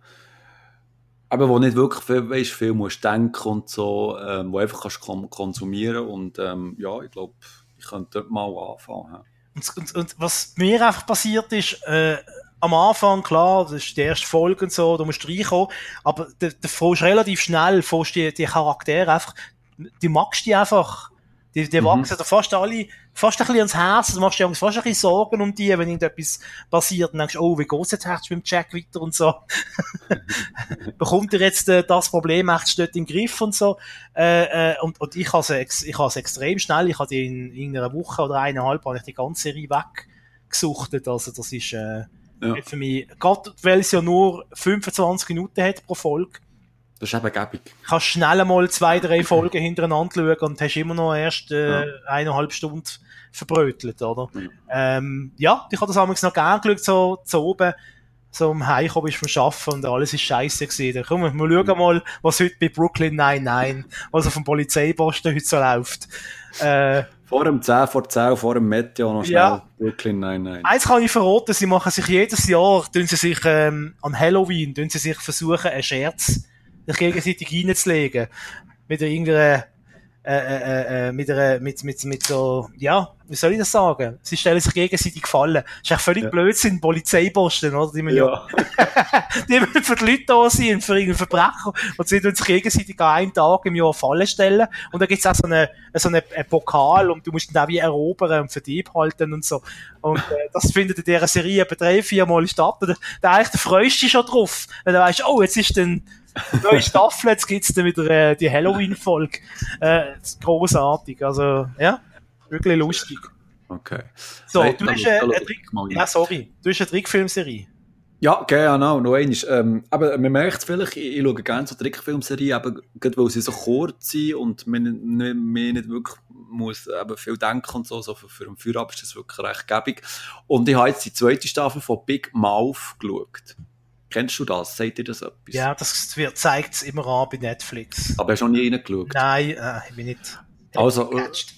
[1.30, 5.00] aber wo nicht wirklich viel, weißt, viel musst denken und so, ähm, wo einfach kannst
[5.00, 7.34] konsumieren und ähm, ja, ich glaube,
[7.78, 9.24] ich könnte dort mal anfangen.
[9.56, 12.18] Und, und, und, was mir einfach passiert ist, äh,
[12.62, 15.68] am Anfang, klar, das ist die erste Folge und so, da musst du reinkommen,
[16.04, 19.34] aber du, du fährst relativ schnell, fährst die, die Charaktere einfach,
[19.78, 21.12] du magst die einfach,
[21.54, 21.86] die, die mhm.
[21.86, 25.02] wachsen da fast alle, fast ein bisschen ans Herz, du machst dir fast ein bisschen
[25.02, 26.40] Sorgen um die, wenn irgendetwas
[26.70, 29.34] passiert, und denkst, oh, wie geht's jetzt mit dem Jack weiter und so.
[30.98, 33.78] Bekommt er jetzt äh, das Problem echt dort in den Griff und so.
[34.16, 37.52] Äh, äh, und, und ich habe es ich has extrem schnell, ich habe die in,
[37.52, 42.06] in einer Woche oder eineinhalb, habe ich die ganze Serie weggesuchtet, also das ist, äh,
[42.42, 42.56] ja.
[42.64, 46.40] für mich, gerade weil es ja nur 25 Minuten hat pro Folge,
[47.02, 47.62] das ist eben gäbig.
[47.88, 51.94] Kannst schnell mal zwei, drei Folgen hintereinander schauen und hast immer noch erst äh, ja.
[52.06, 52.84] eineinhalb Stunden
[53.32, 54.30] verbrötelt, oder?
[54.36, 57.74] Ja, ähm, ja ich habe das damals noch gerne geschaut, so zu oben,
[58.32, 61.04] so am Heimkommen ist vom Arbeiten und alles ist scheiße gewesen.
[61.08, 65.58] Komm, wir schauen mal, was heute bei Brooklyn 99, was auf dem Polizeiposten heute so
[65.58, 66.08] läuft.
[66.60, 69.66] Äh, vor dem 10 vor 10, vor dem Meteo noch schnell ja.
[69.78, 70.66] Brooklyn 99.
[70.66, 74.74] Eins kann ich verraten, sie machen sich jedes Jahr, tun sie sich ähm, an Halloween,
[74.74, 76.42] tun sie sich versuchen, einen Scherz
[76.88, 78.28] sich gegenseitig reinzulegen.
[78.88, 79.66] Mit irgendeiner,
[80.24, 84.20] äh, äh, äh, mit einer, mit, mit, mit so, ja, wie soll ich das sagen?
[84.22, 85.64] Sie stellen sich gegenseitig gefallen.
[85.64, 86.30] Das ist echt völlig ja.
[86.30, 87.92] Blödsinn, Polizeiposten, oder?
[87.92, 88.46] Die, ja.
[89.50, 91.74] die müssen für die Leute da sein, für irgendeinen Verbrecher.
[91.98, 94.68] Und sie tun sich gegenseitig an einen Tag im Jahr Fallen stellen.
[94.92, 97.68] Und da gibt's auch so eine, so eine, eine Pokal und du musst ihn auch
[97.68, 99.64] wie erobern und für die halten und so.
[100.02, 102.76] Und äh, das findet in dieser Serie etwa drei, vier Mal statt.
[102.82, 104.68] Und da eigentlich, da freust du dich schon drauf.
[104.84, 106.04] Wenn du weißt, oh, jetzt ist dann,
[106.64, 109.40] neue Staffel, jetzt gibt's dann wieder äh, die Halloween-Folge.
[109.80, 110.14] Äh,
[110.44, 111.24] großartig.
[111.24, 112.02] Also, ja,
[112.50, 113.18] wirklich lustig.
[113.68, 114.04] Okay.
[114.48, 115.62] So, hey, du hast äh, eine Trick...
[115.90, 116.52] Ja, sorry.
[116.62, 117.68] Du hast eine Trickfilmserie.
[118.20, 119.38] Ja, genau, noch einmal.
[119.48, 123.30] Ähm, aber man merkt es vielleicht, ich, ich schaue gerne so Trickfilmserien, aber gerade weil
[123.32, 127.88] sie so kurz sind und man nicht, man nicht wirklich muss eben viel denken und
[127.88, 130.02] so, so für, für einen Feierabend ist das wirklich recht gäbig.
[130.48, 133.56] Und ich habe jetzt die zweite Staffel von Big Mouth geschaut.
[134.12, 134.78] Kennst du das?
[134.78, 135.54] Seht ihr das etwas?
[135.54, 138.18] Ja, das wird, zeigt es immer an bei Netflix.
[138.20, 139.10] Aber hast du noch nie reingeschaut?
[139.14, 140.40] Nein, äh, ich bin nicht.
[140.76, 141.54] Also, gecatcht.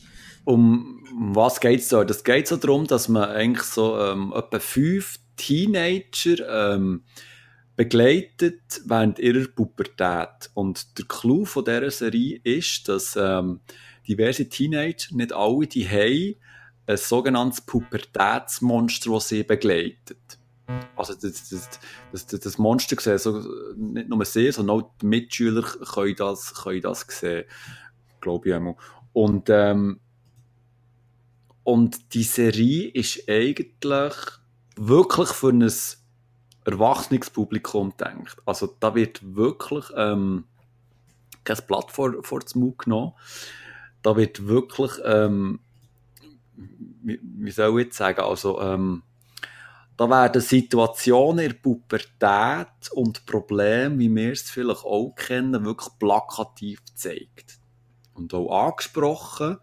[0.46, 2.04] um, um was geht es da?
[2.04, 7.04] Das geht so darum, dass man eigentlich so ähm, etwa fünf Teenager ähm,
[7.76, 10.52] begleitet während ihrer Pubertät.
[10.54, 13.62] Und der Clou von dieser Serie ist, dass ähm,
[14.08, 16.36] diverse Teenager, nicht alle, die haben
[16.86, 20.38] ein sogenanntes Pubertätsmonster, das sie begleitet.
[20.96, 21.80] Also das, das,
[22.12, 23.40] das, das Monster sehen, so,
[23.76, 27.46] nicht nur sie, sondern auch die Mitschüler können das, können das sehen,
[28.22, 28.76] glaube ich einmal.
[29.12, 30.00] Und, ähm,
[31.64, 33.72] und die Serie ist eigentlich
[34.76, 35.70] wirklich für ein
[36.66, 38.38] erwachsenes Publikum gedacht.
[38.46, 40.46] Also da wird wirklich ähm,
[41.44, 43.14] kein Blatt vor, vor den Mund genommen.
[44.02, 45.60] Da wird wirklich, ähm,
[46.56, 49.04] wie, wie soll ich jetzt sagen, also ähm,
[49.98, 55.90] da werden Situationen in der Pubertät und Probleme, wie wir es vielleicht auch kennen, wirklich
[56.00, 57.60] plakativ gezeigt.
[58.14, 59.58] Und auch angesprochen.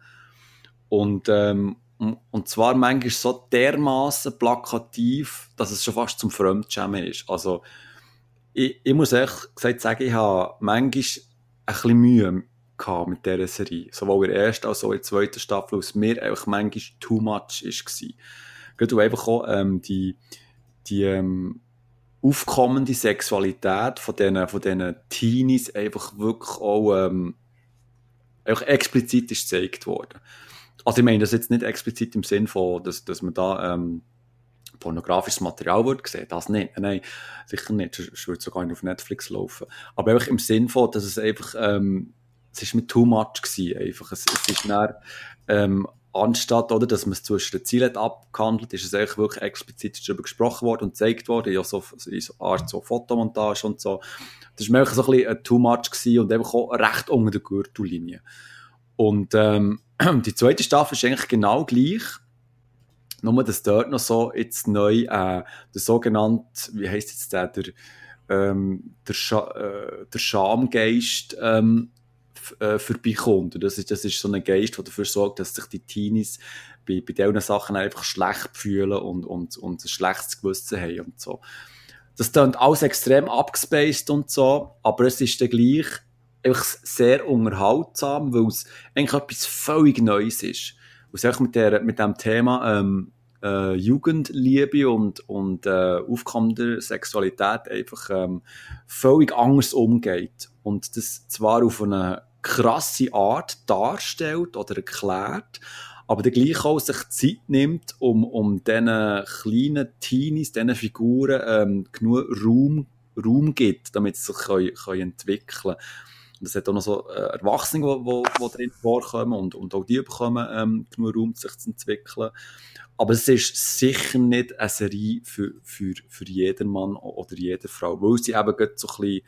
[0.89, 7.29] Und, ähm, und zwar manchmal so dermaßen plakativ, dass es schon fast zum Fremdschämen ist.
[7.29, 7.63] Also,
[8.53, 10.91] ich, ich muss ehrlich gesagt sagen, ich habe manchmal ein
[11.67, 12.33] bisschen Mühe
[13.07, 13.89] mit dieser Serie.
[13.93, 17.21] Sowohl in der ersten als auch in der zweiten Staffel, weil mir einfach manchmal too
[17.21, 18.15] much war.
[18.81, 20.17] Gerade weil einfach auch ähm, die,
[20.87, 21.61] die ähm,
[22.23, 27.35] aufkommende Sexualität von diesen, von Teenies einfach wirklich auch ähm,
[28.43, 30.19] einfach explizit ist gezeigt worden.
[30.87, 34.01] Also ich meine das jetzt nicht explizit im Sinn von, dass, dass man da ähm,
[34.79, 36.79] pornografisches Material wird gesehen, das nicht.
[36.79, 37.03] Nein,
[37.45, 37.99] sicher nicht.
[37.99, 39.67] Es würde sogar nicht auf Netflix laufen.
[39.95, 42.15] Aber einfach im Sinn von, dass es einfach, ähm,
[42.51, 44.11] es ist mit too much gewesen, einfach.
[44.13, 44.95] Es, es ist dann,
[45.49, 50.01] ähm, anstatt, oder, dass man es zwischen den Zielen abgehandelt, ist es eigentlich wirklich explizit
[50.07, 54.01] darüber gesprochen worden und gezeigt worden, ja, so, in so Art so Fotomontage und so.
[54.57, 57.41] Das war mir so ein bisschen too much gewesen und einfach auch recht unter der
[57.41, 58.23] Gürtellinie.
[58.97, 59.81] Und, ähm,
[60.25, 62.03] die zweite Staffel ist eigentlich genau gleich.
[63.23, 67.65] Nur, dass dort noch so jetzt neu, äh, der sogenannte, wie heisst jetzt der, der,
[68.29, 71.91] ähm, der, Scha äh, der Schamgeist, ähm,
[72.61, 73.55] äh, vorbeikommt.
[73.55, 76.39] Und das ist, das ist so ein Geist, der dafür sorgt, dass sich die Teenies
[76.87, 81.21] bei, bei diesen Sachen einfach schlecht fühlen und, und, und ein schlechtes Gewissen haben und
[81.21, 81.41] so.
[82.17, 85.87] Das klingt alles extrem abgespaced und so, aber es ist dann gleich
[86.45, 90.75] einfach sehr unterhaltsam, weil es eigentlich etwas völlig Neues ist.
[91.13, 93.13] Und es mit, der, mit dem Thema ähm,
[93.43, 98.43] äh, Jugendliebe und, und äh, aufkommender Sexualität einfach ähm,
[98.87, 100.51] völlig anders umgeht.
[100.63, 105.61] Und das zwar auf eine krasse Art darstellt oder erklärt,
[106.07, 111.87] aber der gleich auch sich Zeit nimmt, um, um diesen kleinen Teenies, diesen Figuren ähm,
[111.93, 112.87] genug Raum,
[113.17, 115.77] Raum gibt, damit sie sich können, können entwickeln können.
[116.43, 119.85] Es hat auch noch so äh, Erwachsene, die, die, die drin vorkommen und, und auch
[119.85, 122.31] die bekommen ähm, genug Raum, sich zu entwickeln.
[122.97, 128.01] Aber es ist sicher nicht eine Serie für, für, für jeden Mann oder jede Frau,
[128.01, 129.23] weil sie eben so ein bisschen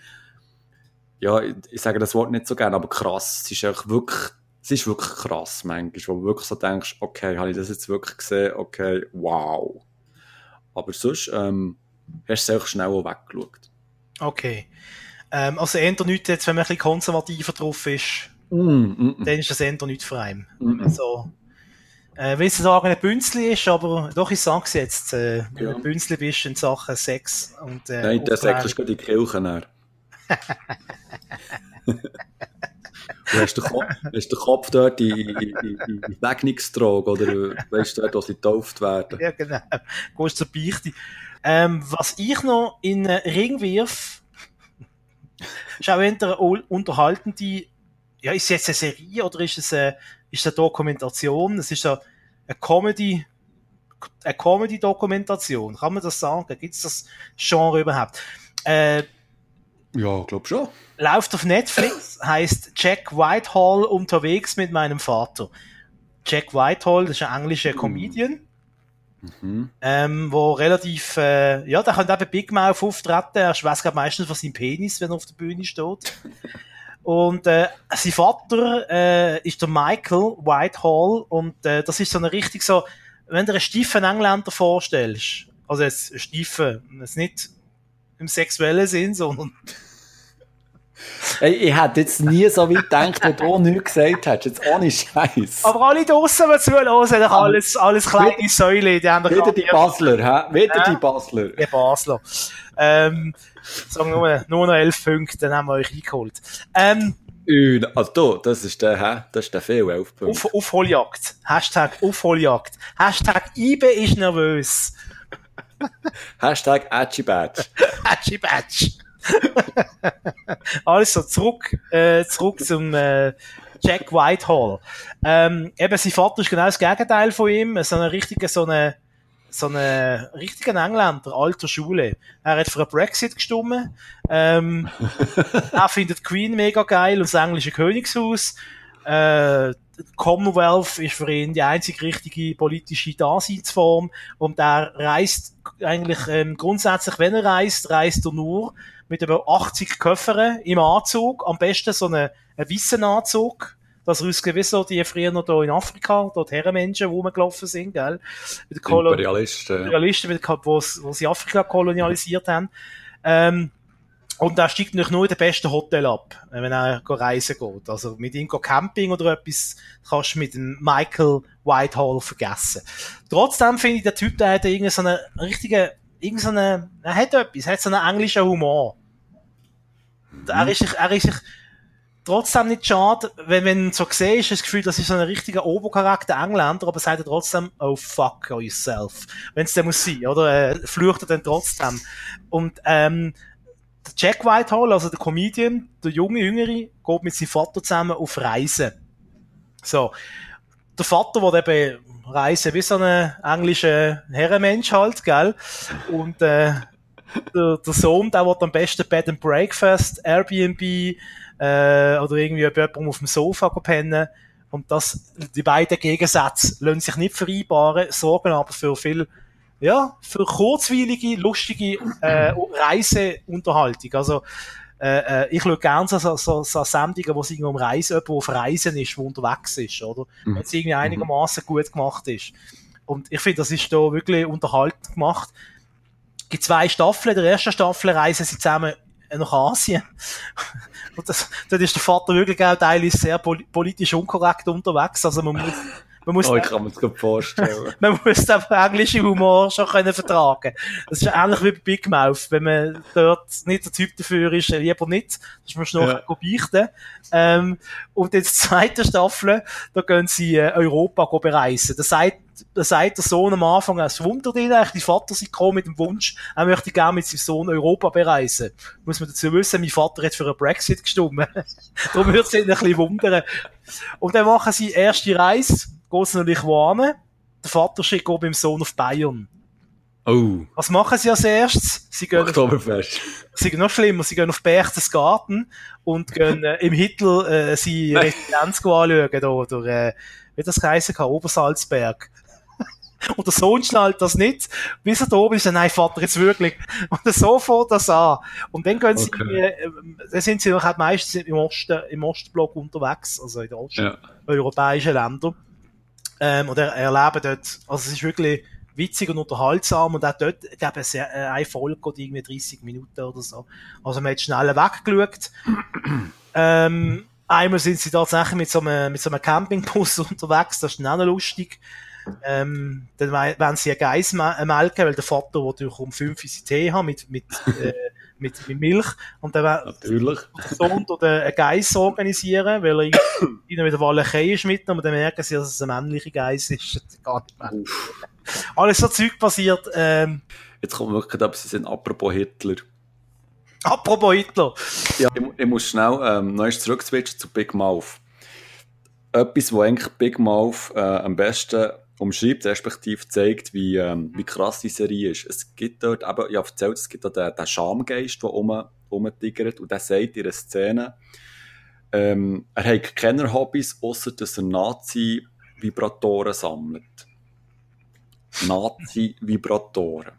[1.23, 1.41] ja,
[1.71, 3.43] ich sage das Wort nicht so gerne, aber krass.
[3.45, 4.31] Es ist einfach wirklich,
[4.61, 7.89] es ist wirklich krass manchmal, wo du wirklich so denkst, okay, habe ich das jetzt
[7.89, 8.55] wirklich gesehen?
[8.57, 9.81] Okay, wow.
[10.75, 11.77] Aber sonst ähm,
[12.29, 13.71] hast du es auch schnell weggeschaut.
[14.19, 14.67] Okay.
[15.31, 19.25] Ähm, also eher nichts, jetzt, wenn man ein bisschen konservativer drauf ist, mm, mm, mm.
[19.25, 20.49] dann ist das eher nichts für einen.
[20.59, 20.81] Mm, mm.
[20.81, 21.31] Also,
[22.17, 25.71] äh, will sagen, ein Bünzli ist, aber doch, ich sag's jetzt, äh, wenn ja.
[25.71, 29.03] du ein Bünzli bist in Sachen Sex und äh, Nein, der Sex ist gerade die
[29.03, 29.63] Kirche.
[33.33, 33.85] Du hast den, Kopf,
[34.15, 38.35] hast den Kopf dort in, in, in, in Segnungstrog oder weißt du, dort, wo sie
[38.35, 39.19] getauft werden.
[39.21, 39.61] Ja, genau.
[40.17, 40.93] Gehst zur Beichte.
[41.43, 44.23] Ähm, was ich noch in den Ring wirf,
[45.79, 47.65] ist auch eine unterhaltende,
[48.21, 49.97] ja, ist jetzt eine Serie oder ist es eine,
[50.31, 51.59] ist eine Dokumentation?
[51.59, 52.01] Es ist eine,
[52.47, 53.25] eine Comedy,
[54.25, 55.77] eine Comedy-Dokumentation.
[55.77, 56.47] Kann man das sagen?
[56.59, 58.21] Gibt es das Genre überhaupt?
[58.65, 59.05] Äh,
[59.95, 60.69] ja, glaub schon.
[60.99, 65.51] Läuft auf Netflix, heißt Jack Whitehall unterwegs mit meinem Vater.
[66.27, 68.41] Jack Whitehall, das ist ein englischer Comedian.
[69.41, 69.71] Mhm.
[69.81, 73.39] Ähm, wo relativ, äh, ja, der kann eben Big Mouth auftreten.
[73.39, 76.13] Er weiß gerade meistens von seinem Penis, wenn er auf der Bühne steht.
[77.05, 82.33] und äh, sein Vater äh, ist der Michael Whitehall und äh, das ist so eine
[82.33, 82.83] richtig so,
[83.29, 87.51] wenn du einen steifen Engländer vorstellst, also jetzt steifen, jetzt nicht
[88.23, 89.53] im sexuellen Sinn, sondern.
[91.41, 94.59] Ich hätte jetzt nie so weit gedacht, wenn du nichts gesagt hättest.
[94.59, 95.65] Jetzt ohne Scheiß.
[95.65, 99.01] Aber alle draussen, die zuhören, doch alles, alles kleine Säule.
[99.01, 100.55] Die haben wieder die Basler, hä?
[100.55, 101.49] Wieder ja, die Basler.
[101.49, 102.21] Die Basler.
[102.77, 103.35] Ähm,
[103.89, 106.41] sagen wir nur, nur noch elf Punkte, dann haben wir euch eingeholt.
[106.75, 107.17] Ähm,
[107.97, 109.25] also du, das ist der, hä?
[109.33, 110.47] Das ist der viel, elf Punkte.
[110.47, 111.35] Auf, Aufholjagd.
[111.45, 112.79] Hashtag Aufholjagd.
[112.97, 114.93] Hashtag Ibe ist nervös.
[116.41, 116.87] Hashtag.
[118.05, 118.91] Atchi Badge.
[120.85, 123.33] also zurück, äh, zurück zum äh,
[123.81, 124.79] Jack Whitehall.
[125.25, 127.83] Ähm, eben sein Vater ist genau das Gegenteil von ihm.
[127.83, 128.97] So eine richtige, so eine,
[129.51, 132.17] so eine richtigen Engländer alter Schule.
[132.45, 133.91] Er hat für einen Brexit gestimmt.
[134.29, 134.89] Ähm,
[135.73, 138.55] er findet Queen mega geil und das englische Königshaus.
[139.05, 139.75] Äh,
[140.17, 147.19] Commonwealth ist für ihn die einzig richtige politische Daseinsform und er reist eigentlich ähm, grundsätzlich,
[147.19, 148.75] wenn er reist, reist er nur
[149.09, 154.59] mit über 80 Köffern im Anzug, am besten so einen, einen weißen Anzug, Das rausgegeben,
[154.59, 158.19] wie so die früher noch da in Afrika, dort Herrenmenschen, wo rumgelaufen sind, gell?
[158.69, 159.77] Mit Imperialisten.
[159.79, 162.69] Imperialisten, wo sie Afrika kolonialisiert haben.
[163.23, 163.71] Ähm,
[164.39, 167.89] und er steigt natürlich nur in den besten Hotel ab, wenn er reisen geht.
[167.89, 169.77] Also mit ihm Camping oder etwas
[170.09, 172.83] kannst du mit dem Michael Whitehall vergessen.
[173.29, 175.91] Trotzdem finde ich, der Typ, der hat irgendwie so einen richtigen,
[176.21, 178.97] irgendwie so er hat etwas, er hat so einen englischen Humor.
[180.31, 180.49] Mhm.
[180.49, 181.37] Er ist sich, er ist sich
[182.25, 185.67] trotzdem nicht schade, wenn, wenn du so siehst, das Gefühl, das ist so ein richtiger
[185.67, 189.27] Obercharakter Engländer, aber sagt er trotzdem, oh fuck yourself.
[189.55, 190.71] Wenn es der muss sein, oder?
[190.71, 192.01] Äh, flucht er dann trotzdem.
[192.51, 193.35] Und, ähm,
[194.07, 198.39] der Jack Whitehall, also der Comedian, der junge Jüngere, geht mit seinem Vater zusammen auf
[198.39, 198.93] Reisen.
[199.83, 200.13] So.
[200.99, 205.55] Der Vater, der eben reisen wie so ein englischer Herrenmensch halt, gell?
[206.11, 206.75] Und, äh,
[207.55, 212.83] der, der Sohn, der wird am besten Bed and Breakfast, Airbnb, äh, oder irgendwie bei
[212.83, 214.29] jemandem auf dem Sofa pennen.
[214.71, 219.29] Und das, die beiden Gegensätze lassen sich nicht vereinbaren, sorgen aber für viel
[219.83, 224.15] ja, für kurzweilige, lustige äh, Reiseunterhaltung.
[224.15, 224.43] Also,
[225.01, 228.31] äh, äh, ich schaue gerne so, so, so, Sendungen, wo es irgendwie um Reisen, jemand,
[228.31, 230.25] auf Reisen ist, der unterwegs ist, oder?
[230.45, 230.55] Mhm.
[230.55, 231.01] Wenn es irgendwie mhm.
[231.01, 232.53] einigermaßen gut gemacht ist.
[233.07, 235.49] Und ich finde, das ist da wirklich unterhaltend gemacht.
[236.39, 237.37] Es gibt zwei Staffeln.
[237.37, 238.95] In der ersten Staffel reisen sie zusammen
[239.37, 240.05] nach Asien.
[241.17, 245.25] Und das, dort ist der Vater wirklich auch teilweise sehr politisch unkorrekt unterwegs.
[245.27, 245.75] Also man muss,
[246.25, 247.95] man muss oh, ich kann mir das gut vorstellen.
[248.01, 250.75] man muss den englischen Humor schon können vertragen.
[251.09, 252.51] Das ist ähnlich wie bei Big Mouth.
[252.51, 255.41] Wenn man dort nicht der Typ dafür ist, lieber nicht.
[255.65, 256.59] Das muss man noch ja.
[256.59, 256.89] beichten.
[257.33, 257.79] Ähm,
[258.15, 259.63] und in der zweiten Staffel,
[259.95, 261.97] da gehen sie äh, Europa bereisen.
[261.97, 262.39] Da sagt,
[262.75, 265.87] da sagt der Sohn am Anfang, es wundert ihn eigentlich, die Vater sind gekommen mit
[265.87, 268.71] dem Wunsch, er möchte gerne mit seinem Sohn Europa bereisen.
[269.05, 271.49] Muss man dazu wissen, mein Vater hat für einen Brexit gestimmt.
[272.13, 273.43] Darum würde es ihn ein bisschen wundern.
[274.19, 277.15] Und dann machen sie erste Reise geht es natürlich wohin?
[277.65, 279.49] Der Vater schickt beim Sohn auf Bayern.
[280.25, 280.61] Oh.
[280.77, 282.07] Was machen sie als erstes?
[282.11, 283.17] Sie gehen Oktoberfest.
[283.53, 285.73] Auf, sie gehen noch schlimmer, sie gehen auf Berchtesgaden
[286.05, 290.13] und gehen äh, im Hitler äh, sie Residenz anschauen, oder, äh,
[290.55, 292.31] wie das geheißen kann, Obersalzberg.
[293.37, 294.69] und der Sohn schnallt das nicht,
[295.03, 296.77] bis er da oben ist, nein, Vater, jetzt wirklich.
[297.09, 298.39] Und so fährt das an.
[298.71, 299.57] Und dann gehen sie, okay.
[299.57, 299.91] äh,
[300.31, 305.15] dann sind sie noch halt meistens im Osten, im Ostblock unterwegs, also in den osteuropäischen
[305.17, 305.27] ja.
[305.27, 305.57] Ländern.
[306.45, 308.65] Ähm, und er, erleben dort, also es ist wirklich
[308.97, 313.21] witzig und unterhaltsam und auch dort, glaube ich, äh, eine Folge geht irgendwie 30 Minuten
[313.21, 313.65] oder so.
[314.03, 315.53] Also man hat schnell weggeschaut.
[316.55, 321.07] ähm, einmal sind sie tatsächlich mit so einem, mit so einem Campingbus unterwegs, das ist
[321.07, 321.79] auch lustig.
[322.43, 326.51] Ähm, dann wollen sie einen Geiss melken, weil der Vater, der durch um 5 Uhr
[326.67, 327.45] Tee haben mit, mit
[327.81, 327.93] äh,
[328.43, 329.07] mit, mit Milch.
[329.41, 330.39] Und dann Natürlich.
[330.71, 333.07] Sohn oder einen Geiss organisieren, weil er
[333.69, 337.01] ihnen wieder Walachei ist mit, und dann merken sie, dass es ein männlicher Geiss ist.
[337.23, 337.91] Gar nicht männlich.
[338.77, 339.89] Alles so Zeug passiert.
[339.95, 340.43] Ähm,
[340.83, 342.77] Jetzt kommt wirklich etwas, sie sind apropos Hitler.
[343.85, 344.75] Apropos Hitler.
[345.19, 348.21] Ja, ich, ich muss schnell ähm, noch zu Big Mouth.
[349.33, 351.91] Etwas, wo eigentlich Big Mouth äh, am besten
[352.23, 355.45] umschreibt, respektive zeigt, wie, ähm, wie krass die Serie ist.
[355.45, 358.85] Es gibt dort eben, ich habe erzählt, es gibt dort den, den Schamgeist, der rum,
[359.11, 361.15] rumtigert und der sagt in einer Szene,
[362.13, 367.27] ähm, er hat keine Hobbys, außer dass er Nazi-Vibratoren sammelt.
[368.67, 370.33] Nazi-Vibratoren.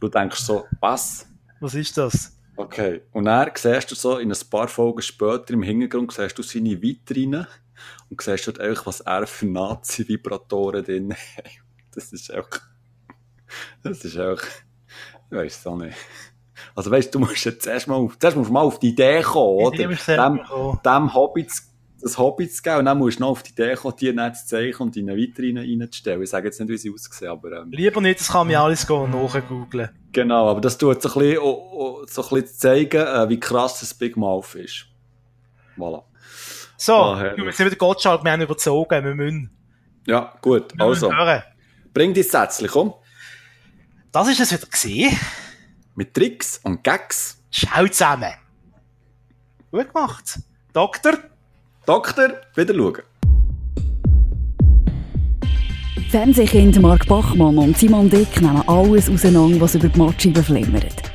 [0.00, 1.28] Du denkst so, was?
[1.60, 2.36] Was ist das?
[2.56, 3.02] Okay.
[3.12, 6.82] Und dann siehst du so, in ein paar Folgen später im Hintergrund, siehst du seine
[6.82, 7.46] Vitrine
[8.10, 11.44] und siehst dort einfach, was er für Nazi-Vibratoren drin hat.
[11.94, 12.48] Das ist auch,
[13.82, 14.40] das ist auch,
[15.30, 15.96] ich weiss es auch nicht.
[16.74, 19.20] Also weißt du, du musst jetzt erst mal, zuerst musst du mal auf die Idee
[19.22, 19.76] kommen, oder?
[19.76, 20.40] Dem,
[20.84, 21.62] dem Hobby zu,
[22.00, 24.36] das Hobby zu geben, und dann musst du noch auf die Idee kommen, die nicht
[24.36, 26.22] zu zeichnen und in eine Vitrine reinzustellen.
[26.22, 27.62] Ich sage jetzt nicht, wie sie aussehen, aber...
[27.62, 29.90] Ähm, Lieber nicht, das kann mir alles nachgoogeln.
[30.12, 31.36] Genau, aber das tut so ein bisschen,
[32.08, 34.86] so ein bisschen zeigen, äh, wie krass das Big Mouth ist.
[35.76, 36.04] Voilà.
[36.84, 39.48] So, ah, wir sind wieder Gottschalk, wir haben überzogen, wir müssen.
[40.04, 41.12] Ja, gut, wir also.
[41.94, 42.94] Bring dein Sätzchen, komm.
[44.10, 45.16] Das ist es wieder gesehen.
[45.94, 47.40] Mit Tricks und Gags.
[47.52, 48.32] Schau zusammen.
[49.70, 50.40] Gut gemacht.
[50.72, 51.18] Doktor.
[51.86, 53.02] Doktor, wieder schauen.
[56.10, 61.12] Fernsehkind Mark Bachmann und Simon Dick nehmen alles auseinander, was über die Matscheibe flimmert.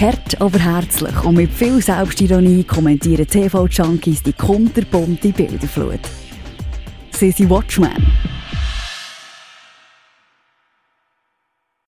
[0.00, 6.00] Hart, aber herzlich und mit viel Selbstironie kommentieren TV-Junkies die kunterbunte Bilderflut.
[7.10, 7.92] Sie sind Watchmen.